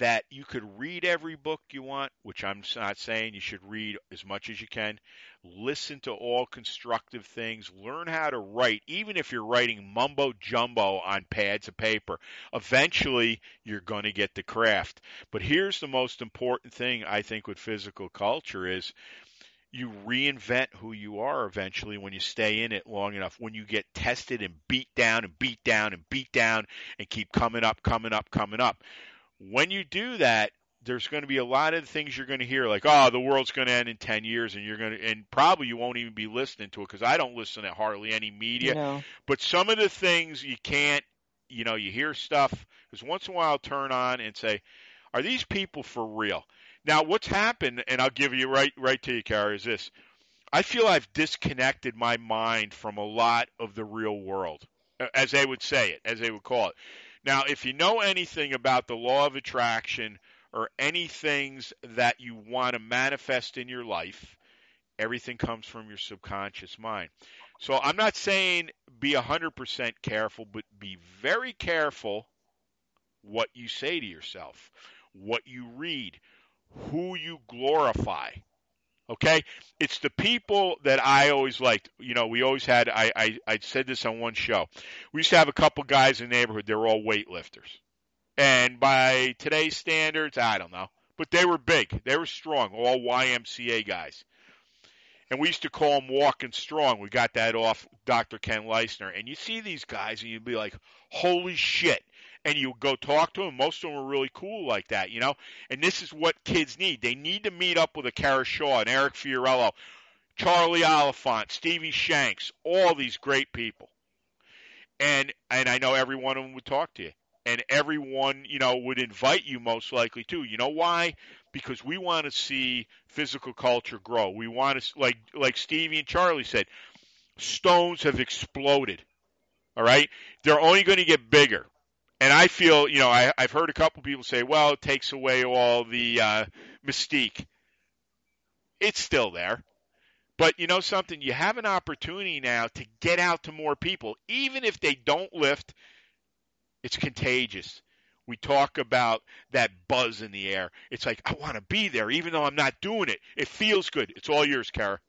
that 0.00 0.24
you 0.28 0.44
could 0.44 0.76
read 0.76 1.04
every 1.04 1.36
book 1.36 1.60
you 1.70 1.84
want, 1.84 2.10
which 2.24 2.42
I'm 2.42 2.64
not 2.74 2.98
saying 2.98 3.34
you 3.34 3.40
should 3.40 3.62
read 3.62 3.96
as 4.10 4.24
much 4.24 4.50
as 4.50 4.60
you 4.60 4.66
can. 4.66 4.98
Listen 5.44 6.00
to 6.00 6.10
all 6.10 6.46
constructive 6.46 7.24
things. 7.26 7.70
Learn 7.80 8.08
how 8.08 8.28
to 8.28 8.38
write, 8.38 8.82
even 8.88 9.16
if 9.16 9.30
you're 9.30 9.46
writing 9.46 9.92
mumbo 9.94 10.32
jumbo 10.40 10.98
on 10.98 11.24
pads 11.30 11.68
of 11.68 11.76
paper. 11.76 12.18
Eventually, 12.52 13.40
you're 13.62 13.80
going 13.80 14.02
to 14.02 14.12
get 14.12 14.34
the 14.34 14.42
craft. 14.42 15.00
But 15.30 15.42
here's 15.42 15.78
the 15.78 15.86
most 15.86 16.20
important 16.22 16.74
thing 16.74 17.04
I 17.04 17.22
think 17.22 17.46
with 17.46 17.60
physical 17.60 18.08
culture 18.08 18.66
is 18.66 18.92
you 19.72 19.90
reinvent 20.06 20.68
who 20.76 20.92
you 20.92 21.20
are 21.20 21.44
eventually 21.46 21.98
when 21.98 22.12
you 22.12 22.20
stay 22.20 22.62
in 22.62 22.72
it 22.72 22.86
long 22.86 23.14
enough. 23.14 23.36
When 23.38 23.54
you 23.54 23.64
get 23.64 23.84
tested 23.94 24.42
and 24.42 24.54
beat 24.68 24.88
down 24.94 25.24
and 25.24 25.38
beat 25.38 25.62
down 25.64 25.92
and 25.92 26.08
beat 26.08 26.32
down 26.32 26.66
and 26.98 27.08
keep 27.08 27.32
coming 27.32 27.64
up, 27.64 27.82
coming 27.82 28.12
up, 28.12 28.30
coming 28.30 28.60
up. 28.60 28.82
When 29.38 29.70
you 29.70 29.84
do 29.84 30.16
that, 30.18 30.52
there's 30.82 31.08
going 31.08 31.22
to 31.22 31.26
be 31.26 31.38
a 31.38 31.44
lot 31.44 31.74
of 31.74 31.88
things 31.88 32.16
you're 32.16 32.26
going 32.26 32.40
to 32.40 32.46
hear 32.46 32.68
like, 32.68 32.84
"Oh, 32.86 33.10
the 33.10 33.20
world's 33.20 33.50
going 33.50 33.66
to 33.66 33.74
end 33.74 33.88
in 33.88 33.96
10 33.96 34.24
years," 34.24 34.54
and 34.54 34.64
you're 34.64 34.76
going 34.76 34.92
to, 34.92 35.04
and 35.04 35.28
probably 35.30 35.66
you 35.66 35.76
won't 35.76 35.98
even 35.98 36.14
be 36.14 36.26
listening 36.26 36.70
to 36.70 36.82
it 36.82 36.88
because 36.88 37.02
I 37.02 37.16
don't 37.16 37.34
listen 37.34 37.64
to 37.64 37.74
hardly 37.74 38.12
any 38.12 38.30
media. 38.30 38.74
No. 38.74 39.02
But 39.26 39.42
some 39.42 39.68
of 39.68 39.78
the 39.78 39.88
things 39.88 40.44
you 40.44 40.56
can't, 40.62 41.04
you 41.48 41.64
know, 41.64 41.74
you 41.74 41.90
hear 41.90 42.14
stuff 42.14 42.66
because 42.88 43.06
once 43.06 43.26
in 43.26 43.34
a 43.34 43.36
while 43.36 43.50
I'll 43.50 43.58
turn 43.58 43.90
on 43.90 44.20
and 44.20 44.36
say, 44.36 44.62
"Are 45.12 45.22
these 45.22 45.44
people 45.44 45.82
for 45.82 46.06
real?" 46.06 46.46
Now, 46.86 47.02
what's 47.02 47.26
happened, 47.26 47.82
and 47.88 48.00
I'll 48.00 48.10
give 48.10 48.32
you 48.32 48.48
right 48.48 48.72
right 48.78 49.02
to 49.02 49.14
you, 49.14 49.22
Kara, 49.22 49.54
is 49.54 49.64
this: 49.64 49.90
I 50.52 50.62
feel 50.62 50.86
I've 50.86 51.12
disconnected 51.12 51.96
my 51.96 52.16
mind 52.16 52.72
from 52.72 52.96
a 52.96 53.04
lot 53.04 53.48
of 53.58 53.74
the 53.74 53.84
real 53.84 54.20
world, 54.20 54.64
as 55.12 55.32
they 55.32 55.44
would 55.44 55.62
say 55.62 55.90
it, 55.90 56.00
as 56.04 56.20
they 56.20 56.30
would 56.30 56.44
call 56.44 56.68
it. 56.68 56.76
Now, 57.24 57.42
if 57.42 57.64
you 57.64 57.72
know 57.72 57.98
anything 58.00 58.52
about 58.52 58.86
the 58.86 58.94
law 58.94 59.26
of 59.26 59.34
attraction 59.34 60.20
or 60.52 60.70
any 60.78 61.08
things 61.08 61.72
that 61.82 62.20
you 62.20 62.36
want 62.36 62.74
to 62.74 62.78
manifest 62.78 63.58
in 63.58 63.68
your 63.68 63.84
life, 63.84 64.36
everything 64.96 65.38
comes 65.38 65.66
from 65.66 65.88
your 65.88 65.98
subconscious 65.98 66.78
mind. 66.78 67.10
So 67.58 67.80
I'm 67.82 67.96
not 67.96 68.14
saying 68.14 68.70
be 69.00 69.14
100% 69.14 69.92
careful, 70.02 70.44
but 70.44 70.64
be 70.78 70.98
very 71.20 71.52
careful 71.52 72.28
what 73.22 73.48
you 73.54 73.66
say 73.66 73.98
to 73.98 74.06
yourself, 74.06 74.70
what 75.12 75.42
you 75.46 75.66
read, 75.74 76.20
who 76.90 77.16
you 77.16 77.38
glorify. 77.48 78.30
Okay? 79.08 79.42
It's 79.78 79.98
the 80.00 80.10
people 80.10 80.76
that 80.84 81.04
I 81.04 81.30
always 81.30 81.60
liked. 81.60 81.90
You 81.98 82.14
know, 82.14 82.26
we 82.26 82.42
always 82.42 82.66
had, 82.66 82.88
I, 82.88 83.12
I, 83.14 83.38
I 83.46 83.58
said 83.60 83.86
this 83.86 84.04
on 84.04 84.20
one 84.20 84.34
show. 84.34 84.66
We 85.12 85.20
used 85.20 85.30
to 85.30 85.38
have 85.38 85.48
a 85.48 85.52
couple 85.52 85.84
guys 85.84 86.20
in 86.20 86.28
the 86.28 86.36
neighborhood, 86.36 86.66
they 86.66 86.74
were 86.74 86.88
all 86.88 87.02
weightlifters. 87.02 87.78
And 88.36 88.78
by 88.78 89.34
today's 89.38 89.76
standards, 89.76 90.36
I 90.36 90.58
don't 90.58 90.72
know. 90.72 90.88
But 91.16 91.30
they 91.30 91.46
were 91.46 91.58
big. 91.58 92.02
They 92.04 92.16
were 92.16 92.26
strong, 92.26 92.74
all 92.74 92.98
YMCA 92.98 93.86
guys. 93.86 94.24
And 95.30 95.40
we 95.40 95.48
used 95.48 95.62
to 95.62 95.70
call 95.70 96.00
them 96.00 96.08
walking 96.08 96.52
strong. 96.52 97.00
We 97.00 97.08
got 97.08 97.34
that 97.34 97.56
off 97.56 97.86
Dr. 98.04 98.38
Ken 98.38 98.64
Leistner, 98.64 99.10
And 99.16 99.26
you 99.26 99.34
see 99.34 99.60
these 99.60 99.84
guys 99.84 100.22
and 100.22 100.30
you'd 100.30 100.44
be 100.44 100.54
like, 100.54 100.76
holy 101.10 101.56
shit. 101.56 102.04
And 102.46 102.56
you 102.56 102.72
go 102.80 102.96
talk 102.96 103.34
to 103.34 103.42
them. 103.42 103.56
Most 103.56 103.84
of 103.84 103.90
them 103.90 103.98
are 103.98 104.06
really 104.06 104.30
cool 104.32 104.66
like 104.66 104.88
that, 104.88 105.10
you 105.10 105.20
know? 105.20 105.34
And 105.68 105.82
this 105.82 106.00
is 106.00 106.12
what 106.12 106.44
kids 106.44 106.78
need. 106.78 107.02
They 107.02 107.14
need 107.14 107.44
to 107.44 107.50
meet 107.50 107.76
up 107.76 107.96
with 107.96 108.06
a 108.06 108.12
Kara 108.12 108.44
Shaw 108.44 108.80
and 108.80 108.88
Eric 108.88 109.14
Fiorillo, 109.14 109.72
Charlie 110.36 110.84
Oliphant, 110.84 111.50
Stevie 111.50 111.90
Shanks, 111.90 112.52
all 112.64 112.94
these 112.94 113.16
great 113.16 113.52
people. 113.52 113.90
And 114.98 115.32
and 115.50 115.68
I 115.68 115.78
know 115.78 115.92
every 115.92 116.16
one 116.16 116.38
of 116.38 116.44
them 116.44 116.54
would 116.54 116.64
talk 116.64 116.94
to 116.94 117.02
you 117.02 117.12
and 117.46 117.62
everyone, 117.68 118.44
you 118.46 118.58
know, 118.58 118.76
would 118.76 118.98
invite 118.98 119.44
you 119.44 119.60
most 119.60 119.92
likely 119.92 120.24
too. 120.24 120.42
You 120.42 120.56
know 120.56 120.68
why? 120.68 121.14
Because 121.52 121.82
we 121.84 121.96
want 121.96 122.24
to 122.24 122.30
see 122.30 122.88
physical 123.06 123.52
culture 123.52 124.00
grow. 124.02 124.30
We 124.30 124.48
want 124.48 124.82
to, 124.82 124.98
like 124.98 125.16
like 125.32 125.56
Stevie 125.56 126.00
and 126.00 126.06
Charlie 126.06 126.44
said, 126.44 126.66
stones 127.38 128.02
have 128.02 128.20
exploded. 128.20 129.02
All 129.76 129.84
right, 129.84 130.08
they're 130.42 130.60
only 130.60 130.82
going 130.82 130.98
to 130.98 131.04
get 131.04 131.30
bigger. 131.30 131.66
And 132.20 132.32
I 132.32 132.46
feel, 132.46 132.88
you 132.88 132.98
know, 132.98 133.10
I, 133.10 133.32
I've 133.36 133.52
heard 133.52 133.70
a 133.70 133.74
couple 133.74 134.02
people 134.02 134.24
say, 134.24 134.42
well, 134.42 134.72
it 134.72 134.80
takes 134.80 135.12
away 135.12 135.44
all 135.44 135.84
the 135.84 136.20
uh, 136.20 136.44
mystique. 136.86 137.44
It's 138.80 139.00
still 139.00 139.30
there. 139.30 139.62
But 140.38 140.58
you 140.58 140.66
know 140.66 140.80
something? 140.80 141.20
You 141.20 141.32
have 141.32 141.58
an 141.58 141.66
opportunity 141.66 142.40
now 142.40 142.68
to 142.74 142.86
get 143.00 143.18
out 143.18 143.44
to 143.44 143.52
more 143.52 143.76
people, 143.76 144.16
even 144.28 144.64
if 144.64 144.80
they 144.80 144.94
don't 144.94 145.32
lift 145.34 145.74
it's 146.86 146.96
contagious. 146.96 147.82
We 148.28 148.36
talk 148.36 148.78
about 148.78 149.22
that 149.50 149.72
buzz 149.88 150.22
in 150.22 150.30
the 150.30 150.54
air. 150.54 150.70
It's 150.90 151.04
like, 151.04 151.20
I 151.24 151.34
want 151.40 151.54
to 151.54 151.60
be 151.62 151.88
there, 151.88 152.10
even 152.10 152.32
though 152.32 152.44
I'm 152.44 152.54
not 152.54 152.74
doing 152.80 153.08
it. 153.08 153.18
It 153.36 153.48
feels 153.48 153.90
good. 153.90 154.12
It's 154.14 154.28
all 154.28 154.44
yours, 154.44 154.70
Kara. 154.70 155.00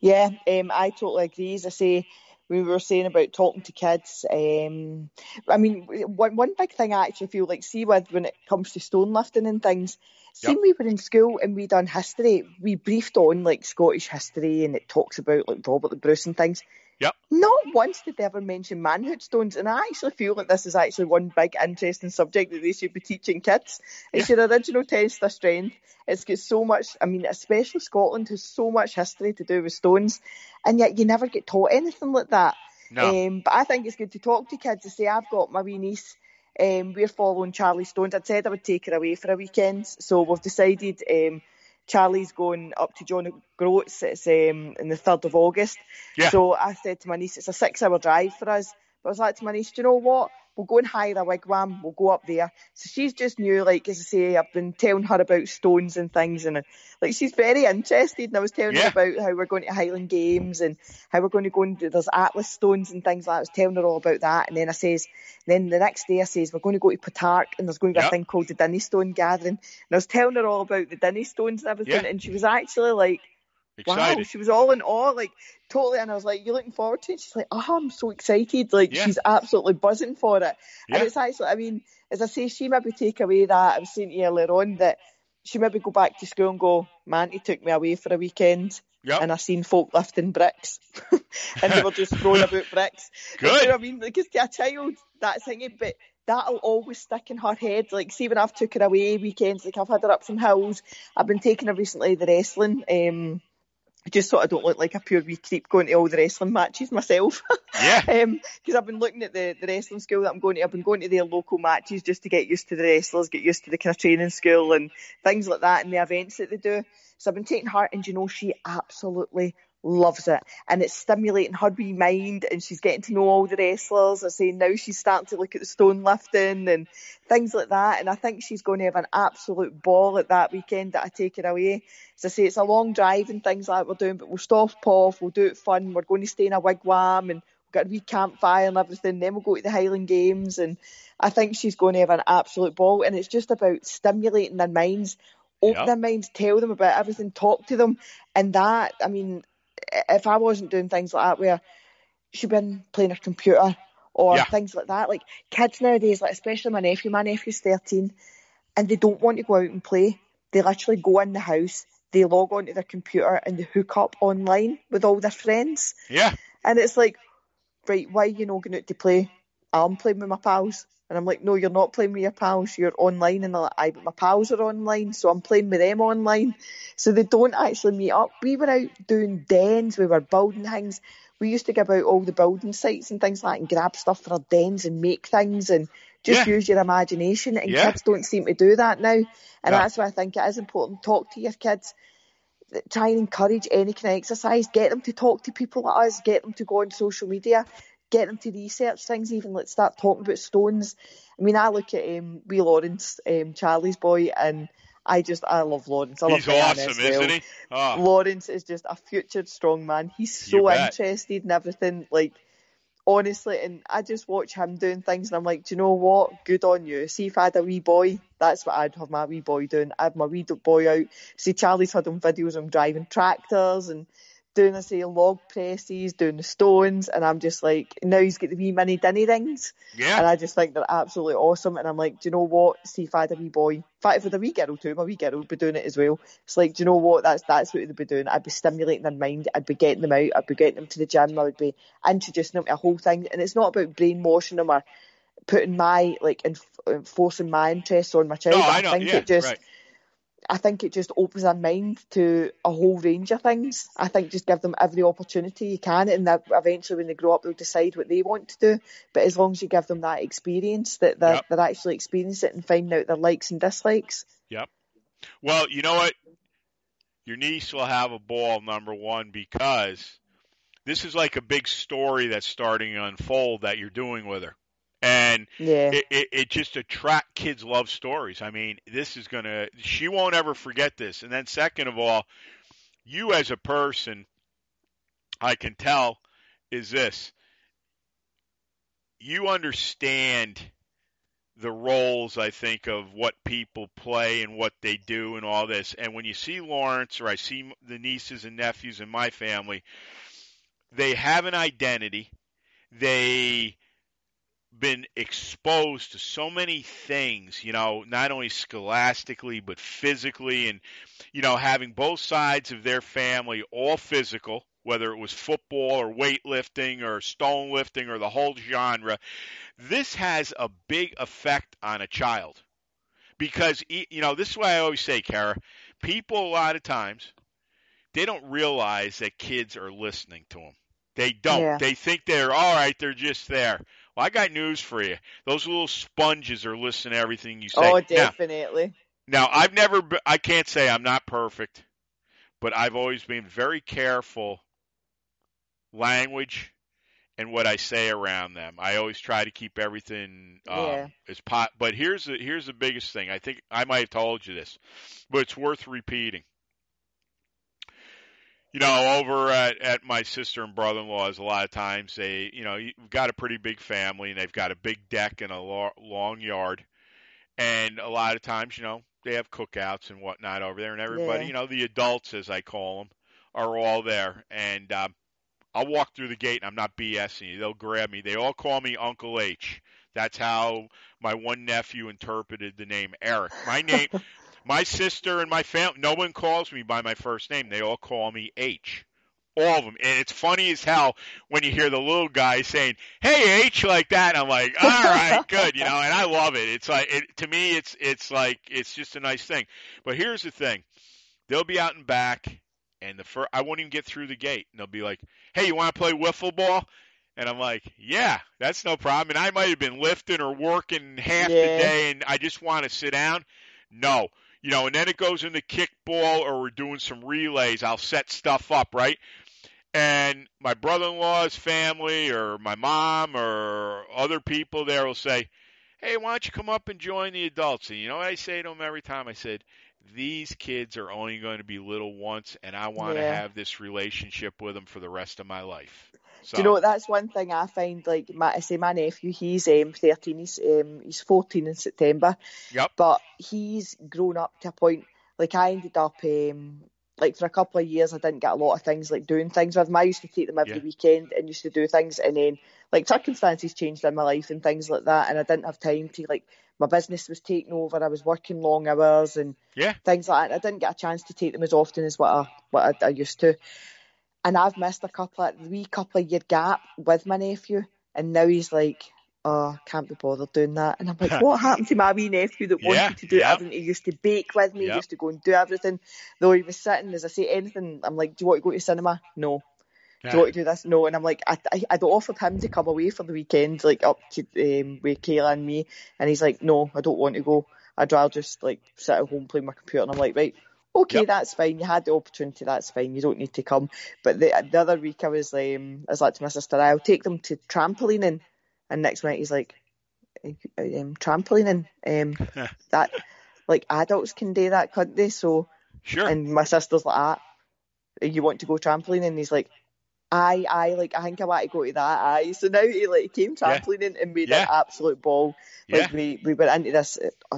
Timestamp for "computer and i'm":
489.74-490.16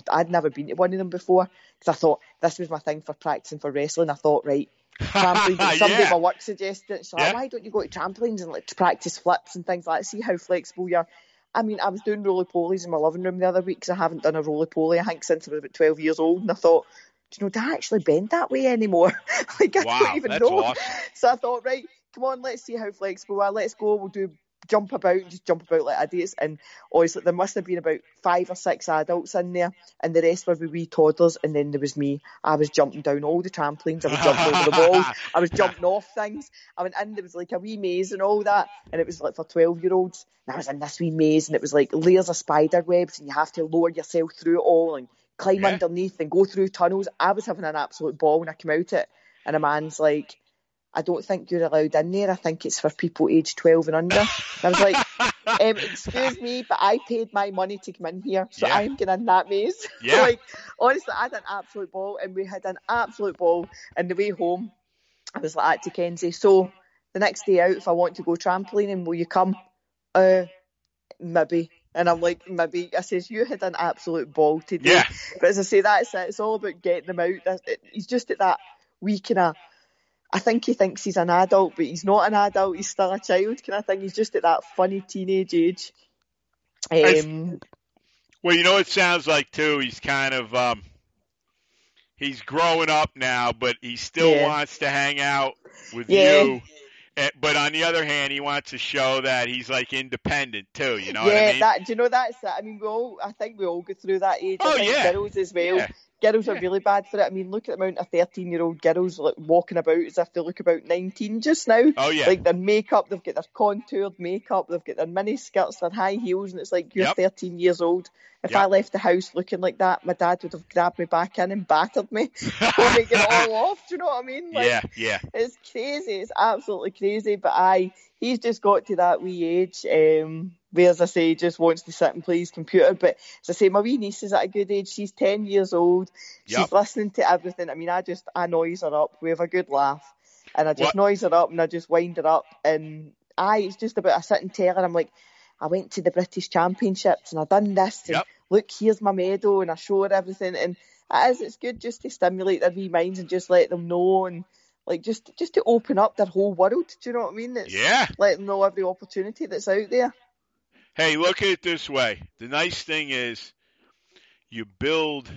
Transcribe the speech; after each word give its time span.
I'd 0.08 0.30
never 0.30 0.50
been 0.50 0.68
to 0.68 0.74
one 0.74 0.92
of 0.92 0.98
them 0.98 1.08
before 1.08 1.50
because 1.80 1.96
I 1.96 1.98
thought 1.98 2.20
this 2.40 2.58
was 2.58 2.70
my 2.70 2.78
thing 2.78 3.00
for 3.00 3.14
practicing 3.14 3.58
for 3.58 3.70
wrestling. 3.70 4.10
I 4.10 4.14
thought, 4.14 4.44
right, 4.44 4.68
trampolines. 5.00 5.78
Somebody 5.78 6.02
at 6.02 6.10
yeah. 6.10 6.10
my 6.10 6.16
work 6.16 6.42
suggested 6.42 7.00
it. 7.00 7.06
So 7.06 7.16
Yeah. 7.16 7.32
why 7.32 7.48
don't 7.48 7.64
you 7.64 7.70
go 7.70 7.82
to 7.82 7.88
trampolines 7.88 8.42
and 8.42 8.52
like 8.52 8.66
to 8.66 8.74
practice 8.74 9.18
flips 9.18 9.56
and 9.56 9.66
things 9.66 9.86
like 9.86 10.00
that? 10.00 10.06
See 10.06 10.20
how 10.20 10.36
flexible 10.36 10.88
you 10.88 10.98
are. 10.98 11.06
I 11.54 11.62
mean, 11.62 11.80
I 11.80 11.88
was 11.88 12.02
doing 12.02 12.22
roly 12.22 12.44
polies 12.44 12.84
in 12.84 12.90
my 12.90 12.98
living 12.98 13.22
room 13.22 13.38
the 13.38 13.48
other 13.48 13.62
week 13.62 13.78
because 13.78 13.90
I 13.90 13.96
haven't 13.96 14.22
done 14.22 14.36
a 14.36 14.42
roly 14.42 14.66
poly 14.66 15.00
I 15.00 15.04
think 15.04 15.24
since 15.24 15.48
I 15.48 15.50
was 15.50 15.58
about 15.58 15.74
twelve 15.74 15.98
years 15.98 16.18
old, 16.18 16.42
and 16.42 16.50
I 16.50 16.54
thought. 16.54 16.86
Do 17.32 17.36
you 17.38 17.44
know, 17.46 17.50
do 17.50 17.60
I 17.60 17.74
actually 17.74 18.00
bend 18.00 18.30
that 18.30 18.50
way 18.50 18.66
anymore? 18.66 19.12
like 19.60 19.76
I 19.76 19.84
Wow, 19.84 20.00
don't 20.00 20.16
even 20.16 20.38
know. 20.40 20.48
awesome. 20.48 20.94
So 21.14 21.28
I 21.28 21.36
thought, 21.36 21.64
right, 21.64 21.86
come 22.12 22.24
on, 22.24 22.42
let's 22.42 22.64
see 22.64 22.74
how 22.74 22.90
flexible 22.90 23.36
we 23.36 23.42
are. 23.42 23.52
Let's 23.52 23.74
go. 23.74 23.94
We'll 23.94 24.08
do 24.08 24.32
jump 24.68 24.92
about 24.92 25.16
and 25.16 25.30
just 25.30 25.46
jump 25.46 25.62
about 25.62 25.82
like 25.84 26.02
idiots. 26.02 26.34
And 26.38 26.58
honestly, 26.92 27.22
there 27.24 27.32
must 27.32 27.54
have 27.54 27.64
been 27.64 27.78
about 27.78 28.00
five 28.22 28.50
or 28.50 28.54
six 28.54 28.88
adults 28.88 29.34
in 29.34 29.52
there, 29.52 29.72
and 30.00 30.14
the 30.14 30.22
rest 30.22 30.46
were 30.46 30.54
wee, 30.54 30.66
wee 30.66 30.86
toddlers. 30.86 31.38
And 31.42 31.54
then 31.54 31.70
there 31.70 31.80
was 31.80 31.96
me. 31.96 32.20
I 32.44 32.56
was 32.56 32.70
jumping 32.70 33.02
down 33.02 33.24
all 33.24 33.42
the 33.42 33.50
trampolines. 33.50 34.04
I 34.04 34.08
was 34.08 34.20
jumping 34.24 34.54
over 34.54 34.70
the 34.70 34.88
walls. 34.88 35.06
I 35.34 35.40
was 35.40 35.50
jumping 35.50 35.84
off 35.84 36.06
things. 36.14 36.50
I 36.76 36.82
went 36.82 36.94
in. 37.00 37.14
There 37.14 37.22
was 37.22 37.34
like 37.34 37.52
a 37.52 37.58
wee 37.58 37.76
maze 37.76 38.12
and 38.12 38.22
all 38.22 38.42
that, 38.44 38.68
and 38.92 39.00
it 39.00 39.06
was 39.06 39.20
like 39.20 39.36
for 39.36 39.44
twelve 39.44 39.82
year 39.82 39.92
olds. 39.92 40.26
And 40.46 40.54
I 40.54 40.56
was 40.56 40.68
in 40.68 40.78
this 40.78 41.00
wee 41.00 41.10
maze, 41.10 41.48
and 41.48 41.56
it 41.56 41.62
was 41.62 41.74
like 41.74 41.90
layers 41.92 42.28
of 42.28 42.36
spider 42.36 42.82
webs, 42.82 43.18
and 43.18 43.28
you 43.28 43.34
have 43.34 43.52
to 43.52 43.64
lower 43.64 43.90
yourself 43.90 44.32
through 44.34 44.58
it 44.60 44.64
all 44.64 44.96
and 44.96 45.08
climb 45.36 45.62
Yeah. 45.62 45.68
underneath 45.68 46.20
and 46.20 46.30
go 46.30 46.44
through 46.44 46.68
tunnels. 46.68 47.08
I 47.18 47.32
was 47.32 47.46
having 47.46 47.64
an 47.64 47.76
absolute 47.76 48.18
ball 48.18 48.40
when 48.40 48.48
I 48.48 48.54
came 48.54 48.70
out 48.70 48.92
it, 48.92 49.08
and 49.46 49.56
a 49.56 49.60
man's 49.60 49.98
like. 50.00 50.36
I 50.92 51.02
don't 51.02 51.24
think 51.24 51.50
you're 51.50 51.62
allowed 51.64 51.94
in 51.94 52.10
there. 52.10 52.30
I 52.30 52.34
think 52.34 52.66
it's 52.66 52.80
for 52.80 52.90
people 52.90 53.28
aged 53.28 53.58
12 53.58 53.88
and 53.88 53.96
under. 53.96 54.18
And 54.18 54.28
I 54.64 54.68
was 54.68 54.80
like, 54.80 54.96
um, 55.46 55.76
excuse 55.76 56.40
me, 56.40 56.64
but 56.68 56.78
I 56.80 56.98
paid 57.08 57.32
my 57.32 57.52
money 57.52 57.78
to 57.78 57.92
come 57.92 58.06
in 58.06 58.22
here, 58.22 58.48
so 58.50 58.66
Yeah. 58.66 58.76
I'm 58.76 58.96
going 58.96 59.08
in 59.20 59.26
that 59.26 59.48
maze. 59.48 59.86
Yeah. 60.02 60.22
like, 60.22 60.40
honestly, 60.78 61.14
I 61.16 61.24
had 61.24 61.34
an 61.34 61.42
absolute 61.48 61.92
ball, 61.92 62.18
and 62.22 62.34
we 62.34 62.44
had 62.44 62.64
an 62.64 62.78
absolute 62.88 63.36
ball. 63.38 63.68
And 63.96 64.10
the 64.10 64.16
way 64.16 64.30
home, 64.30 64.72
I 65.34 65.38
was 65.38 65.54
like 65.54 65.76
that 65.76 65.82
to 65.84 65.90
Kenzie. 65.90 66.32
So 66.32 66.72
the 67.12 67.20
next 67.20 67.46
day 67.46 67.60
out, 67.60 67.70
if 67.76 67.86
I 67.86 67.92
want 67.92 68.16
to 68.16 68.22
go 68.22 68.32
trampolining, 68.32 69.04
will 69.04 69.14
you 69.14 69.26
come? 69.26 69.54
Uh, 70.14 70.46
maybe. 71.20 71.70
And 71.94 72.08
I'm 72.08 72.20
like, 72.20 72.48
maybe. 72.48 72.90
I 72.96 73.00
says, 73.02 73.30
you 73.30 73.44
had 73.44 73.62
an 73.62 73.74
absolute 73.78 74.32
ball 74.32 74.60
today. 74.60 74.94
Yeah. 74.94 75.04
But 75.40 75.50
as 75.50 75.58
I 75.58 75.62
say, 75.62 75.80
that's 75.80 76.14
it. 76.14 76.28
It's 76.30 76.40
all 76.40 76.54
about 76.56 76.82
getting 76.82 77.06
them 77.06 77.20
out. 77.20 77.60
He's 77.92 78.06
just 78.06 78.30
at 78.30 78.38
that 78.38 78.58
wee 79.00 79.20
kind 79.20 79.38
of. 79.38 79.56
I 80.32 80.38
think 80.38 80.64
he 80.64 80.74
thinks 80.74 81.02
he's 81.02 81.16
an 81.16 81.28
adult, 81.30 81.74
but 81.76 81.84
he's 81.84 82.04
not 82.04 82.26
an 82.28 82.34
adult. 82.34 82.76
He's 82.76 82.88
still 82.88 83.10
a 83.12 83.18
child 83.18 83.62
kind 83.66 83.78
of 83.80 83.86
thing. 83.86 84.00
He's 84.00 84.14
just 84.14 84.36
at 84.36 84.42
that 84.42 84.62
funny 84.76 85.00
teenage 85.00 85.54
age. 85.54 85.92
Um, 86.90 87.58
Well, 88.42 88.56
you 88.56 88.62
know, 88.62 88.78
it 88.78 88.86
sounds 88.86 89.26
like 89.26 89.50
too. 89.50 89.78
He's 89.80 90.00
kind 90.00 90.32
of 90.32 90.54
um, 90.54 90.82
he's 92.16 92.40
growing 92.42 92.90
up 92.90 93.10
now, 93.16 93.52
but 93.52 93.76
he 93.80 93.96
still 93.96 94.30
Yeah. 94.30 94.46
wants 94.48 94.78
to 94.78 94.88
hang 94.88 95.20
out 95.20 95.54
with 95.92 96.08
Yeah. 96.08 96.42
you. 96.42 96.62
Eh, 97.16 97.30
But 97.40 97.56
on 97.56 97.72
the 97.72 97.84
other 97.84 98.04
hand, 98.04 98.32
he 98.32 98.40
wants 98.40 98.70
to 98.70 98.78
show 98.78 99.20
that 99.22 99.48
he's 99.48 99.68
like 99.68 99.92
independent 99.92 100.68
too. 100.72 100.96
You 100.98 101.12
know 101.12 101.26
yeah, 101.26 101.34
what 101.34 101.36
I 101.42 101.50
mean? 101.50 101.60
that. 101.60 101.84
Do 101.86 101.92
you 101.92 101.96
know 101.96 102.08
that's? 102.08 102.36
I 102.44 102.60
mean, 102.62 102.78
we 102.80 102.86
all. 102.86 103.18
I 103.22 103.32
think 103.32 103.58
we 103.58 103.66
all 103.66 103.82
go 103.82 103.94
through 103.94 104.20
that 104.20 104.42
age. 104.42 104.60
Oh, 104.62 104.76
yeah. 104.76 105.12
girls 105.12 105.36
as 105.36 105.52
well. 105.52 105.76
Yeah. 105.78 105.88
Girls 106.20 106.48
are 106.48 106.54
really 106.60 106.80
bad 106.80 107.06
for 107.08 107.18
it. 107.20 107.24
I 107.24 107.30
mean, 107.30 107.50
look 107.50 107.68
at 107.68 107.78
the 107.78 107.82
amount 107.84 107.98
of 107.98 108.08
thirteen-year-old 108.08 108.80
girls 108.82 109.18
like 109.18 109.34
walking 109.38 109.78
about 109.78 109.98
as 109.98 110.18
if 110.18 110.32
they 110.32 110.40
look 110.40 110.60
about 110.60 110.84
nineteen 110.84 111.40
just 111.40 111.68
now. 111.68 111.82
Oh 111.96 112.10
yeah. 112.10 112.26
Like 112.26 112.44
their 112.44 112.54
makeup, 112.54 113.08
they've 113.08 113.22
got 113.22 113.34
their 113.34 113.44
contoured 113.54 114.18
makeup, 114.18 114.66
they've 114.68 114.84
got 114.84 114.96
their 114.96 115.06
mini 115.06 115.36
skirts, 115.36 115.78
their 115.80 115.90
high 115.90 116.14
heels, 116.14 116.52
and 116.52 116.60
it's 116.60 116.72
like 116.72 116.94
you're 116.94 117.06
Yep. 117.06 117.16
13 117.16 117.58
years 117.58 117.80
old. 117.80 118.10
If 118.42 118.52
Yep. 118.52 118.60
I 118.60 118.66
left 118.66 118.92
the 118.92 118.98
house 118.98 119.34
looking 119.34 119.60
like 119.60 119.78
that, 119.78 120.06
my 120.06 120.14
dad 120.14 120.42
would 120.42 120.52
have 120.52 120.66
grabbed 120.68 120.98
me 120.98 121.04
back 121.04 121.38
in 121.38 121.52
and 121.52 121.68
battered 121.68 122.10
me, 122.10 122.22
me 122.42 123.04
get 123.04 123.12
it 123.12 123.50
all 123.50 123.54
off. 123.70 123.86
Do 123.86 123.94
you 123.94 123.98
know 123.98 124.06
what 124.06 124.24
I 124.24 124.26
mean? 124.26 124.50
Like, 124.52 124.66
yeah, 124.66 124.80
yeah. 124.96 125.18
it's 125.34 125.58
crazy. 125.70 126.12
It's 126.12 126.32
absolutely 126.34 126.92
crazy. 126.92 127.36
But 127.36 127.52
I, 127.54 127.92
he's 128.18 128.38
just 128.38 128.62
got 128.62 128.86
to 128.86 128.96
that 128.96 129.20
wee 129.20 129.44
age 129.44 129.84
um, 129.84 130.52
where, 130.72 130.90
as 130.90 131.00
I 131.00 131.06
say, 131.06 131.34
just 131.34 131.58
wants 131.58 131.82
to 131.82 131.92
sit 131.92 132.14
and 132.14 132.24
play 132.24 132.38
his 132.38 132.50
computer. 132.50 132.94
But 132.94 133.16
as 133.42 133.50
I 133.50 133.52
say, 133.54 133.68
my 133.68 133.80
wee 133.80 133.96
niece 133.98 134.22
is 134.22 134.32
at 134.32 134.44
a 134.44 134.48
good 134.48 134.70
age. 134.70 134.88
She's 134.88 135.12
10 135.12 135.46
years 135.46 135.72
old. 135.72 136.10
She's 136.46 136.58
Yep. 136.58 136.72
listening 136.72 137.10
to 137.12 137.30
everything. 137.30 137.70
I 137.70 137.74
mean, 137.74 137.88
I 137.88 138.02
just, 138.02 138.26
I 138.34 138.46
noise 138.46 138.82
her 138.82 138.94
up. 138.94 139.16
We 139.20 139.30
have 139.30 139.40
a 139.40 139.48
good 139.48 139.68
laugh. 139.68 140.04
And 140.54 140.68
I 140.68 140.72
just 140.74 140.94
What- 140.94 141.02
noise 141.02 141.22
her 141.22 141.34
up 141.34 141.50
and 141.50 141.60
I 141.60 141.66
just 141.66 141.90
wind 141.90 142.16
her 142.18 142.26
up. 142.26 142.46
And 142.64 143.12
I, 143.36 143.58
it's 143.58 143.76
just 143.76 143.98
about, 143.98 144.16
I 144.16 144.20
sit 144.20 144.42
and 144.42 144.52
tell 144.52 144.74
her, 144.74 144.84
I'm 144.84 144.92
like, 144.92 145.10
I 145.60 145.66
went 145.66 145.92
to 145.92 146.02
the 146.02 146.10
British 146.10 146.48
Championships 146.50 147.32
and 147.32 147.40
I 147.40 147.44
done 147.44 147.74
this. 147.74 148.02
And 148.08 148.16
Yep. 148.16 148.26
look, 148.50 148.70
here's 148.70 149.00
my 149.00 149.12
medal. 149.12 149.60
And 149.62 149.70
I 149.70 149.74
show 149.74 150.02
her 150.04 150.12
everything. 150.12 150.56
And 150.56 150.76
it 151.12 151.30
is, 151.30 151.40
it's 151.40 151.56
good 151.56 151.80
just 151.80 152.02
to 152.02 152.10
stimulate 152.10 152.60
their 152.60 152.70
wee 152.70 152.88
minds 152.88 153.18
and 153.18 153.28
just 153.28 153.50
let 153.50 153.70
them 153.70 153.88
know 153.88 154.26
and 154.26 154.44
like 154.86 155.02
just 155.02 155.36
just 155.36 155.54
to 155.54 155.62
open 155.66 155.98
up 155.98 156.16
their 156.16 156.26
whole 156.26 156.54
world. 156.54 156.86
Do 157.02 157.10
you 157.10 157.12
know 157.12 157.22
what 157.24 157.32
I 157.32 157.36
mean? 157.36 157.56
It's 157.56 157.74
Yeah. 157.74 158.06
let 158.18 158.36
them 158.36 158.46
know 158.46 158.62
every 158.62 158.82
opportunity 158.82 159.46
that's 159.46 159.68
out 159.68 159.90
there. 159.90 160.14
Hey, 161.00 161.16
look 161.16 161.40
at 161.40 161.48
it 161.48 161.62
this 161.62 161.88
way. 161.88 162.20
The 162.40 162.48
nice 162.48 162.82
thing 162.82 163.08
is 163.08 163.54
you 164.50 164.66
build 164.66 165.32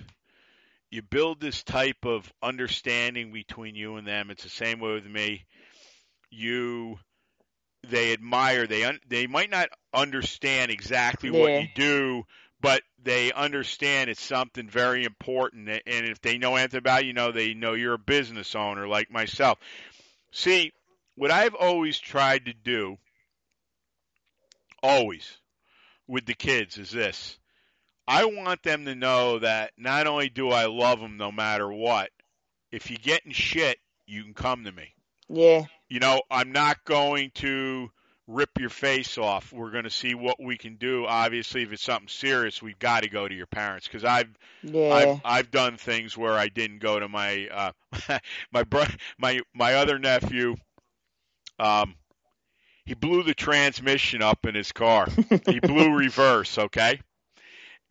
you 0.90 1.00
build 1.00 1.40
this 1.40 1.62
type 1.62 2.04
of 2.04 2.30
understanding 2.42 3.32
between 3.32 3.74
you 3.74 3.96
and 3.96 4.06
them. 4.06 4.28
It's 4.28 4.42
the 4.42 4.50
same 4.50 4.78
way 4.78 4.92
with 4.92 5.06
me. 5.06 5.46
You 6.30 6.98
they 7.82 8.12
admire 8.12 8.66
they 8.66 8.84
un, 8.84 9.00
they 9.08 9.26
might 9.26 9.48
not 9.48 9.70
understand 9.94 10.70
exactly 10.70 11.30
what 11.30 11.62
you 11.62 11.68
do, 11.74 12.24
but 12.60 12.82
they 13.02 13.32
understand 13.32 14.10
it's 14.10 14.20
something 14.20 14.68
very 14.68 15.04
important 15.04 15.70
and 15.70 16.06
if 16.06 16.20
they 16.20 16.36
know 16.36 16.56
anything 16.56 16.76
about 16.76 17.06
you, 17.06 17.14
know 17.14 17.32
they 17.32 17.54
know 17.54 17.72
you're 17.72 17.94
a 17.94 17.98
business 17.98 18.54
owner 18.54 18.86
like 18.86 19.10
myself. 19.10 19.56
See, 20.30 20.72
what 21.14 21.30
I've 21.30 21.54
always 21.54 21.98
tried 21.98 22.44
to 22.44 22.52
do 22.52 22.98
always 24.82 25.38
with 26.06 26.26
the 26.26 26.34
kids 26.34 26.78
is 26.78 26.90
this. 26.90 27.38
I 28.06 28.26
want 28.26 28.62
them 28.62 28.84
to 28.84 28.94
know 28.94 29.38
that 29.38 29.72
not 29.78 30.06
only 30.06 30.28
do 30.28 30.50
I 30.50 30.66
love 30.66 31.00
them 31.00 31.16
no 31.16 31.32
matter 31.32 31.70
what, 31.72 32.10
if 32.70 32.90
you 32.90 32.98
get 32.98 33.24
in 33.24 33.32
shit, 33.32 33.78
you 34.06 34.22
can 34.22 34.34
come 34.34 34.64
to 34.64 34.72
me. 34.72 34.94
Yeah, 35.28 35.64
You 35.88 36.00
know, 36.00 36.20
I'm 36.30 36.52
not 36.52 36.84
going 36.84 37.30
to 37.36 37.90
rip 38.26 38.50
your 38.58 38.70
face 38.70 39.16
off. 39.16 39.52
We're 39.52 39.70
going 39.70 39.84
to 39.84 39.90
see 39.90 40.14
what 40.14 40.42
we 40.42 40.58
can 40.58 40.76
do. 40.76 41.06
Obviously, 41.06 41.62
if 41.62 41.72
it's 41.72 41.82
something 41.82 42.08
serious, 42.08 42.62
we've 42.62 42.78
got 42.78 43.02
to 43.02 43.08
go 43.08 43.26
to 43.26 43.34
your 43.34 43.46
parents 43.46 43.86
because 43.86 44.04
I've 44.04 44.28
yeah, 44.62 44.92
I've 44.92 45.20
I've 45.24 45.50
done 45.50 45.76
things 45.76 46.16
where 46.16 46.34
I 46.34 46.48
didn't 46.48 46.80
go 46.80 46.98
to 46.98 47.08
my 47.08 47.48
uh, 47.50 48.18
my 48.52 48.64
bro- 48.64 48.84
my 49.18 49.40
my 49.54 49.74
other 49.74 49.98
nephew. 49.98 50.56
Um, 51.58 51.94
he 52.84 52.94
blew 52.94 53.22
the 53.22 53.34
transmission 53.34 54.22
up 54.22 54.46
in 54.46 54.54
his 54.54 54.72
car. 54.72 55.08
he 55.46 55.60
blew 55.60 55.92
reverse, 55.96 56.58
okay, 56.58 57.00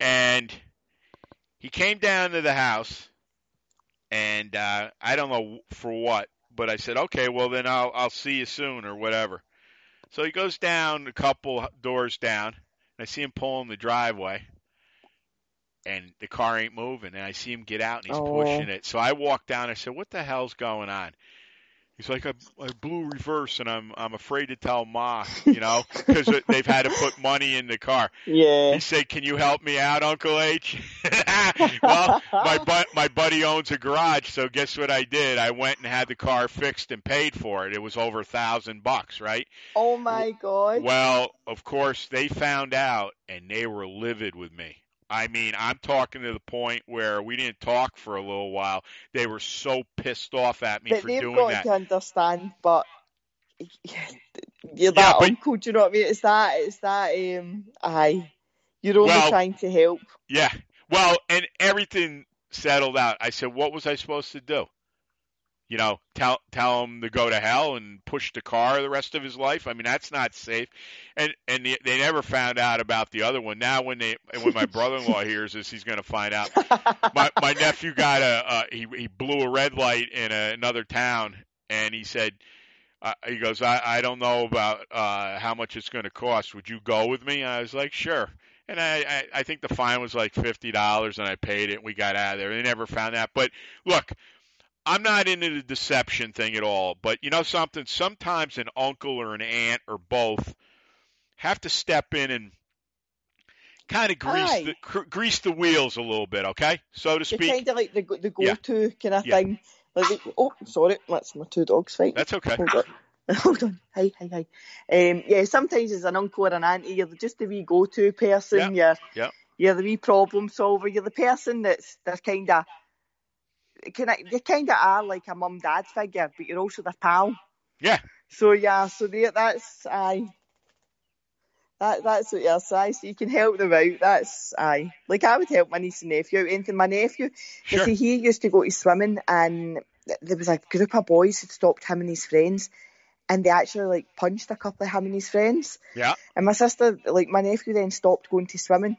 and 0.00 0.52
he 1.58 1.68
came 1.68 1.98
down 1.98 2.30
to 2.32 2.42
the 2.42 2.54
house, 2.54 3.08
and 4.10 4.54
uh, 4.54 4.90
I 5.00 5.16
don't 5.16 5.30
know 5.30 5.60
for 5.72 5.92
what, 5.92 6.28
but 6.54 6.70
I 6.70 6.76
said, 6.76 6.96
okay, 6.96 7.28
well 7.28 7.48
then 7.48 7.66
I'll 7.66 7.90
I'll 7.94 8.10
see 8.10 8.34
you 8.34 8.46
soon 8.46 8.84
or 8.84 8.94
whatever. 8.94 9.42
So 10.10 10.22
he 10.22 10.30
goes 10.30 10.58
down 10.58 11.06
a 11.08 11.12
couple 11.12 11.66
doors 11.80 12.18
down, 12.18 12.48
and 12.48 13.00
I 13.00 13.04
see 13.04 13.22
him 13.22 13.32
pulling 13.34 13.68
the 13.68 13.76
driveway 13.76 14.42
and 15.86 16.12
the 16.20 16.28
car 16.28 16.58
ain't 16.58 16.74
moving. 16.74 17.14
And 17.14 17.22
I 17.22 17.32
see 17.32 17.52
him 17.52 17.64
get 17.64 17.80
out 17.80 17.98
and 17.98 18.06
he's 18.06 18.20
Oh. 18.20 18.30
pushing 18.30 18.68
it. 18.68 18.86
So 18.86 18.98
I 18.98 19.12
walk 19.12 19.46
down. 19.46 19.70
I 19.70 19.74
said, 19.74 19.94
"What 19.94 20.10
the 20.10 20.22
hell's 20.22 20.54
going 20.54 20.88
on?" 20.88 21.12
He's 21.96 22.08
like, 22.08 22.26
I, 22.26 22.32
I 22.60 22.68
blew 22.80 23.04
reverse, 23.08 23.60
and 23.60 23.70
I'm 23.70 23.92
I'm 23.96 24.14
afraid 24.14 24.46
to 24.46 24.56
tell 24.56 24.84
Ma, 24.84 25.24
you 25.44 25.60
know, 25.60 25.84
because 26.06 26.28
they've 26.48 26.66
had 26.66 26.86
to 26.86 26.90
put 26.90 27.16
money 27.18 27.56
in 27.56 27.68
the 27.68 27.78
car. 27.78 28.10
yeah. 28.26 28.74
He 28.74 28.80
said, 28.80 29.08
"Can 29.08 29.22
you 29.22 29.36
help 29.36 29.62
me 29.62 29.78
out, 29.78 30.02
Uncle 30.02 30.40
H?" 30.40 30.82
well, 31.82 32.20
my 32.32 32.58
bu- 32.58 32.90
my 32.94 33.06
buddy 33.08 33.44
owns 33.44 33.70
a 33.70 33.78
garage, 33.78 34.28
so 34.28 34.48
guess 34.48 34.76
what 34.76 34.90
I 34.90 35.04
did? 35.04 35.38
I 35.38 35.52
went 35.52 35.78
and 35.78 35.86
had 35.86 36.08
the 36.08 36.16
car 36.16 36.48
fixed 36.48 36.90
and 36.90 37.02
paid 37.04 37.34
for 37.34 37.66
it. 37.68 37.72
It 37.74 37.82
was 37.82 37.96
over 37.96 38.20
a 38.20 38.24
thousand 38.24 38.82
bucks, 38.82 39.20
right? 39.20 39.46
Oh 39.76 39.96
my 39.96 40.32
god. 40.32 40.82
Well, 40.82 41.30
of 41.46 41.62
course, 41.62 42.08
they 42.08 42.26
found 42.26 42.74
out 42.74 43.12
and 43.28 43.48
they 43.48 43.66
were 43.68 43.86
livid 43.86 44.34
with 44.34 44.52
me. 44.52 44.78
I 45.14 45.28
mean, 45.28 45.54
I'm 45.56 45.78
talking 45.80 46.22
to 46.22 46.32
the 46.32 46.40
point 46.40 46.82
where 46.86 47.22
we 47.22 47.36
didn't 47.36 47.60
talk 47.60 47.96
for 47.96 48.16
a 48.16 48.20
little 48.20 48.50
while. 48.50 48.82
They 49.12 49.26
were 49.28 49.38
so 49.38 49.82
pissed 49.96 50.34
off 50.34 50.62
at 50.64 50.82
me 50.82 50.90
But 50.90 51.02
for 51.02 51.08
doing 51.08 51.36
got 51.36 51.50
that. 51.52 51.62
to 51.64 51.72
understand, 51.72 52.50
but 52.62 52.84
you're 53.60 53.70
Yeah, 54.74 54.90
that 54.90 55.16
but- 55.20 55.28
uncle. 55.28 55.56
Do 55.56 55.68
you 55.68 55.72
know 55.74 55.80
what 55.82 55.90
I 55.90 55.92
mean? 55.92 56.06
It's 56.06 56.20
that. 56.20 56.54
It's 56.56 56.78
that. 56.78 57.14
Um, 57.14 57.66
aye, 57.82 58.30
you're 58.82 58.98
only 58.98 59.10
Well- 59.10 59.28
trying 59.30 59.54
to 59.54 59.70
help. 59.70 60.00
Yeah. 60.28 60.50
Well, 60.90 61.16
and 61.28 61.46
everything 61.60 62.26
settled 62.50 62.96
out. 62.96 63.16
I 63.20 63.30
said, 63.30 63.54
what 63.54 63.72
was 63.72 63.86
I 63.86 63.94
supposed 63.94 64.32
to 64.32 64.40
do? 64.40 64.66
You 65.68 65.78
know, 65.78 65.98
tell 66.14 66.40
tell 66.52 66.84
him 66.84 67.00
to 67.00 67.10
go 67.10 67.30
to 67.30 67.40
hell 67.40 67.76
and 67.76 68.04
push 68.04 68.32
the 68.32 68.42
car 68.42 68.82
the 68.82 68.90
rest 68.90 69.14
of 69.14 69.22
his 69.22 69.36
life. 69.36 69.66
I 69.66 69.72
mean, 69.72 69.84
that's 69.84 70.12
not 70.12 70.34
safe. 70.34 70.68
And 71.16 71.34
and 71.48 71.64
they, 71.64 71.78
they 71.84 71.98
never 71.98 72.22
found 72.22 72.58
out 72.58 72.80
about 72.80 73.10
the 73.10 73.22
other 73.22 73.40
one. 73.40 73.58
Now, 73.58 73.82
when 73.82 73.98
they 73.98 74.16
when 74.42 74.52
my 74.52 74.66
brother-in-law 74.66 75.24
hears 75.24 75.54
this, 75.54 75.70
he's 75.70 75.84
going 75.84 75.96
to 75.96 76.02
find 76.02 76.34
out. 76.34 76.50
My 77.14 77.30
my 77.40 77.52
nephew 77.54 77.94
got 77.94 78.20
a 78.20 78.44
uh, 78.46 78.62
he 78.70 78.86
he 78.94 79.06
blew 79.06 79.40
a 79.40 79.50
red 79.50 79.74
light 79.74 80.10
in 80.12 80.32
a, 80.32 80.52
another 80.52 80.84
town, 80.84 81.36
and 81.70 81.94
he 81.94 82.04
said. 82.04 82.32
Uh, 83.02 83.12
he 83.26 83.36
goes, 83.36 83.60
I, 83.60 83.82
I 83.84 84.00
don't 84.00 84.18
know 84.18 84.46
about 84.46 84.86
uh, 84.90 85.38
how 85.38 85.54
much 85.54 85.76
it's 85.76 85.90
going 85.90 86.04
to 86.04 86.10
cost. 86.10 86.54
Would 86.54 86.70
you 86.70 86.80
go 86.82 87.06
with 87.06 87.22
me? 87.22 87.42
And 87.42 87.50
I 87.50 87.60
was 87.60 87.74
like, 87.74 87.92
sure. 87.92 88.30
And 88.66 88.80
I, 88.80 89.04
I, 89.06 89.24
I 89.34 89.42
think 89.42 89.60
the 89.60 89.74
fine 89.74 90.00
was 90.00 90.14
like 90.14 90.32
fifty 90.32 90.72
dollars, 90.72 91.18
and 91.18 91.28
I 91.28 91.36
paid 91.36 91.68
it. 91.68 91.74
and 91.74 91.84
We 91.84 91.92
got 91.92 92.16
out 92.16 92.34
of 92.34 92.40
there. 92.40 92.48
They 92.48 92.62
never 92.62 92.86
found 92.86 93.14
that. 93.14 93.28
But 93.34 93.50
look, 93.84 94.10
I'm 94.86 95.02
not 95.02 95.28
into 95.28 95.50
the 95.50 95.62
deception 95.62 96.32
thing 96.32 96.56
at 96.56 96.62
all. 96.62 96.96
But 97.00 97.18
you 97.22 97.30
know 97.30 97.42
something? 97.42 97.84
Sometimes 97.86 98.58
an 98.58 98.68
uncle 98.76 99.16
or 99.18 99.34
an 99.34 99.42
aunt 99.42 99.80
or 99.88 99.98
both 99.98 100.54
have 101.36 101.60
to 101.62 101.68
step 101.68 102.14
in 102.14 102.30
and 102.30 102.52
kind 103.88 104.10
of 104.12 104.18
grease 104.18 104.50
Aye. 104.50 104.62
the 104.64 104.74
cr- 104.80 105.00
grease 105.08 105.40
the 105.40 105.52
wheels 105.52 105.96
a 105.96 106.02
little 106.02 106.26
bit, 106.26 106.44
okay, 106.46 106.80
so 106.92 107.18
to 107.18 107.24
speak. 107.24 107.50
kind 107.50 107.68
of 107.68 107.76
like 107.76 107.92
the 107.92 108.02
the 108.20 108.30
go-to 108.30 108.90
kind 109.02 109.14
of 109.14 109.26
Yeah. 109.26 109.36
thing. 109.36 109.58
Like, 109.94 110.08
the- 110.08 110.34
oh, 110.38 110.52
sorry, 110.64 110.98
that's 111.08 111.34
my 111.34 111.44
two 111.50 111.64
dogs 111.64 111.94
fighting. 111.94 112.14
That's 112.14 112.32
okay. 112.32 112.56
Hold 112.56 112.74
on. 112.74 112.84
Hold 113.36 113.62
on. 113.62 113.80
Hi, 113.94 114.10
hi, 114.18 114.28
hi. 114.30 114.46
Um, 114.90 115.22
yeah, 115.26 115.44
sometimes 115.44 115.92
as 115.92 116.04
an 116.04 116.16
uncle 116.16 116.46
or 116.46 116.52
an 116.52 116.64
auntie, 116.64 116.94
you're 116.94 117.06
just 117.06 117.38
the 117.38 117.46
wee 117.46 117.62
go-to 117.62 118.12
person. 118.12 118.74
You're, 118.74 118.96
yeah. 119.14 119.30
you're 119.56 119.74
the 119.74 119.82
wee 119.82 119.96
problem 119.96 120.48
solver. 120.48 120.88
You're 120.88 121.04
the 121.04 121.10
person 121.10 121.62
that's 121.62 121.96
they're 122.04 122.16
kind 122.18 122.50
of, 122.50 122.64
kind 123.92 124.10
of, 124.10 124.16
you 124.30 124.40
kind 124.40 124.68
of 124.70 124.76
are 124.80 125.02
like 125.02 125.28
a 125.28 125.34
mum 125.34 125.58
dad 125.58 125.86
figure, 125.86 126.30
but 126.36 126.46
you're 126.46 126.58
also 126.58 126.82
their 126.82 126.94
pal. 127.00 127.34
Yeah. 127.80 127.98
So 128.28 128.52
yeah, 128.52 128.86
so 128.88 129.06
they, 129.06 129.28
that's 129.32 129.86
aye. 129.86 130.28
That 131.80 132.04
that's 132.04 132.32
what 132.32 132.42
you're 132.42 132.60
saying. 132.60 132.92
So 132.94 133.06
you 133.06 133.14
can 133.14 133.28
help 133.28 133.58
them 133.58 133.72
out. 133.72 134.00
That's 134.00 134.54
aye. 134.56 134.92
Like 135.08 135.24
I 135.24 135.38
would 135.38 135.48
help 135.48 135.70
my 135.70 135.78
niece 135.78 136.02
and 136.02 136.10
nephew 136.10 136.40
out. 136.40 136.46
Anything 136.48 136.76
my 136.76 136.86
nephew, 136.86 137.30
Sure. 137.64 137.84
see, 137.84 137.94
he 137.94 138.16
used 138.16 138.42
to 138.42 138.48
go 138.48 138.62
to 138.62 138.70
swimming, 138.70 139.18
and 139.26 139.80
there 140.22 140.36
was 140.36 140.48
a 140.48 140.60
group 140.70 140.94
of 140.94 141.06
boys 141.06 141.40
who 141.40 141.48
stopped 141.48 141.84
him 141.84 142.00
and 142.00 142.08
his 142.08 142.24
friends, 142.24 142.70
and 143.28 143.42
they 143.44 143.50
actually 143.50 143.86
like 143.86 144.06
punched 144.16 144.50
a 144.50 144.56
couple 144.56 144.86
of 144.86 144.92
him 144.92 145.06
and 145.06 145.14
his 145.14 145.28
friends. 145.28 145.78
Yeah. 145.96 146.14
And 146.36 146.46
my 146.46 146.52
sister, 146.52 146.98
like 147.06 147.28
my 147.28 147.40
nephew, 147.40 147.74
then 147.74 147.90
stopped 147.90 148.30
going 148.30 148.46
to 148.48 148.58
swimming, 148.58 148.96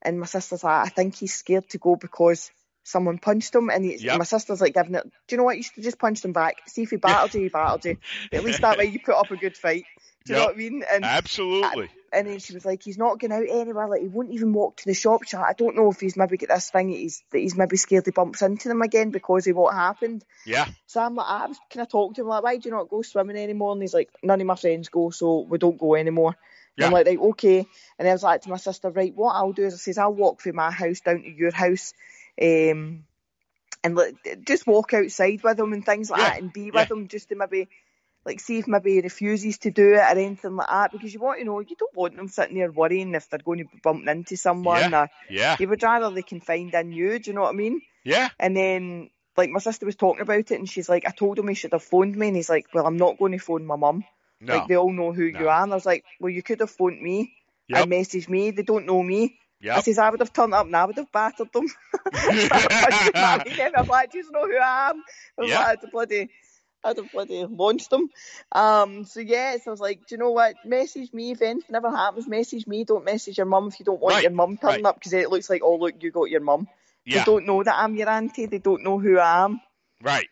and 0.00 0.20
my 0.20 0.26
sister's 0.26 0.62
like, 0.64 0.86
I 0.86 0.88
think 0.88 1.16
he's 1.16 1.34
scared 1.34 1.68
to 1.70 1.78
go 1.78 1.96
because 1.96 2.50
someone 2.86 3.18
punched 3.18 3.52
him, 3.54 3.68
and 3.68 3.84
he, 3.84 3.96
Yep. 3.96 4.18
my 4.18 4.24
sister's 4.24 4.60
like 4.60 4.74
giving 4.74 4.94
it. 4.94 5.02
Do 5.04 5.10
you 5.34 5.36
know 5.38 5.42
what? 5.44 5.56
You 5.56 5.64
should 5.64 5.74
have 5.76 5.84
just 5.84 5.98
punched 5.98 6.24
him 6.24 6.32
back. 6.32 6.62
See 6.68 6.82
if 6.82 6.90
he 6.90 6.96
battled 6.96 7.34
you, 7.34 7.42
he 7.42 7.48
battled 7.48 7.84
you. 7.84 7.96
But 8.30 8.38
at 8.38 8.44
least 8.44 8.60
that 8.60 8.78
way 8.78 8.84
you 8.84 9.00
put 9.00 9.16
up 9.16 9.30
a 9.30 9.36
good 9.36 9.56
fight. 9.56 9.84
Do 10.24 10.32
you 10.32 10.38
know 10.38 10.46
what 10.46 10.54
I 10.54 10.58
mean? 10.58 10.84
And 10.90 11.04
Absolutely. 11.04 11.90
and 12.12 12.26
then 12.28 12.38
she 12.38 12.54
was 12.54 12.64
like, 12.64 12.82
he's 12.82 12.96
not 12.98 13.18
going 13.18 13.32
out 13.32 13.44
anywhere. 13.48 13.88
Like 13.88 14.02
he 14.02 14.08
won't 14.08 14.30
even 14.32 14.52
walk 14.52 14.76
to 14.78 14.84
the 14.86 14.94
shop. 14.94 15.22
Like, 15.32 15.42
I 15.42 15.52
don't 15.52 15.76
know 15.76 15.90
if 15.90 16.00
he's 16.00 16.16
maybe 16.16 16.36
got 16.36 16.48
this 16.54 16.70
thing 16.70 16.90
that 16.90 16.96
he's 16.96 17.22
that 17.30 17.38
he's 17.38 17.56
maybe 17.56 17.76
scared 17.76 18.04
he 18.06 18.12
bumps 18.12 18.42
into 18.42 18.68
them 18.68 18.82
again 18.82 19.10
because 19.10 19.46
of 19.48 19.56
what 19.56 19.74
happened. 19.74 20.24
Yeah. 20.44 20.66
So 20.86 21.00
I'm 21.00 21.14
like, 21.16 21.26
I 21.28 21.46
was 21.46 21.58
kind 21.72 21.82
of 21.82 21.90
talking 21.90 22.14
to 22.14 22.20
him 22.22 22.28
like, 22.28 22.42
why 22.44 22.56
do 22.56 22.68
you 22.68 22.74
not 22.74 22.88
go 22.88 23.02
swimming 23.02 23.36
anymore? 23.36 23.72
And 23.72 23.82
he's 23.82 23.94
like, 23.94 24.10
none 24.22 24.40
of 24.40 24.46
my 24.46 24.54
friends 24.54 24.88
go, 24.88 25.10
so 25.10 25.40
we 25.40 25.58
don't 25.58 25.78
go 25.78 25.94
anymore. 25.96 26.36
And 26.76 26.84
I'm 26.86 26.90
Yeah. 26.92 26.96
like, 26.98 27.06
right, 27.06 27.18
okay. 27.18 27.66
And 27.98 28.08
I 28.08 28.12
was 28.12 28.22
like 28.22 28.42
to 28.42 28.50
my 28.50 28.56
sister, 28.56 28.90
right, 28.90 29.14
what 29.14 29.34
I'll 29.34 29.52
do 29.52 29.64
is 29.64 29.74
I 29.74 29.76
says 29.78 29.98
I'll 29.98 30.12
walk 30.14 30.40
from 30.40 30.56
my 30.56 30.70
house 30.70 31.00
down 31.00 31.22
to 31.22 31.28
your 31.28 31.50
house, 31.52 31.92
um, 32.42 33.04
and 33.84 33.94
like, 33.94 34.14
just 34.46 34.66
walk 34.66 34.94
outside 34.94 35.42
with 35.42 35.58
him 35.58 35.72
and 35.72 35.84
things 35.84 36.10
like 36.10 36.20
Yeah. 36.20 36.30
that, 36.30 36.38
and 36.42 36.52
be 36.52 36.66
Yeah. 36.66 36.80
with 36.82 36.90
him 36.90 37.08
just 37.08 37.28
to 37.30 37.36
maybe. 37.36 37.68
Like, 38.24 38.40
see 38.40 38.58
if 38.58 38.66
maybe 38.66 38.94
he 38.94 39.00
refuses 39.02 39.58
to 39.58 39.70
do 39.70 39.92
it 39.92 39.98
or 39.98 40.00
anything 40.00 40.56
like 40.56 40.66
that, 40.66 40.90
because 40.90 41.14
you 41.14 41.20
want 41.20 41.38
to 41.38 41.44
know, 41.44 41.60
you 41.60 41.76
don't 41.78 41.94
want 41.94 42.16
them 42.16 42.26
sitting 42.26 42.56
there 42.58 42.72
worrying 42.72 43.14
if 43.14 43.30
they're 43.30 43.38
going 43.38 43.58
to 43.58 43.66
be 43.66 43.78
bumping 43.80 44.08
into 44.08 44.36
someone, 44.36 44.92
or 44.94 45.08
Yeah. 45.30 45.54
you 45.60 45.68
would 45.68 45.80
rather 45.84 46.10
they 46.10 46.22
can 46.22 46.40
find 46.40 46.74
in 46.74 46.90
you, 46.90 47.20
do 47.20 47.30
you 47.30 47.34
know 47.36 47.42
what 47.42 47.50
I 47.54 47.56
mean? 47.56 47.82
Yeah. 48.02 48.30
And 48.40 48.56
then, 48.56 49.10
like, 49.36 49.50
my 49.50 49.60
sister 49.60 49.86
was 49.86 49.94
talking 49.94 50.22
about 50.22 50.38
it, 50.50 50.58
and 50.58 50.68
she's 50.68 50.88
like, 50.88 51.06
I 51.06 51.12
told 51.12 51.38
him 51.38 51.46
he 51.46 51.54
should 51.54 51.70
have 51.72 51.84
phoned 51.84 52.16
me, 52.16 52.26
and 52.26 52.36
he's 52.36 52.50
like, 52.50 52.66
Well, 52.74 52.84
I'm 52.84 52.96
not 52.96 53.16
going 53.16 53.30
to 53.30 53.38
phone 53.38 53.64
my 53.64 53.76
mum. 53.76 54.02
No. 54.40 54.54
Like, 54.54 54.66
they 54.66 54.76
all 54.76 54.90
know 54.92 55.12
who 55.12 55.30
No. 55.30 55.38
you 55.38 55.48
are. 55.48 55.62
And 55.62 55.70
I 55.70 55.76
was 55.76 55.86
like, 55.86 56.04
Well, 56.18 56.30
you 56.30 56.42
could 56.42 56.58
have 56.58 56.70
phoned 56.70 57.00
me 57.00 57.32
Yep. 57.68 57.82
and 57.84 57.92
messaged 57.92 58.28
me. 58.28 58.50
They 58.50 58.64
don't 58.64 58.86
know 58.86 59.04
me. 59.04 59.38
I 59.64 59.80
says, 59.80 59.98
I 59.98 60.10
would 60.10 60.20
have 60.20 60.32
turned 60.32 60.54
up 60.54 60.66
and 60.66 60.76
I 60.76 60.84
would 60.84 60.96
have 60.96 61.10
battered 61.12 61.52
them. 61.52 61.66
I 62.14 62.30
was 62.30 62.50
like, 63.88 64.12
Do 64.12 64.18
you 64.18 64.30
know 64.32 64.46
who 64.46 64.56
I 64.58 64.90
am? 64.90 65.02
I 65.38 65.42
was 65.42 65.50
Yeah. 65.50 65.58
like, 65.58 65.66
I'd 65.66 65.80
have 65.82 65.92
bloody. 65.92 66.30
I'd 66.84 66.96
have 66.98 67.10
bloody 67.10 67.44
launched 67.44 67.90
them. 67.90 68.10
Um, 68.52 69.04
so 69.04 69.20
yeah, 69.20 69.56
so 69.56 69.62
I 69.66 69.70
was 69.70 69.80
like, 69.80 70.06
do 70.06 70.14
you 70.14 70.18
know 70.18 70.30
what? 70.30 70.54
Message 70.64 71.12
me 71.12 71.32
if 71.32 71.42
anything 71.42 71.74
ever 71.74 71.90
happens. 71.90 72.28
Message 72.28 72.66
me. 72.66 72.84
Don't 72.84 73.04
message 73.04 73.38
your 73.38 73.46
mum 73.46 73.68
if 73.68 73.80
you 73.80 73.84
don't 73.84 74.00
want 74.00 74.14
Right, 74.14 74.22
your 74.22 74.30
mum 74.30 74.56
turning 74.56 74.76
right. 74.82 74.84
up 74.84 74.94
because 74.96 75.12
it 75.12 75.30
looks 75.30 75.50
like, 75.50 75.62
oh 75.64 75.76
look, 75.76 76.00
you 76.02 76.12
got 76.12 76.30
your 76.30 76.42
mum. 76.42 76.68
Yeah. 77.04 77.20
They 77.20 77.24
don't 77.24 77.46
know 77.46 77.62
that 77.62 77.74
I'm 77.76 77.96
your 77.96 78.08
auntie. 78.08 78.46
They 78.46 78.58
don't 78.58 78.84
know 78.84 78.98
who 78.98 79.18
I 79.18 79.44
am. 79.44 79.60
Right. 80.02 80.28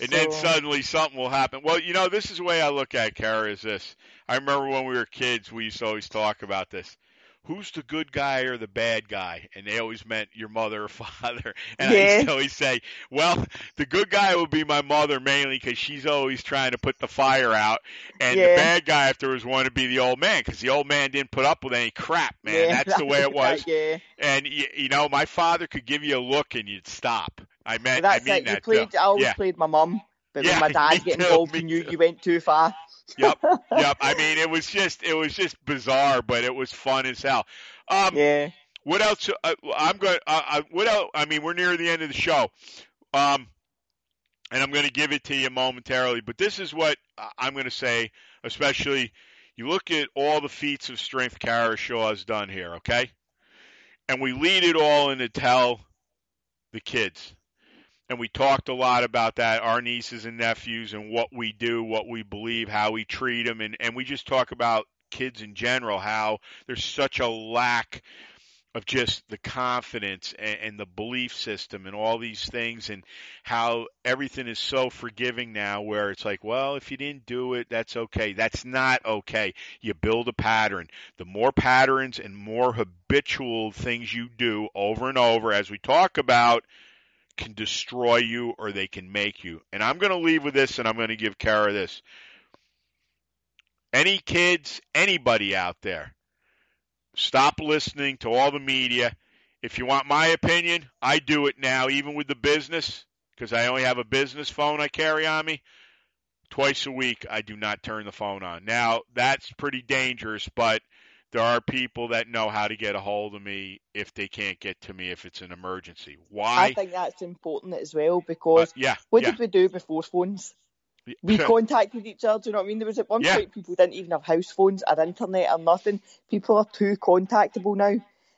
And 0.00 0.10
then 0.10 0.30
suddenly 0.32 0.82
something 0.82 1.18
will 1.18 1.28
happen. 1.28 1.60
Well, 1.64 1.80
you 1.80 1.92
know, 1.92 2.08
this 2.08 2.30
is 2.30 2.38
the 2.38 2.44
way 2.44 2.62
I 2.62 2.70
look 2.70 2.94
at 2.94 3.08
it, 3.08 3.14
Kara, 3.16 3.50
is 3.50 3.62
this. 3.62 3.96
I 4.28 4.36
remember 4.36 4.68
when 4.68 4.86
we 4.86 4.94
were 4.94 5.06
kids, 5.06 5.50
we 5.50 5.64
used 5.64 5.78
to 5.78 5.86
always 5.86 6.08
talk 6.08 6.42
about 6.42 6.70
this. 6.70 6.96
Who's 7.44 7.70
the 7.70 7.82
good 7.82 8.12
guy 8.12 8.40
or 8.42 8.58
the 8.58 8.66
bad 8.68 9.08
guy? 9.08 9.48
And 9.54 9.66
they 9.66 9.78
always 9.78 10.04
meant 10.04 10.28
your 10.34 10.48
mother 10.48 10.84
or 10.84 10.88
father. 10.88 11.54
And 11.78 11.90
I 11.90 11.94
used 11.94 12.20
to 12.20 12.30
always 12.30 12.52
say, 12.52 12.80
well, 13.10 13.42
the 13.76 13.86
good 13.86 14.10
guy 14.10 14.34
would 14.36 14.50
be 14.50 14.64
my 14.64 14.82
mother 14.82 15.18
mainly 15.20 15.56
because 15.56 15.78
she's 15.78 16.06
always 16.06 16.42
trying 16.42 16.72
to 16.72 16.78
put 16.78 16.98
the 16.98 17.08
fire 17.08 17.52
out. 17.52 17.80
And 18.20 18.42
the 18.42 18.50
bad 18.50 18.84
guy 18.84 19.08
afterwards 19.08 19.44
wanted 19.44 19.64
to 19.64 19.70
be 19.72 19.86
the 19.86 20.00
old 20.00 20.18
man 20.20 20.40
because 20.44 20.60
the 20.60 20.68
old 20.70 20.86
man 20.86 21.10
didn't 21.10 21.30
put 21.30 21.44
up 21.46 21.64
with 21.64 21.72
any 21.72 21.90
crap, 21.90 22.34
man. 22.44 22.68
Yeah, 22.68 22.70
That's 22.70 22.94
the 22.96 23.04
way 23.06 23.22
it 23.22 23.32
was. 23.32 23.66
yeah. 23.66 23.98
And, 24.18 24.46
you, 24.46 24.66
you 24.76 24.88
know, 24.88 25.08
my 25.08 25.24
father 25.26 25.66
could 25.66 25.86
give 25.86 26.04
you 26.04 26.18
a 26.18 26.20
look 26.20 26.54
and 26.54 26.68
you'd 26.68 26.86
stop. 26.86 27.40
I 27.64 27.78
meant, 27.78 28.02
That's 28.02 28.10
I 28.10 28.20
mean 28.20 28.44
it. 28.44 28.46
You 28.46 28.56
that 28.56 28.58
played. 28.58 28.94
too. 28.94 28.96
I 28.96 29.02
always 29.04 29.22
Yeah. 29.22 29.34
played 29.34 29.56
my 29.56 29.66
mum, 29.66 30.00
but 30.32 30.44
Yeah, 30.44 30.58
when 30.58 30.58
my 30.58 30.68
dad 30.70 31.04
get 31.04 31.18
involved, 31.18 31.54
you 31.54 31.62
knew 31.62 31.78
too. 31.84 31.88
you 31.88 31.98
went 31.98 32.22
too 32.22 32.40
far. 32.40 32.74
Yep, 33.16 33.38
yep. 33.76 33.96
I 34.00 34.14
mean, 34.14 34.38
it 34.38 34.50
was 34.50 34.66
just 34.66 35.02
it 35.02 35.14
was 35.14 35.34
just 35.34 35.62
bizarre, 35.64 36.22
but 36.22 36.44
it 36.44 36.54
was 36.54 36.72
fun 36.72 37.06
as 37.06 37.22
hell. 37.22 37.46
Um, 37.88 38.16
Yeah. 38.16 38.50
what 38.84 39.00
else? 39.00 39.28
Uh, 39.42 39.54
I'm 39.76 39.96
going. 39.98 40.18
Uh, 40.26 40.62
what 40.70 40.88
else? 40.88 41.10
I 41.14 41.24
mean, 41.24 41.42
we're 41.42 41.54
near 41.54 41.76
the 41.76 41.88
end 41.88 42.02
of 42.02 42.08
the 42.08 42.14
show, 42.14 42.48
um, 43.14 43.48
and 44.50 44.62
I'm 44.62 44.70
going 44.70 44.86
to 44.86 44.92
give 44.92 45.12
it 45.12 45.24
to 45.24 45.34
you 45.34 45.50
momentarily. 45.50 46.20
But 46.20 46.38
this 46.38 46.58
is 46.58 46.74
what 46.74 46.96
I'm 47.38 47.52
going 47.52 47.64
to 47.64 47.70
say. 47.70 48.10
Especially, 48.44 49.12
you 49.56 49.68
look 49.68 49.90
at 49.90 50.08
all 50.14 50.40
the 50.40 50.48
feats 50.48 50.88
of 50.88 51.00
strength 51.00 51.38
Kara 51.38 51.76
Shaw 51.76 52.08
has 52.10 52.24
done 52.24 52.48
here. 52.48 52.74
Okay, 52.76 53.10
and 54.08 54.20
we 54.20 54.32
lead 54.32 54.64
it 54.64 54.76
all 54.76 55.10
in 55.10 55.18
to 55.18 55.28
tell 55.28 55.80
the 56.72 56.80
kids. 56.80 57.34
And 58.08 58.18
we 58.18 58.28
talked 58.28 58.70
a 58.70 58.74
lot 58.74 59.04
about 59.04 59.36
that, 59.36 59.62
our 59.62 59.82
nieces 59.82 60.24
and 60.24 60.38
nephews, 60.38 60.94
and 60.94 61.10
what 61.10 61.28
we 61.32 61.52
do, 61.52 61.82
what 61.82 62.08
we 62.08 62.22
believe, 62.22 62.68
how 62.68 62.90
we 62.90 63.04
treat 63.04 63.46
them, 63.46 63.60
and, 63.60 63.76
and 63.80 63.94
we 63.94 64.04
just 64.04 64.26
talk 64.26 64.50
about 64.50 64.86
kids 65.10 65.42
in 65.42 65.54
general, 65.54 65.98
how 65.98 66.38
there's 66.66 66.84
such 66.84 67.20
a 67.20 67.28
lack 67.28 68.02
of 68.74 68.86
just 68.86 69.22
the 69.28 69.38
confidence 69.38 70.34
and, 70.38 70.58
and 70.62 70.80
the 70.80 70.86
belief 70.86 71.34
system 71.34 71.86
and 71.86 71.94
all 71.94 72.18
these 72.18 72.44
things, 72.48 72.88
and 72.88 73.04
how 73.42 73.86
everything 74.04 74.46
is 74.46 74.58
so 74.58 74.88
forgiving 74.88 75.52
now, 75.52 75.82
where 75.82 76.10
it's 76.10 76.24
like, 76.24 76.42
well, 76.44 76.76
if 76.76 76.90
you 76.90 76.96
didn't 76.96 77.26
do 77.26 77.54
it, 77.54 77.66
that's 77.68 77.96
okay. 77.96 78.32
That's 78.32 78.64
not 78.64 79.04
okay. 79.04 79.52
You 79.80 79.92
build 79.94 80.28
a 80.28 80.32
pattern. 80.32 80.86
The 81.18 81.24
more 81.26 81.52
patterns 81.52 82.18
and 82.18 82.36
more 82.36 82.72
habitual 82.72 83.72
things 83.72 84.14
you 84.14 84.28
do 84.28 84.68
over 84.74 85.08
and 85.10 85.18
over, 85.18 85.52
as 85.52 85.70
we 85.70 85.78
talk 85.78 86.16
about, 86.16 86.64
can 87.38 87.54
destroy 87.54 88.16
you 88.16 88.52
or 88.58 88.72
they 88.72 88.86
can 88.86 89.10
make 89.10 89.44
you. 89.44 89.62
And 89.72 89.82
I'm 89.82 89.96
going 89.96 90.10
to 90.10 90.18
leave 90.18 90.44
with 90.44 90.52
this 90.52 90.78
and 90.78 90.86
I'm 90.86 90.96
going 90.96 91.08
to 91.08 91.16
give 91.16 91.38
Kara 91.38 91.72
this. 91.72 92.02
Any 93.92 94.18
kids, 94.18 94.82
anybody 94.94 95.56
out 95.56 95.76
there, 95.80 96.14
stop 97.16 97.54
listening 97.58 98.18
to 98.18 98.32
all 98.34 98.50
the 98.50 98.60
media. 98.60 99.16
If 99.62 99.78
you 99.78 99.86
want 99.86 100.06
my 100.06 100.26
opinion, 100.26 100.84
I 101.00 101.20
do 101.20 101.46
it 101.46 101.56
now, 101.58 101.88
even 101.88 102.14
with 102.14 102.28
the 102.28 102.36
business, 102.36 103.06
because 103.34 103.54
I 103.54 103.68
only 103.68 103.84
have 103.84 103.98
a 103.98 104.04
business 104.04 104.50
phone 104.50 104.80
I 104.80 104.88
carry 104.88 105.26
on 105.26 105.46
me. 105.46 105.62
Twice 106.50 106.86
a 106.86 106.92
week, 106.92 107.24
I 107.30 107.40
do 107.40 107.56
not 107.56 107.82
turn 107.82 108.04
the 108.04 108.12
phone 108.12 108.42
on. 108.42 108.64
Now, 108.64 109.02
that's 109.14 109.50
pretty 109.52 109.82
dangerous, 109.82 110.48
but 110.54 110.82
there 111.32 111.42
are 111.42 111.60
people 111.60 112.08
that 112.08 112.28
know 112.28 112.48
how 112.48 112.68
to 112.68 112.76
get 112.76 112.94
a 112.94 113.00
hold 113.00 113.34
of 113.34 113.42
me 113.42 113.80
if 113.94 114.14
they 114.14 114.28
can't 114.28 114.58
get 114.60 114.80
to 114.82 114.94
me 114.94 115.10
if 115.10 115.24
it's 115.24 115.42
an 115.42 115.52
emergency. 115.52 116.16
Why? 116.30 116.64
I 116.64 116.74
think 116.74 116.92
that's 116.92 117.22
important 117.22 117.74
as 117.74 117.94
well 117.94 118.20
because 118.20 118.72
yeah, 118.76 118.96
what 119.10 119.22
yeah. 119.22 119.30
did 119.30 119.38
we 119.38 119.46
do 119.46 119.68
before 119.68 120.02
phones? 120.02 120.54
We 121.22 121.38
contacted 121.38 122.06
each 122.06 122.24
other. 122.24 122.42
Do 122.42 122.50
you 122.50 122.52
know 122.52 122.58
what 122.60 122.64
I 122.64 122.68
mean? 122.68 122.78
There 122.78 122.86
was 122.86 122.98
at 122.98 123.08
one 123.08 123.22
Yeah. 123.22 123.36
point 123.36 123.52
people 123.52 123.74
didn't 123.74 123.94
even 123.94 124.12
have 124.12 124.24
house 124.24 124.50
phones 124.50 124.82
or 124.86 125.02
internet 125.02 125.50
or 125.50 125.58
nothing. 125.58 126.00
People 126.30 126.58
are 126.58 126.66
too 126.66 126.96
contactable 126.96 127.76
now. 127.76 127.96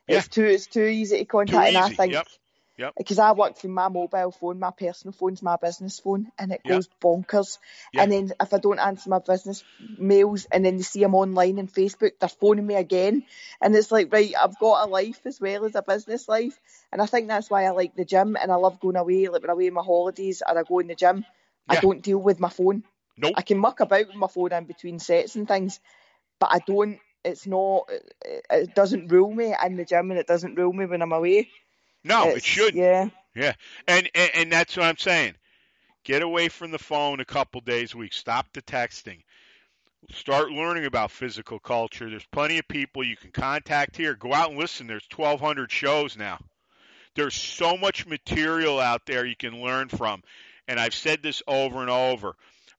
It's 0.09 0.29
too 0.29 0.45
it's 0.45 0.67
too 0.67 0.85
easy 0.85 1.19
to 1.19 1.25
contact, 1.25 1.69
and 1.69 1.77
I 1.77 1.89
think 1.89 2.13
Yep. 2.13 2.27
Yep. 2.81 2.95
because 2.97 3.19
I 3.19 3.33
work 3.33 3.59
from 3.59 3.73
my 3.73 3.89
mobile 3.89 4.31
phone, 4.31 4.59
my 4.59 4.71
personal 4.71 5.13
phone's 5.13 5.43
my 5.43 5.57
business 5.57 6.01
phone, 6.01 6.33
and 6.39 6.51
it 6.51 6.63
Yep. 6.65 6.77
goes 6.77 6.89
bonkers. 7.03 7.59
Yeah. 7.93 8.03
And 8.03 8.11
then 8.11 8.33
if 8.41 8.55
I 8.55 8.59
don't 8.59 8.79
answer 8.79 9.11
my 9.11 9.19
business 9.19 9.63
mails, 9.99 10.47
and 10.51 10.65
then 10.65 10.79
they 10.79 10.83
see 10.83 11.01
them 11.01 11.15
online 11.15 11.59
and 11.59 11.71
Facebook, 11.71 12.13
they're 12.19 12.29
phoning 12.31 12.67
me 12.67 12.77
again, 12.77 13.25
and 13.61 13.77
it's 13.77 13.93
like 13.93 14.11
right, 14.11 14.33
I've 14.35 14.59
got 14.59 14.87
a 14.87 14.91
life 14.91 15.21
as 15.27 15.39
well 15.39 15.67
as 15.67 15.75
a 15.75 15.83
business 15.83 16.27
life, 16.27 16.59
and 16.91 17.03
I 17.03 17.07
think 17.07 17.29
that's 17.29 17.51
why 17.51 17.67
I 17.67 17.71
like 17.71 17.95
the 17.97 18.07
gym 18.07 18.37
and 18.41 18.51
I 18.51 18.55
love 18.55 18.81
going 18.81 18.97
away, 18.97 19.29
like 19.29 19.43
when 19.43 19.51
I'm 19.51 19.57
away 19.57 19.69
on 19.69 19.75
my 19.75 19.83
holidays 19.83 20.43
or 20.47 20.59
I 20.59 20.63
go 20.63 20.79
in 20.79 20.87
the 20.89 20.95
gym. 20.95 21.25
I 21.69 21.77
don't 21.77 22.03
deal 22.03 22.19
with 22.19 22.41
my 22.41 22.49
phone. 22.49 22.83
Nope. 23.17 23.35
I 23.37 23.43
can 23.43 23.59
muck 23.59 23.81
about 23.81 24.09
with 24.09 24.17
my 24.17 24.27
phone 24.27 24.53
in 24.53 24.65
between 24.65 24.99
sets 24.99 25.37
and 25.37 25.47
things, 25.47 25.79
but 26.41 26.51
I 26.53 26.59
don't. 26.67 26.99
It's 27.25 27.47
not. 27.47 27.89
It, 27.91 28.45
it 28.51 28.75
doesn't 28.75 29.13
rule 29.13 29.31
me 29.33 29.55
in 29.65 29.77
the 29.77 29.85
gym, 29.85 30.11
and 30.11 30.19
it 30.19 30.27
doesn't 30.27 30.57
rule 30.57 30.73
me 30.73 30.87
when 30.87 31.03
I'm 31.03 31.13
away. 31.13 31.49
No, 32.05 32.25
eh, 32.25 32.29
it 32.29 32.37
It's- 32.39 32.45
should. 32.45 32.75
Yeah. 32.75 33.09
Yeah, 33.35 33.53
and, 33.87 34.11
and 34.15 34.31
and 34.35 34.53
that's 34.53 34.77
what 34.77 34.87
I'm 34.87 34.97
saying. 34.99 35.35
Get 36.05 36.23
away 36.23 36.49
from 36.49 36.73
the 36.73 36.79
phone 36.81 37.21
a 37.21 37.25
couple 37.25 37.61
days 37.61 37.95
a 37.95 37.97
week. 37.99 38.13
Stop 38.13 38.47
the 38.53 38.63
texting. 38.63 39.23
Start 40.11 40.51
learning 40.51 40.87
about 40.87 41.13
physical 41.13 41.61
culture. 41.61 42.11
There's 42.11 42.27
plenty 42.33 42.59
of 42.59 42.67
people 42.67 43.05
you 43.05 43.17
can 43.17 43.31
contact 43.31 43.97
here. 43.97 44.15
Go 44.15 44.33
out 44.33 44.51
and 44.51 44.59
listen. 44.59 44.87
There's 44.89 45.07
1,200 45.15 45.71
shows 45.71 46.17
now. 46.17 46.39
There's 47.15 47.35
so 47.35 47.77
much 47.77 48.07
material 48.07 48.81
out 48.81 49.03
there 49.07 49.25
you 49.27 49.37
can 49.37 49.61
learn 49.61 49.89
from. 49.89 50.23
And 50.67 50.81
I've 50.81 50.95
said 50.95 51.23
this 51.23 51.43
over 51.47 51.83
and 51.83 51.91
over. 51.91 52.35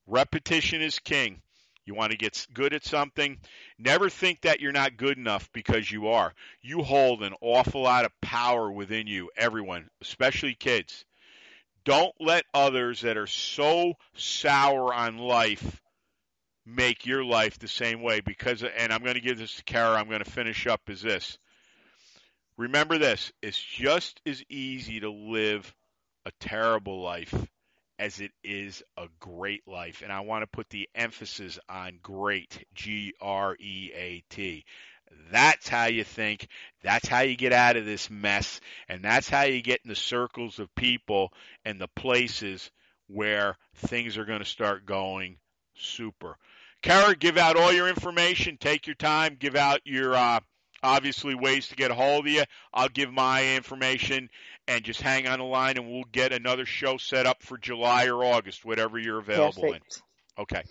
Repetition 0.06 0.82
is 0.82 0.98
king. 0.98 1.40
You 1.84 1.94
want 1.94 2.12
to 2.12 2.18
get 2.18 2.46
good 2.54 2.74
at 2.74 2.84
something, 2.84 3.38
never 3.78 4.08
think 4.08 4.42
that 4.42 4.60
you're 4.60 4.72
not 4.72 4.96
good 4.96 5.18
enough 5.18 5.50
because 5.52 5.90
you 5.90 6.08
are. 6.08 6.32
You 6.60 6.82
hold 6.82 7.22
an 7.22 7.34
awful 7.40 7.82
lot 7.82 8.04
of 8.04 8.20
power 8.20 8.70
within 8.70 9.08
you, 9.08 9.30
everyone, 9.36 9.90
especially 10.00 10.54
kids. 10.54 11.04
Don't 11.84 12.14
let 12.20 12.44
others 12.54 13.00
that 13.00 13.16
are 13.16 13.26
so 13.26 13.94
sour 14.14 14.94
on 14.94 15.18
life 15.18 15.80
make 16.64 17.06
your 17.06 17.24
life 17.24 17.58
the 17.58 17.66
same 17.66 18.02
way 18.02 18.20
because 18.20 18.62
and 18.62 18.92
I'm 18.92 19.02
going 19.02 19.14
to 19.14 19.20
give 19.20 19.38
this 19.38 19.56
to 19.56 19.64
Kara, 19.64 19.96
I'm 19.96 20.08
going 20.08 20.22
to 20.22 20.30
finish 20.30 20.68
up 20.68 20.88
is 20.88 21.02
this. 21.02 21.38
Remember 22.56 22.98
this, 22.98 23.32
it's 23.42 23.60
just 23.60 24.20
as 24.24 24.44
easy 24.48 25.00
to 25.00 25.10
live 25.10 25.74
a 26.24 26.30
terrible 26.38 27.02
life 27.02 27.34
as 28.02 28.18
it 28.18 28.32
is 28.42 28.82
a 28.96 29.06
great 29.20 29.62
life. 29.68 30.02
And 30.02 30.12
I 30.12 30.20
want 30.20 30.42
to 30.42 30.48
put 30.48 30.68
the 30.70 30.88
emphasis 30.92 31.56
on 31.68 32.00
great, 32.02 32.66
G 32.74 33.14
R 33.20 33.54
E 33.60 33.92
A 33.94 34.24
T. 34.28 34.64
That's 35.30 35.68
how 35.68 35.84
you 35.84 36.02
think. 36.02 36.48
That's 36.82 37.06
how 37.06 37.20
you 37.20 37.36
get 37.36 37.52
out 37.52 37.76
of 37.76 37.84
this 37.84 38.10
mess. 38.10 38.60
And 38.88 39.04
that's 39.04 39.28
how 39.28 39.42
you 39.42 39.62
get 39.62 39.82
in 39.84 39.88
the 39.88 39.94
circles 39.94 40.58
of 40.58 40.74
people 40.74 41.32
and 41.64 41.80
the 41.80 41.88
places 41.94 42.72
where 43.06 43.56
things 43.76 44.18
are 44.18 44.24
going 44.24 44.40
to 44.40 44.44
start 44.44 44.84
going 44.84 45.38
super. 45.76 46.36
Kara, 46.82 47.14
give 47.14 47.36
out 47.36 47.56
all 47.56 47.72
your 47.72 47.88
information. 47.88 48.56
Take 48.58 48.88
your 48.88 48.96
time. 48.96 49.36
Give 49.38 49.54
out 49.54 49.80
your, 49.84 50.16
uh, 50.16 50.40
obviously, 50.82 51.34
ways 51.34 51.68
to 51.68 51.76
get 51.76 51.90
a 51.90 51.94
hold 51.94 52.26
of 52.26 52.32
you. 52.32 52.44
I'll 52.72 52.88
give 52.88 53.12
my 53.12 53.56
information 53.56 54.28
and 54.68 54.84
just 54.84 55.00
hang 55.00 55.26
on 55.26 55.38
the 55.38 55.44
line 55.44 55.76
and 55.76 55.90
we'll 55.90 56.04
get 56.12 56.32
another 56.32 56.66
show 56.66 56.96
set 56.96 57.26
up 57.26 57.42
for 57.42 57.58
July 57.58 58.06
or 58.06 58.24
August, 58.24 58.64
whatever 58.64 58.98
you're 58.98 59.18
available 59.18 59.62
Perfect. 59.62 60.02
in. 60.38 60.42
Okay. 60.42 60.62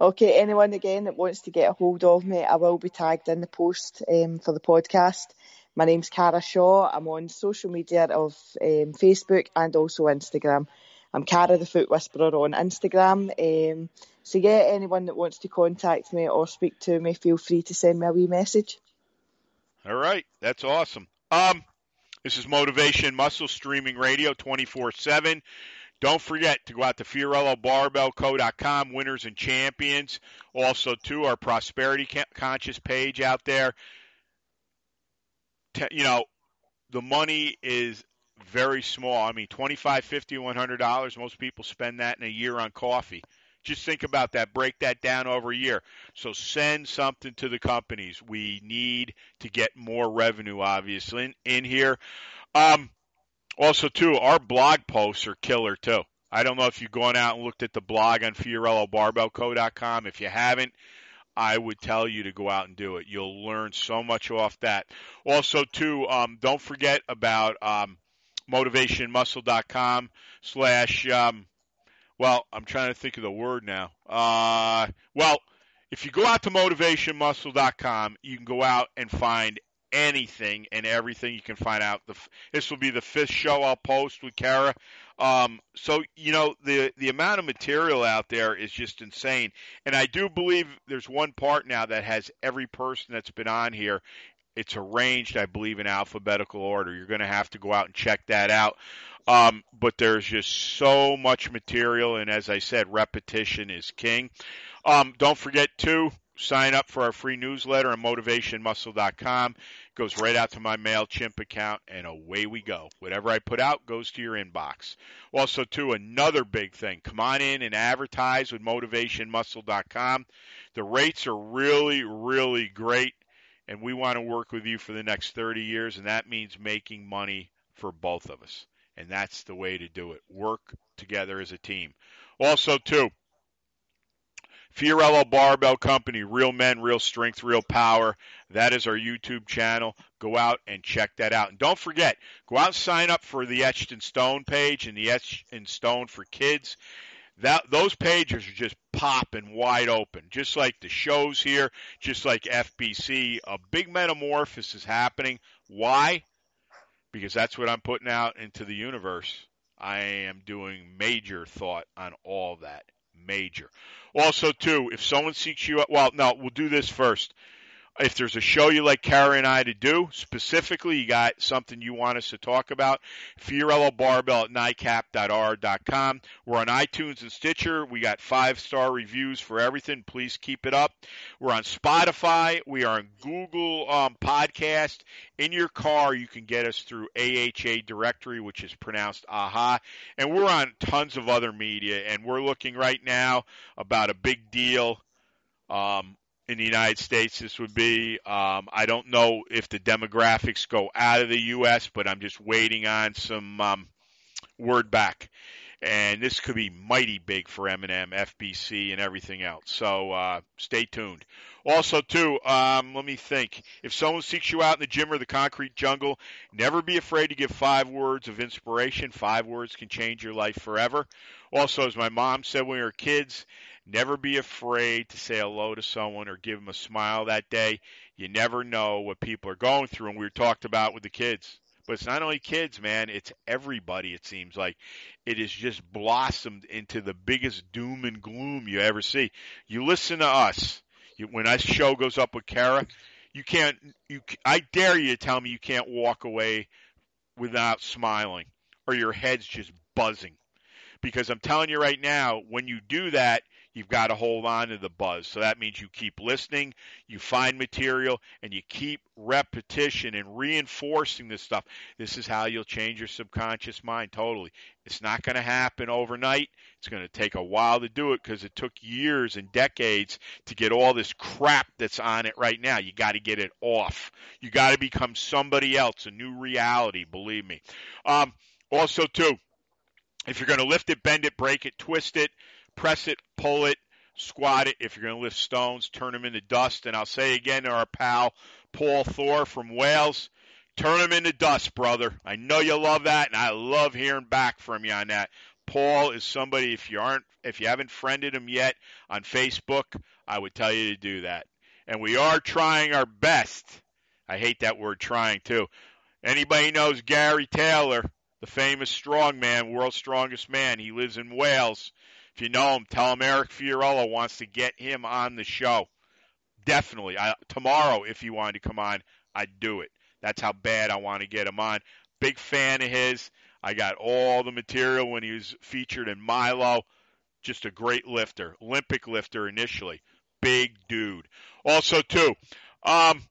Okay, 0.00 0.40
anyone 0.40 0.72
again 0.72 1.04
that 1.04 1.16
wants 1.16 1.42
to 1.42 1.52
get 1.52 1.70
a 1.70 1.74
hold 1.74 2.02
of 2.02 2.24
me, 2.24 2.42
I 2.42 2.56
will 2.56 2.78
be 2.78 2.88
tagged 2.88 3.28
in 3.28 3.40
the 3.40 3.46
post 3.46 4.02
um, 4.08 4.40
for 4.40 4.52
the 4.52 4.58
podcast. 4.58 5.26
My 5.76 5.84
name's 5.84 6.10
Kara 6.10 6.42
Shaw. 6.42 6.90
I'm 6.92 7.06
on 7.06 7.28
social 7.28 7.70
media 7.70 8.04
of 8.04 8.36
um, 8.60 8.92
Facebook 8.94 9.46
and 9.54 9.74
also 9.76 10.04
Instagram. 10.04 10.66
I'm 11.14 11.24
Kara 11.24 11.56
the 11.56 11.66
Foot 11.66 11.88
Whisperer 11.88 12.34
on 12.34 12.52
Instagram. 12.52 13.30
Um, 13.38 13.90
so 14.22 14.38
yeah, 14.38 14.64
anyone 14.66 15.06
that 15.06 15.16
wants 15.16 15.38
to 15.38 15.48
contact 15.48 16.12
me 16.12 16.28
or 16.28 16.46
speak 16.46 16.78
to 16.80 16.98
me, 16.98 17.14
feel 17.14 17.38
free 17.38 17.62
to 17.62 17.74
send 17.74 18.00
me 18.00 18.06
a 18.06 18.12
wee 18.12 18.26
message. 18.26 18.78
All 19.84 19.94
right, 19.94 20.24
that's 20.40 20.62
awesome. 20.62 21.08
Um, 21.32 21.64
this 22.22 22.38
is 22.38 22.46
Motivation 22.46 23.16
Muscle 23.16 23.48
Streaming 23.48 23.96
Radio 23.96 24.32
24 24.32 24.92
7. 24.92 25.42
Don't 26.00 26.20
forget 26.20 26.58
to 26.66 26.74
go 26.74 26.84
out 26.84 26.98
to 26.98 27.04
FiorilloBarbellCo.com, 27.04 28.92
winners 28.92 29.24
and 29.24 29.36
champions. 29.36 30.20
Also, 30.54 30.94
to 31.04 31.24
our 31.24 31.36
Prosperity 31.36 32.08
Conscious 32.34 32.78
page 32.78 33.20
out 33.20 33.44
there. 33.44 33.72
You 35.90 36.04
know, 36.04 36.24
the 36.90 37.02
money 37.02 37.56
is 37.62 38.04
very 38.46 38.82
small. 38.82 39.26
I 39.26 39.32
mean, 39.32 39.48
$25, 39.48 39.78
$50, 39.78 40.78
$100. 40.78 41.18
Most 41.18 41.38
people 41.38 41.64
spend 41.64 41.98
that 41.98 42.18
in 42.18 42.24
a 42.24 42.30
year 42.30 42.58
on 42.58 42.70
coffee. 42.70 43.22
Just 43.64 43.84
think 43.84 44.02
about 44.02 44.32
that. 44.32 44.52
Break 44.52 44.78
that 44.80 45.00
down 45.00 45.26
over 45.26 45.52
a 45.52 45.56
year. 45.56 45.82
So 46.14 46.32
send 46.32 46.88
something 46.88 47.34
to 47.34 47.48
the 47.48 47.58
companies. 47.58 48.20
We 48.22 48.60
need 48.64 49.14
to 49.40 49.48
get 49.48 49.70
more 49.76 50.10
revenue, 50.10 50.60
obviously, 50.60 51.26
in, 51.26 51.34
in 51.44 51.64
here. 51.64 51.98
Um, 52.54 52.90
also, 53.56 53.88
too, 53.88 54.14
our 54.14 54.38
blog 54.38 54.80
posts 54.86 55.26
are 55.26 55.36
killer 55.36 55.76
too. 55.76 56.02
I 56.30 56.42
don't 56.42 56.56
know 56.56 56.66
if 56.66 56.80
you've 56.80 56.90
gone 56.90 57.16
out 57.16 57.36
and 57.36 57.44
looked 57.44 57.62
at 57.62 57.72
the 57.72 57.82
blog 57.82 58.24
on 58.24 58.34
FiorilloBarbellCo.com. 58.34 60.06
If 60.06 60.20
you 60.20 60.28
haven't, 60.28 60.72
I 61.36 61.56
would 61.56 61.78
tell 61.80 62.08
you 62.08 62.24
to 62.24 62.32
go 62.32 62.48
out 62.48 62.68
and 62.68 62.76
do 62.76 62.96
it. 62.96 63.06
You'll 63.08 63.44
learn 63.44 63.72
so 63.72 64.02
much 64.02 64.30
off 64.30 64.58
that. 64.60 64.86
Also, 65.24 65.64
too, 65.64 66.08
um, 66.08 66.38
don't 66.40 66.60
forget 66.60 67.02
about 67.08 67.56
um, 67.62 67.98
motivationmuscle.com 68.50 70.10
slash. 70.40 71.08
Um, 71.08 71.46
well, 72.22 72.46
I'm 72.52 72.64
trying 72.64 72.86
to 72.86 72.94
think 72.94 73.16
of 73.16 73.24
the 73.24 73.32
word 73.32 73.66
now. 73.66 73.90
Uh, 74.08 74.86
well, 75.12 75.38
if 75.90 76.04
you 76.04 76.12
go 76.12 76.24
out 76.24 76.44
to 76.44 76.50
motivationmuscle.com, 76.50 78.14
you 78.22 78.36
can 78.36 78.44
go 78.44 78.62
out 78.62 78.90
and 78.96 79.10
find 79.10 79.58
anything 79.92 80.66
and 80.70 80.86
everything 80.86 81.34
you 81.34 81.42
can 81.42 81.56
find 81.56 81.82
out. 81.82 82.00
The, 82.06 82.14
this 82.52 82.70
will 82.70 82.76
be 82.78 82.90
the 82.90 83.00
fifth 83.00 83.32
show 83.32 83.64
I'll 83.64 83.74
post 83.74 84.22
with 84.22 84.36
Kara. 84.36 84.72
Um, 85.18 85.58
so 85.74 86.04
you 86.16 86.32
know 86.32 86.54
the 86.64 86.92
the 86.96 87.08
amount 87.08 87.40
of 87.40 87.44
material 87.44 88.04
out 88.04 88.28
there 88.28 88.54
is 88.54 88.70
just 88.70 89.02
insane, 89.02 89.50
and 89.84 89.94
I 89.94 90.06
do 90.06 90.28
believe 90.28 90.66
there's 90.86 91.08
one 91.08 91.32
part 91.32 91.66
now 91.66 91.86
that 91.86 92.04
has 92.04 92.30
every 92.40 92.68
person 92.68 93.14
that's 93.14 93.30
been 93.32 93.48
on 93.48 93.72
here. 93.72 94.00
It's 94.56 94.76
arranged, 94.76 95.36
I 95.36 95.46
believe, 95.46 95.78
in 95.78 95.86
alphabetical 95.86 96.60
order. 96.60 96.94
You're 96.94 97.06
going 97.06 97.20
to 97.20 97.26
have 97.26 97.50
to 97.50 97.58
go 97.58 97.72
out 97.72 97.86
and 97.86 97.94
check 97.94 98.26
that 98.26 98.50
out. 98.50 98.76
Um, 99.26 99.62
but 99.78 99.96
there's 99.98 100.24
just 100.24 100.50
so 100.50 101.16
much 101.16 101.50
material, 101.50 102.16
and 102.16 102.28
as 102.28 102.48
I 102.48 102.58
said, 102.58 102.92
repetition 102.92 103.70
is 103.70 103.92
king. 103.92 104.30
Um, 104.84 105.14
don't 105.16 105.38
forget 105.38 105.70
to 105.78 106.10
sign 106.36 106.74
up 106.74 106.88
for 106.88 107.04
our 107.04 107.12
free 107.12 107.36
newsletter 107.36 107.90
on 107.90 108.02
motivationmuscle.com. 108.02 109.52
It 109.52 109.94
goes 109.94 110.18
right 110.18 110.34
out 110.34 110.52
to 110.52 110.60
my 110.60 110.76
MailChimp 110.76 111.38
account, 111.38 111.80
and 111.86 112.06
away 112.06 112.46
we 112.46 112.62
go. 112.62 112.88
Whatever 112.98 113.30
I 113.30 113.38
put 113.38 113.60
out 113.60 113.86
goes 113.86 114.10
to 114.12 114.22
your 114.22 114.34
inbox. 114.34 114.96
Also, 115.32 115.64
too, 115.64 115.92
another 115.92 116.44
big 116.44 116.74
thing. 116.74 117.00
Come 117.04 117.20
on 117.20 117.40
in 117.40 117.62
and 117.62 117.74
advertise 117.74 118.50
with 118.50 118.62
motivationmuscle.com. 118.62 120.26
The 120.74 120.82
rates 120.82 121.26
are 121.26 121.36
really, 121.36 122.02
really 122.02 122.68
great, 122.68 123.14
and 123.68 123.80
we 123.80 123.92
want 123.92 124.16
to 124.16 124.20
work 124.20 124.52
with 124.52 124.66
you 124.66 124.78
for 124.78 124.92
the 124.92 125.02
next 125.02 125.34
30 125.34 125.62
years, 125.62 125.96
and 125.96 126.06
that 126.06 126.28
means 126.28 126.58
making 126.58 127.06
money 127.06 127.50
for 127.74 127.92
both 127.92 128.30
of 128.30 128.42
us. 128.42 128.66
And 128.96 129.08
that's 129.08 129.42
the 129.44 129.54
way 129.54 129.78
to 129.78 129.88
do 129.88 130.12
it. 130.12 130.20
Work 130.28 130.74
together 130.96 131.40
as 131.40 131.52
a 131.52 131.58
team. 131.58 131.94
Also, 132.38 132.78
too, 132.78 133.10
Fiorillo 134.74 135.28
Barbell 135.28 135.76
Company, 135.76 136.22
Real 136.22 136.52
Men, 136.52 136.80
Real 136.80 136.98
Strength, 136.98 137.42
Real 137.42 137.62
Power. 137.62 138.16
That 138.50 138.72
is 138.72 138.86
our 138.86 138.96
YouTube 138.96 139.46
channel. 139.46 139.94
Go 140.18 140.36
out 140.36 140.60
and 140.66 140.82
check 140.82 141.14
that 141.16 141.32
out. 141.32 141.50
And 141.50 141.58
don't 141.58 141.78
forget, 141.78 142.16
go 142.48 142.56
out 142.56 142.68
and 142.68 142.74
sign 142.74 143.10
up 143.10 143.22
for 143.22 143.44
the 143.44 143.64
Etched 143.64 143.92
in 143.92 144.00
Stone 144.00 144.44
page 144.44 144.86
and 144.86 144.96
the 144.96 145.10
Etched 145.10 145.52
in 145.52 145.66
Stone 145.66 146.06
for 146.06 146.24
Kids. 146.24 146.76
That 147.42 147.70
those 147.70 147.94
pages 147.96 148.46
are 148.46 148.52
just 148.52 148.76
popping 148.92 149.54
wide 149.54 149.88
open, 149.88 150.22
just 150.30 150.56
like 150.56 150.76
the 150.80 150.88
shows 150.88 151.42
here, 151.42 151.70
just 152.00 152.24
like 152.24 152.44
FBC. 152.44 153.40
A 153.44 153.58
big 153.72 153.92
metamorphosis 153.92 154.76
is 154.76 154.84
happening. 154.84 155.40
Why? 155.68 156.22
Because 157.12 157.34
that's 157.34 157.58
what 157.58 157.68
I'm 157.68 157.80
putting 157.80 158.08
out 158.08 158.38
into 158.38 158.64
the 158.64 158.74
universe. 158.74 159.46
I 159.76 159.98
am 159.98 160.42
doing 160.46 160.96
major 160.96 161.44
thought 161.44 161.84
on 161.96 162.14
all 162.22 162.56
that. 162.62 162.84
Major. 163.26 163.68
Also, 164.14 164.52
too, 164.52 164.90
if 164.92 165.02
someone 165.02 165.34
seeks 165.34 165.66
you 165.66 165.80
out, 165.80 165.90
well, 165.90 166.10
no, 166.14 166.34
we'll 166.38 166.50
do 166.50 166.68
this 166.68 166.88
first. 166.88 167.34
If 168.00 168.14
there's 168.14 168.36
a 168.36 168.40
show 168.40 168.70
you 168.70 168.82
like 168.82 169.02
Kara 169.02 169.36
and 169.36 169.46
I 169.46 169.62
to 169.62 169.74
do, 169.74 170.08
specifically, 170.12 170.96
you 170.98 171.06
got 171.06 171.42
something 171.42 171.82
you 171.82 171.92
want 171.92 172.16
us 172.16 172.30
to 172.30 172.38
talk 172.38 172.70
about, 172.70 173.02
Fiorillo 173.38 173.94
Barbell 173.94 174.44
at 174.44 174.50
nightcap.r.com. 174.50 176.22
We're 176.46 176.58
on 176.58 176.68
iTunes 176.68 177.20
and 177.20 177.30
Stitcher. 177.30 177.84
We 177.84 178.00
got 178.00 178.22
five 178.22 178.58
star 178.58 178.90
reviews 178.90 179.40
for 179.40 179.60
everything. 179.60 180.04
Please 180.06 180.38
keep 180.38 180.64
it 180.64 180.72
up. 180.72 180.92
We're 181.38 181.52
on 181.52 181.64
Spotify. 181.64 182.62
We 182.66 182.84
are 182.84 182.98
on 182.98 183.08
Google 183.20 183.90
um, 183.90 184.16
Podcast. 184.22 185.00
In 185.36 185.52
your 185.52 185.68
car, 185.68 186.14
you 186.14 186.26
can 186.26 186.46
get 186.46 186.64
us 186.64 186.80
through 186.80 187.08
AHA 187.18 187.82
Directory, 187.86 188.40
which 188.40 188.64
is 188.64 188.74
pronounced 188.74 189.26
AHA. 189.28 189.80
And 190.16 190.34
we're 190.34 190.48
on 190.48 190.72
tons 190.80 191.18
of 191.18 191.28
other 191.28 191.52
media. 191.52 192.04
And 192.06 192.24
we're 192.24 192.42
looking 192.42 192.74
right 192.74 193.00
now 193.04 193.44
about 193.76 194.08
a 194.08 194.14
big 194.14 194.50
deal. 194.50 194.98
Um, 195.68 196.16
in 196.48 196.58
the 196.58 196.64
United 196.64 196.98
States 196.98 197.38
this 197.38 197.58
would 197.58 197.74
be. 197.74 198.18
Um, 198.26 198.68
I 198.72 198.86
don't 198.86 199.08
know 199.08 199.42
if 199.50 199.68
the 199.68 199.78
demographics 199.78 200.68
go 200.68 200.90
out 200.94 201.22
of 201.22 201.28
the 201.28 201.40
U.S., 201.40 201.90
but 201.92 202.08
I'm 202.08 202.20
just 202.20 202.40
waiting 202.40 202.86
on 202.86 203.14
some 203.14 203.60
um, 203.60 203.88
word 204.58 204.90
back. 204.90 205.30
And 205.80 206.22
this 206.22 206.38
could 206.38 206.54
be 206.54 206.70
mighty 206.70 207.18
big 207.18 207.48
for 207.48 207.68
M&M, 207.68 208.10
FBC, 208.10 208.92
and 208.92 209.00
everything 209.00 209.42
else. 209.42 209.64
So 209.66 210.12
uh, 210.12 210.40
stay 210.56 210.84
tuned. 210.84 211.24
Also, 211.64 212.00
too, 212.00 212.38
um, 212.44 212.94
let 212.94 213.04
me 213.04 213.16
think. 213.16 213.62
If 213.82 213.92
someone 213.92 214.22
seeks 214.22 214.52
you 214.52 214.62
out 214.62 214.76
in 214.76 214.80
the 214.80 214.86
gym 214.86 215.12
or 215.12 215.18
the 215.18 215.26
concrete 215.26 215.74
jungle, 215.74 216.20
never 216.52 216.82
be 216.82 216.98
afraid 216.98 217.28
to 217.28 217.34
give 217.34 217.50
five 217.50 217.88
words 217.88 218.28
of 218.28 218.38
inspiration. 218.38 219.10
Five 219.10 219.46
words 219.46 219.74
can 219.74 219.88
change 219.88 220.22
your 220.22 220.34
life 220.34 220.60
forever. 220.60 221.04
Also, 221.52 221.86
as 221.86 221.96
my 221.96 222.08
mom 222.08 222.44
said 222.44 222.62
when 222.62 222.78
we 222.78 222.84
were 222.84 222.92
kids, 222.92 223.44
Never 223.86 224.16
be 224.16 224.36
afraid 224.36 225.08
to 225.08 225.18
say 225.18 225.38
hello 225.38 225.74
to 225.74 225.82
someone 225.82 226.28
or 226.28 226.36
give 226.36 226.58
them 226.58 226.68
a 226.68 226.74
smile 226.74 227.24
that 227.24 227.50
day. 227.50 227.80
You 228.16 228.28
never 228.28 228.62
know 228.62 229.00
what 229.00 229.20
people 229.20 229.50
are 229.50 229.56
going 229.56 229.88
through, 229.88 230.10
and 230.10 230.18
we 230.18 230.30
talked 230.30 230.64
about 230.64 230.94
with 230.94 231.02
the 231.02 231.10
kids. 231.10 231.58
But 231.86 231.94
it's 231.94 232.06
not 232.06 232.22
only 232.22 232.38
kids, 232.38 232.80
man, 232.80 233.10
it's 233.10 233.32
everybody, 233.46 234.14
it 234.14 234.24
seems 234.24 234.56
like. 234.56 234.76
It 235.26 235.38
has 235.38 235.50
just 235.50 235.82
blossomed 235.92 236.64
into 236.64 237.00
the 237.00 237.14
biggest 237.14 237.64
doom 237.72 238.04
and 238.04 238.22
gloom 238.22 238.68
you 238.68 238.80
ever 238.80 239.02
see. 239.02 239.32
You 239.66 239.84
listen 239.84 240.20
to 240.20 240.26
us. 240.28 240.80
You, 241.18 241.26
when 241.26 241.48
our 241.48 241.58
show 241.58 241.96
goes 241.96 242.18
up 242.18 242.34
with 242.34 242.46
Kara, 242.46 242.86
you 243.32 243.42
can't, 243.42 243.76
you, 244.08 244.20
I 244.44 244.62
dare 244.72 244.96
you 244.98 245.10
to 245.10 245.16
tell 245.16 245.40
me 245.40 245.50
you 245.50 245.58
can't 245.58 245.88
walk 245.88 246.24
away 246.24 246.68
without 247.36 247.82
smiling 247.82 248.46
or 248.86 248.94
your 248.94 249.12
head's 249.12 249.46
just 249.46 249.72
buzzing. 249.96 250.34
Because 251.00 251.30
I'm 251.30 251.40
telling 251.40 251.68
you 251.68 251.80
right 251.80 252.00
now, 252.00 252.42
when 252.48 252.68
you 252.68 252.78
do 252.88 253.10
that, 253.10 253.42
you've 253.74 253.88
got 253.88 254.08
to 254.08 254.14
hold 254.14 254.44
on 254.44 254.68
to 254.68 254.78
the 254.78 254.90
buzz. 254.90 255.26
So 255.26 255.40
that 255.40 255.58
means 255.58 255.80
you 255.80 255.88
keep 255.92 256.20
listening, 256.20 256.74
you 257.06 257.18
find 257.18 257.58
material, 257.58 258.20
and 258.42 258.52
you 258.52 258.62
keep 258.68 259.00
repetition 259.16 260.14
and 260.14 260.36
reinforcing 260.36 261.28
this 261.28 261.42
stuff. 261.42 261.64
This 261.98 262.18
is 262.18 262.26
how 262.26 262.46
you'll 262.46 262.64
change 262.64 262.98
your 262.98 263.08
subconscious 263.08 263.82
mind 263.82 264.12
totally. 264.12 264.52
It's 264.84 265.02
not 265.02 265.22
going 265.22 265.36
to 265.36 265.42
happen 265.42 265.88
overnight. 265.88 266.48
It's 266.78 266.88
going 266.88 267.02
to 267.02 267.08
take 267.08 267.34
a 267.34 267.42
while 267.42 267.80
to 267.80 267.88
do 267.88 268.12
it 268.12 268.22
because 268.22 268.44
it 268.44 268.54
took 268.56 268.72
years 268.80 269.36
and 269.36 269.50
decades 269.52 270.18
to 270.46 270.54
get 270.54 270.72
all 270.72 270.94
this 270.94 271.12
crap 271.12 271.66
that's 271.78 272.00
on 272.00 272.26
it 272.26 272.34
right 272.36 272.60
now. 272.60 272.78
You 272.78 272.92
got 272.92 273.12
to 273.12 273.20
get 273.20 273.38
it 273.38 273.52
off. 273.60 274.10
You 274.40 274.50
got 274.50 274.72
to 274.72 274.78
become 274.78 275.14
somebody 275.14 275.76
else, 275.76 276.06
a 276.06 276.10
new 276.10 276.38
reality, 276.38 277.04
believe 277.04 277.46
me. 277.46 277.62
Um, 278.04 278.32
also, 278.70 279.06
too, 279.06 279.36
if 280.26 280.40
you're 280.40 280.46
going 280.46 280.58
to 280.58 280.66
lift 280.66 280.90
it, 280.90 281.02
bend 281.02 281.24
it, 281.24 281.36
break 281.36 281.66
it, 281.66 281.78
twist 281.78 282.16
it, 282.16 282.30
press 282.76 283.08
it, 283.08 283.18
pull 283.36 283.66
it, 283.66 283.78
squat 284.16 284.68
it. 284.68 284.76
If 284.80 284.96
you're 284.96 285.04
going 285.04 285.16
to 285.16 285.22
lift 285.22 285.36
stones, 285.36 285.88
turn 285.88 286.12
them 286.12 286.24
into 286.24 286.40
dust. 286.40 286.86
And 286.86 286.96
I'll 286.96 287.06
say 287.06 287.34
again 287.34 287.64
to 287.64 287.70
our 287.70 287.86
pal 287.86 288.34
Paul 288.72 289.04
Thor 289.04 289.44
from 289.44 289.74
Wales, 289.74 290.30
turn 290.76 290.98
them 290.98 291.12
into 291.12 291.32
dust, 291.32 291.74
brother. 291.74 292.18
I 292.24 292.36
know 292.36 292.60
you 292.60 292.78
love 292.78 293.04
that, 293.04 293.28
and 293.28 293.36
I 293.36 293.50
love 293.50 293.94
hearing 293.94 294.24
back 294.24 294.60
from 294.60 294.84
you 294.84 294.92
on 294.92 295.08
that. 295.08 295.30
Paul 295.66 296.10
is 296.10 296.24
somebody 296.24 296.72
if 296.72 296.90
you 296.90 297.00
aren't 297.00 297.24
if 297.44 297.60
you 297.60 297.66
haven't 297.68 297.90
friended 297.90 298.34
him 298.34 298.48
yet 298.48 298.76
on 299.10 299.22
Facebook, 299.22 299.84
I 300.26 300.38
would 300.38 300.54
tell 300.54 300.72
you 300.72 300.90
to 300.90 300.96
do 300.96 301.20
that. 301.22 301.46
And 301.86 302.00
we 302.00 302.16
are 302.16 302.38
trying 302.38 302.94
our 302.94 303.06
best. 303.06 303.64
I 304.28 304.38
hate 304.38 304.60
that 304.60 304.78
word 304.78 305.00
trying 305.00 305.40
too. 305.44 305.66
Anybody 306.24 306.70
knows 306.70 307.02
Gary 307.02 307.46
Taylor, 307.46 308.04
the 308.40 308.46
famous 308.46 308.92
strongman, 308.92 309.72
world's 309.72 309.96
strongest 309.96 310.48
man. 310.48 310.78
He 310.78 310.92
lives 310.92 311.18
in 311.18 311.34
Wales. 311.34 311.92
If 312.34 312.42
you 312.42 312.48
know 312.48 312.76
him, 312.76 312.86
tell 312.90 313.12
him 313.12 313.22
Eric 313.22 313.50
Fiorillo 313.50 314.08
wants 314.08 314.38
to 314.38 314.46
get 314.46 314.72
him 314.78 315.04
on 315.04 315.36
the 315.36 315.44
show. 315.44 315.86
Definitely. 316.64 317.18
I, 317.18 317.34
tomorrow, 317.48 318.04
if 318.04 318.20
he 318.20 318.30
wanted 318.30 318.62
to 318.62 318.68
come 318.68 318.78
on, 318.78 319.02
I'd 319.34 319.60
do 319.60 319.80
it. 319.80 319.90
That's 320.22 320.40
how 320.40 320.52
bad 320.52 320.90
I 320.90 320.96
want 320.96 321.22
to 321.22 321.28
get 321.28 321.46
him 321.46 321.60
on. 321.60 321.80
Big 322.20 322.38
fan 322.38 322.80
of 322.80 322.88
his. 322.88 323.30
I 323.62 323.74
got 323.74 323.96
all 323.96 324.42
the 324.42 324.52
material 324.52 325.10
when 325.10 325.22
he 325.22 325.32
was 325.32 325.54
featured 325.60 326.08
in 326.08 326.20
Milo. 326.20 326.82
Just 327.42 327.64
a 327.64 327.70
great 327.70 328.06
lifter, 328.06 328.56
Olympic 328.62 329.08
lifter 329.08 329.48
initially. 329.48 330.00
Big 330.40 330.76
dude. 330.88 331.26
Also, 331.64 332.02
too, 332.02 332.34
um, 332.84 333.22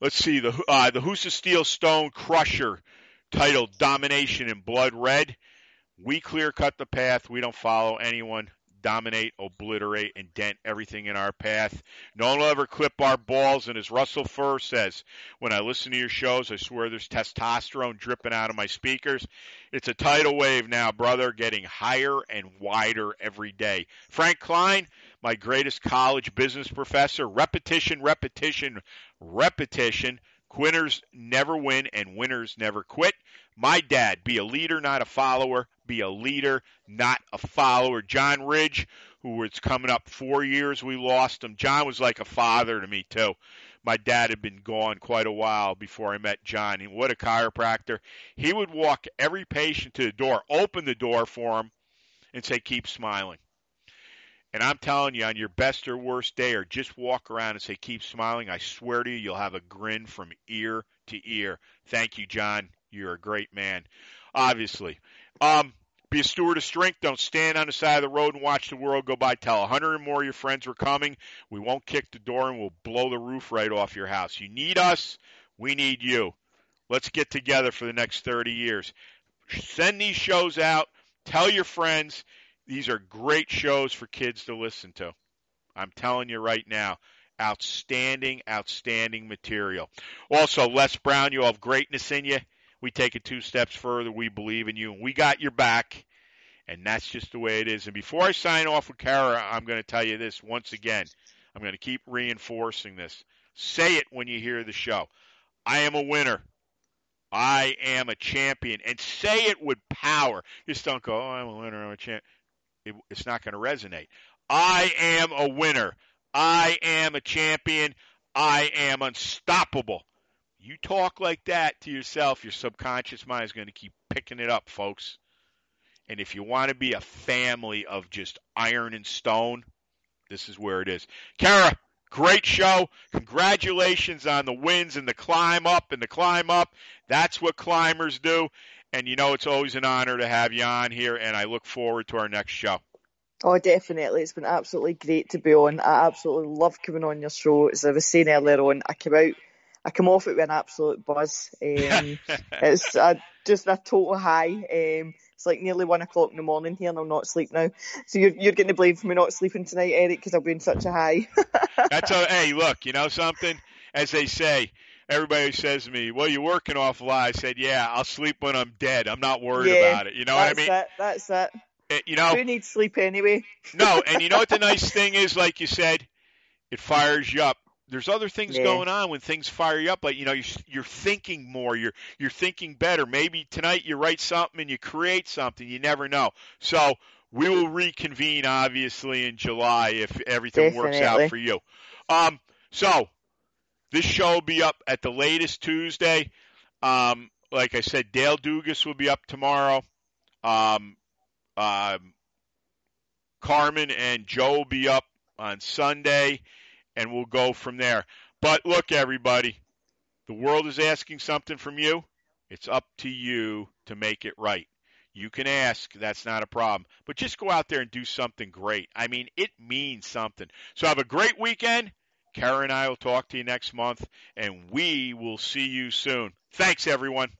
let's 0.00 0.16
see 0.16 0.40
the 0.40 0.58
uh, 0.68 0.90
the 0.90 1.00
Husa 1.00 1.30
Steel 1.30 1.64
Stone 1.64 2.10
Crusher 2.10 2.80
titled 3.30 3.76
Domination 3.78 4.48
in 4.48 4.60
Blood 4.60 4.94
Red. 4.94 5.36
We 6.02 6.20
clear 6.20 6.52
cut 6.52 6.78
the 6.78 6.86
path. 6.86 7.28
We 7.28 7.40
don't 7.40 7.54
follow 7.54 7.96
anyone 7.96 8.50
dominate, 8.82 9.34
obliterate, 9.38 10.12
and 10.16 10.32
dent 10.34 10.56
everything 10.64 11.06
in 11.06 11.16
our 11.16 11.32
path. 11.32 11.82
No 12.16 12.30
one 12.30 12.38
will 12.38 12.46
ever 12.46 12.66
clip 12.66 13.00
our 13.00 13.16
balls. 13.16 13.68
And 13.68 13.76
as 13.76 13.90
Russell 13.90 14.24
Furr 14.24 14.58
says, 14.58 15.04
when 15.38 15.52
I 15.52 15.60
listen 15.60 15.92
to 15.92 15.98
your 15.98 16.08
shows, 16.08 16.50
I 16.50 16.56
swear 16.56 16.88
there's 16.88 17.08
testosterone 17.08 17.98
dripping 17.98 18.32
out 18.32 18.50
of 18.50 18.56
my 18.56 18.66
speakers. 18.66 19.26
It's 19.72 19.88
a 19.88 19.94
tidal 19.94 20.36
wave 20.36 20.68
now, 20.68 20.92
brother, 20.92 21.32
getting 21.32 21.64
higher 21.64 22.18
and 22.28 22.46
wider 22.58 23.14
every 23.20 23.52
day. 23.52 23.86
Frank 24.08 24.38
Klein, 24.38 24.88
my 25.22 25.34
greatest 25.34 25.82
college 25.82 26.34
business 26.34 26.68
professor, 26.68 27.28
repetition, 27.28 28.02
repetition, 28.02 28.80
repetition. 29.20 30.20
Quitters 30.50 31.00
never 31.12 31.56
win 31.56 31.86
and 31.92 32.16
winners 32.16 32.56
never 32.58 32.82
quit. 32.82 33.14
My 33.56 33.80
dad, 33.80 34.24
be 34.24 34.36
a 34.38 34.44
leader, 34.44 34.80
not 34.80 35.00
a 35.00 35.04
follower. 35.04 35.68
Be 35.86 36.00
a 36.00 36.10
leader, 36.10 36.64
not 36.88 37.20
a 37.32 37.38
follower. 37.38 38.02
John 38.02 38.44
Ridge, 38.44 38.88
who 39.22 39.36
was 39.36 39.60
coming 39.60 39.92
up 39.92 40.08
four 40.08 40.42
years, 40.42 40.82
we 40.82 40.96
lost 40.96 41.44
him. 41.44 41.54
John 41.54 41.86
was 41.86 42.00
like 42.00 42.18
a 42.18 42.24
father 42.24 42.80
to 42.80 42.86
me, 42.88 43.06
too. 43.08 43.34
My 43.84 43.96
dad 43.96 44.30
had 44.30 44.42
been 44.42 44.60
gone 44.62 44.98
quite 44.98 45.28
a 45.28 45.32
while 45.32 45.76
before 45.76 46.12
I 46.12 46.18
met 46.18 46.42
John. 46.42 46.80
And 46.80 46.92
what 46.92 47.12
a 47.12 47.16
chiropractor. 47.16 48.00
He 48.34 48.52
would 48.52 48.70
walk 48.70 49.06
every 49.20 49.44
patient 49.44 49.94
to 49.94 50.04
the 50.04 50.12
door, 50.12 50.42
open 50.50 50.84
the 50.84 50.96
door 50.96 51.26
for 51.26 51.60
him, 51.60 51.70
and 52.34 52.44
say, 52.44 52.58
keep 52.58 52.88
smiling. 52.88 53.38
And 54.52 54.62
I'm 54.62 54.78
telling 54.78 55.14
you, 55.14 55.24
on 55.24 55.36
your 55.36 55.48
best 55.48 55.86
or 55.86 55.96
worst 55.96 56.34
day, 56.34 56.54
or 56.54 56.64
just 56.64 56.98
walk 56.98 57.30
around 57.30 57.52
and 57.52 57.62
say, 57.62 57.76
keep 57.76 58.02
smiling, 58.02 58.50
I 58.50 58.58
swear 58.58 59.02
to 59.04 59.10
you, 59.10 59.16
you'll 59.16 59.36
have 59.36 59.54
a 59.54 59.60
grin 59.60 60.06
from 60.06 60.32
ear 60.48 60.84
to 61.08 61.20
ear. 61.24 61.58
Thank 61.86 62.18
you, 62.18 62.26
John. 62.26 62.68
You're 62.90 63.12
a 63.12 63.20
great 63.20 63.54
man, 63.54 63.84
obviously. 64.34 64.98
Um, 65.40 65.72
be 66.10 66.20
a 66.20 66.24
steward 66.24 66.56
of 66.56 66.64
strength. 66.64 66.98
Don't 67.00 67.20
stand 67.20 67.56
on 67.56 67.66
the 67.66 67.72
side 67.72 67.98
of 67.98 68.02
the 68.02 68.08
road 68.08 68.34
and 68.34 68.42
watch 68.42 68.68
the 68.68 68.76
world 68.76 69.04
go 69.04 69.14
by. 69.14 69.36
Tell 69.36 69.62
a 69.62 69.68
hundred 69.68 69.94
or 69.94 69.98
more 70.00 70.20
of 70.20 70.24
your 70.24 70.32
friends 70.32 70.66
we're 70.66 70.74
coming. 70.74 71.16
We 71.50 71.60
won't 71.60 71.86
kick 71.86 72.10
the 72.10 72.18
door 72.18 72.50
and 72.50 72.58
we'll 72.58 72.72
blow 72.82 73.10
the 73.10 73.18
roof 73.18 73.52
right 73.52 73.70
off 73.70 73.94
your 73.94 74.08
house. 74.08 74.40
You 74.40 74.48
need 74.48 74.76
us. 74.76 75.18
We 75.56 75.76
need 75.76 76.02
you. 76.02 76.34
Let's 76.88 77.10
get 77.10 77.30
together 77.30 77.70
for 77.70 77.84
the 77.84 77.92
next 77.92 78.24
30 78.24 78.50
years. 78.50 78.92
Send 79.48 80.00
these 80.00 80.16
shows 80.16 80.58
out. 80.58 80.88
Tell 81.24 81.48
your 81.48 81.64
friends. 81.64 82.24
These 82.70 82.88
are 82.88 82.98
great 82.98 83.50
shows 83.50 83.92
for 83.92 84.06
kids 84.06 84.46
to 84.46 84.56
listen 84.56 84.92
to. 84.92 85.12
I'm 85.76 85.90
telling 85.94 86.30
you 86.30 86.38
right 86.38 86.64
now. 86.66 86.96
Outstanding, 87.38 88.40
outstanding 88.48 89.28
material. 89.28 89.90
Also, 90.30 90.68
Les 90.68 90.96
Brown, 90.96 91.32
you 91.32 91.42
have 91.42 91.60
greatness 91.60 92.10
in 92.10 92.24
you 92.24 92.38
we 92.80 92.90
take 92.90 93.14
it 93.14 93.24
two 93.24 93.40
steps 93.40 93.74
further. 93.74 94.10
We 94.10 94.28
believe 94.28 94.68
in 94.68 94.76
you, 94.76 94.92
and 94.92 95.02
we 95.02 95.12
got 95.12 95.40
your 95.40 95.50
back. 95.50 96.04
And 96.66 96.86
that's 96.86 97.06
just 97.06 97.32
the 97.32 97.38
way 97.38 97.60
it 97.60 97.68
is. 97.68 97.86
And 97.86 97.94
before 97.94 98.22
I 98.22 98.32
sign 98.32 98.66
off 98.66 98.88
with 98.88 98.98
Kara, 98.98 99.42
I'm 99.50 99.64
going 99.64 99.80
to 99.80 99.86
tell 99.86 100.04
you 100.04 100.18
this 100.18 100.42
once 100.42 100.72
again. 100.72 101.06
I'm 101.54 101.62
going 101.62 101.72
to 101.72 101.78
keep 101.78 102.00
reinforcing 102.06 102.94
this. 102.94 103.24
Say 103.54 103.96
it 103.96 104.04
when 104.10 104.28
you 104.28 104.38
hear 104.38 104.62
the 104.62 104.72
show. 104.72 105.08
I 105.66 105.80
am 105.80 105.96
a 105.96 106.02
winner. 106.02 106.42
I 107.32 107.76
am 107.82 108.08
a 108.08 108.14
champion. 108.14 108.80
And 108.86 109.00
say 109.00 109.46
it 109.46 109.60
with 109.60 109.78
power. 109.88 110.44
Just 110.68 110.84
don't 110.84 111.02
go, 111.02 111.16
oh, 111.16 111.30
I'm 111.30 111.48
a 111.48 111.56
winner, 111.56 111.84
I'm 111.84 111.92
a 111.92 111.96
champ. 111.96 112.22
It, 112.84 112.94
it's 113.10 113.26
not 113.26 113.42
going 113.42 113.52
to 113.52 113.58
resonate. 113.58 114.08
I 114.48 114.92
am 114.98 115.32
a 115.32 115.48
winner. 115.48 115.96
I 116.34 116.78
am 116.82 117.14
a 117.14 117.20
champion. 117.20 117.94
I 118.34 118.70
am 118.74 119.02
unstoppable. 119.02 120.02
You 120.58 120.76
talk 120.82 121.20
like 121.20 121.44
that 121.46 121.80
to 121.82 121.90
yourself, 121.90 122.44
your 122.44 122.52
subconscious 122.52 123.26
mind 123.26 123.44
is 123.44 123.52
going 123.52 123.66
to 123.66 123.72
keep 123.72 123.92
picking 124.10 124.40
it 124.40 124.50
up, 124.50 124.68
folks. 124.68 125.18
And 126.08 126.20
if 126.20 126.34
you 126.34 126.42
want 126.42 126.68
to 126.68 126.74
be 126.74 126.92
a 126.92 127.00
family 127.00 127.86
of 127.86 128.10
just 128.10 128.38
iron 128.56 128.94
and 128.94 129.06
stone, 129.06 129.64
this 130.28 130.48
is 130.48 130.58
where 130.58 130.82
it 130.82 130.88
is. 130.88 131.06
Kara, 131.38 131.76
Great 132.10 132.44
show. 132.44 132.88
Congratulations 133.12 134.26
on 134.26 134.44
the 134.44 134.52
wins 134.52 134.96
and 134.96 135.06
the 135.06 135.14
climb 135.14 135.64
up 135.64 135.92
and 135.92 136.02
the 136.02 136.08
climb 136.08 136.50
up. 136.50 136.74
That's 137.08 137.40
what 137.40 137.56
climbers 137.56 138.18
do. 138.18 138.48
And 138.92 139.06
you 139.06 139.16
know, 139.16 139.34
it's 139.34 139.46
always 139.46 139.76
an 139.76 139.84
honor 139.84 140.18
to 140.18 140.26
have 140.26 140.52
you 140.52 140.64
on 140.64 140.90
here, 140.90 141.16
and 141.16 141.36
I 141.36 141.44
look 141.44 141.64
forward 141.64 142.08
to 142.08 142.18
our 142.18 142.28
next 142.28 142.52
show. 142.52 142.78
Oh, 143.42 143.58
definitely. 143.58 144.22
It's 144.22 144.34
been 144.34 144.44
absolutely 144.44 144.94
great 144.94 145.30
to 145.30 145.38
be 145.38 145.54
on. 145.54 145.80
I 145.80 146.06
absolutely 146.06 146.48
love 146.48 146.82
coming 146.82 147.04
on 147.04 147.20
your 147.20 147.30
show. 147.30 147.68
As 147.68 147.84
I 147.84 147.92
was 147.92 148.04
saying 148.04 148.28
earlier 148.28 148.60
on, 148.60 148.82
I 148.84 148.92
came 148.94 149.14
out, 149.14 149.32
I 149.84 149.90
come 149.90 150.08
off 150.08 150.26
it 150.26 150.36
with 150.36 150.44
an 150.44 150.50
absolute 150.50 151.06
buzz. 151.06 151.48
Um, 151.62 152.18
it's 152.52 152.94
a, 152.96 153.22
just 153.46 153.66
a 153.66 153.80
total 153.82 154.16
high. 154.16 154.48
Um, 154.48 155.14
it's 155.34 155.46
like 155.46 155.62
nearly 155.62 155.86
one 155.86 156.02
o'clock 156.02 156.32
in 156.32 156.36
the 156.36 156.42
morning 156.42 156.76
here, 156.76 156.90
and 156.90 156.98
I'm 156.98 157.08
not 157.08 157.22
asleep 157.22 157.50
now. 157.50 157.70
So 158.06 158.18
you're 158.18 158.34
you're 158.36 158.52
getting 158.52 158.68
to 158.68 158.74
blame 158.74 158.96
for 158.96 159.06
me 159.06 159.14
not 159.14 159.32
sleeping 159.32 159.64
tonight, 159.64 159.92
Eric, 159.94 160.18
because 160.18 160.34
I've 160.34 160.44
been 160.44 160.60
such 160.60 160.84
a 160.84 160.92
high. 160.92 161.26
That's 161.90 162.10
a 162.10 162.26
hey, 162.26 162.52
look, 162.52 162.84
you 162.84 162.92
know 162.92 163.08
something? 163.08 163.58
As 163.94 164.10
they 164.10 164.26
say, 164.26 164.70
everybody 165.10 165.52
says 165.52 165.84
to 165.84 165.90
me, 165.90 166.10
"Well, 166.10 166.28
you're 166.28 166.40
working 166.40 166.76
off 166.76 167.00
a 167.00 167.04
lot." 167.04 167.28
I 167.28 167.32
said, 167.32 167.58
"Yeah, 167.58 167.86
I'll 167.90 168.04
sleep 168.04 168.36
when 168.40 168.56
I'm 168.56 168.74
dead. 168.78 169.08
I'm 169.08 169.20
not 169.20 169.42
worried 169.42 169.72
Yeah, 169.72 169.92
about 169.92 170.06
it." 170.06 170.14
You 170.14 170.24
know 170.24 170.36
what 170.36 170.48
I 170.48 170.54
mean? 170.54 170.70
it. 170.70 170.88
That's 170.98 171.30
it. 171.30 171.50
Eh, 171.90 172.00
You 172.06 172.16
know, 172.16 172.34
Who 172.34 172.44
needs 172.44 172.68
sleep 172.68 172.96
anyway? 172.98 173.44
no, 173.74 174.02
and 174.06 174.22
you 174.22 174.28
know 174.28 174.38
what 174.38 174.48
the 174.48 174.58
nice 174.70 174.88
thing 174.90 175.14
is, 175.14 175.36
like 175.36 175.60
you 175.60 175.66
said, 175.66 176.06
it 176.70 176.80
fires 176.80 177.32
you 177.32 177.42
up. 177.42 177.56
There's 177.88 178.08
other 178.08 178.28
things 178.28 178.56
Yeah. 178.56 178.62
going 178.64 178.88
on 178.88 179.10
when 179.10 179.20
things 179.20 179.48
fire 179.48 179.78
you 179.80 179.90
up. 179.90 180.04
Like 180.04 180.16
you 180.16 180.24
know, 180.24 180.32
you're, 180.32 180.44
you're 180.66 180.84
thinking 180.84 181.50
more. 181.50 181.74
You're 181.74 181.92
you're 182.18 182.30
thinking 182.30 182.74
better. 182.74 183.04
Maybe 183.04 183.46
tonight 183.50 183.84
you 183.84 183.96
write 183.96 184.20
something 184.20 184.60
and 184.60 184.70
you 184.70 184.78
create 184.78 185.28
something. 185.28 185.66
You 185.66 185.80
never 185.80 186.08
know. 186.08 186.30
So 186.60 186.94
we 187.32 187.48
will 187.48 187.68
reconvene, 187.68 188.46
obviously, 188.46 189.26
in 189.26 189.36
July 189.36 189.90
if 189.90 190.20
everything 190.22 190.74
works 190.74 191.00
out 191.02 191.28
for 191.28 191.36
you. 191.36 191.58
Um, 192.08 192.38
so 192.70 193.08
this 193.92 194.04
show 194.04 194.34
will 194.34 194.40
be 194.40 194.62
up 194.62 194.76
at 194.86 195.02
the 195.02 195.10
latest 195.10 195.62
Tuesday. 195.62 196.30
Um, 196.82 197.30
like 197.52 197.74
I 197.74 197.80
said, 197.80 198.12
Dale 198.12 198.36
Dugas 198.36 198.86
will 198.86 198.94
be 198.94 199.08
up 199.08 199.24
tomorrow. 199.26 199.82
Um, 200.44 200.96
um, 201.56 202.14
Carmen 203.40 203.90
and 203.90 204.26
Joe 204.26 204.58
will 204.58 204.64
be 204.64 204.88
up 204.88 205.04
on 205.38 205.60
Sunday, 205.60 206.42
and 206.94 207.12
we'll 207.12 207.24
go 207.24 207.52
from 207.52 207.76
there. 207.76 208.04
But 208.40 208.64
look, 208.64 208.92
everybody, 208.92 209.58
the 210.28 210.34
world 210.34 210.66
is 210.66 210.78
asking 210.78 211.18
something 211.18 211.56
from 211.56 211.78
you. 211.78 212.04
It's 212.50 212.68
up 212.68 212.84
to 212.98 213.08
you 213.08 213.68
to 213.86 213.96
make 213.96 214.24
it 214.24 214.34
right. 214.36 214.66
You 215.12 215.30
can 215.30 215.46
ask, 215.46 215.92
that's 215.94 216.24
not 216.24 216.42
a 216.42 216.46
problem. 216.46 216.86
But 217.04 217.16
just 217.16 217.38
go 217.38 217.50
out 217.50 217.68
there 217.68 217.80
and 217.80 217.90
do 217.90 218.04
something 218.04 218.50
great. 218.50 218.88
I 218.94 219.08
mean, 219.08 219.28
it 219.36 219.50
means 219.58 220.06
something. 220.06 220.48
So 220.74 220.86
have 220.86 220.98
a 220.98 221.04
great 221.04 221.38
weekend. 221.38 221.92
Kara 222.32 222.62
and 222.62 222.72
I 222.72 222.88
will 222.88 222.96
talk 222.96 223.28
to 223.28 223.38
you 223.38 223.44
next 223.44 223.74
month, 223.74 224.06
and 224.36 224.70
we 224.70 225.14
will 225.14 225.38
see 225.38 225.66
you 225.66 225.90
soon. 225.90 226.32
Thanks, 226.52 226.86
everyone. 226.86 227.30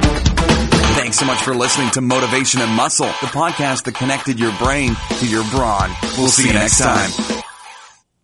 Thanks 0.00 1.18
so 1.18 1.24
much 1.24 1.40
for 1.42 1.54
listening 1.54 1.90
to 1.90 2.00
Motivation 2.00 2.60
and 2.60 2.72
Muscle, 2.72 3.06
the 3.06 3.28
podcast 3.28 3.84
that 3.84 3.94
connected 3.94 4.38
your 4.38 4.52
brain 4.58 4.94
to 5.18 5.26
your 5.26 5.44
brawn. 5.50 5.90
We'll 6.18 6.28
see 6.28 6.48
you 6.48 6.54
next 6.54 6.78
time. 6.78 7.42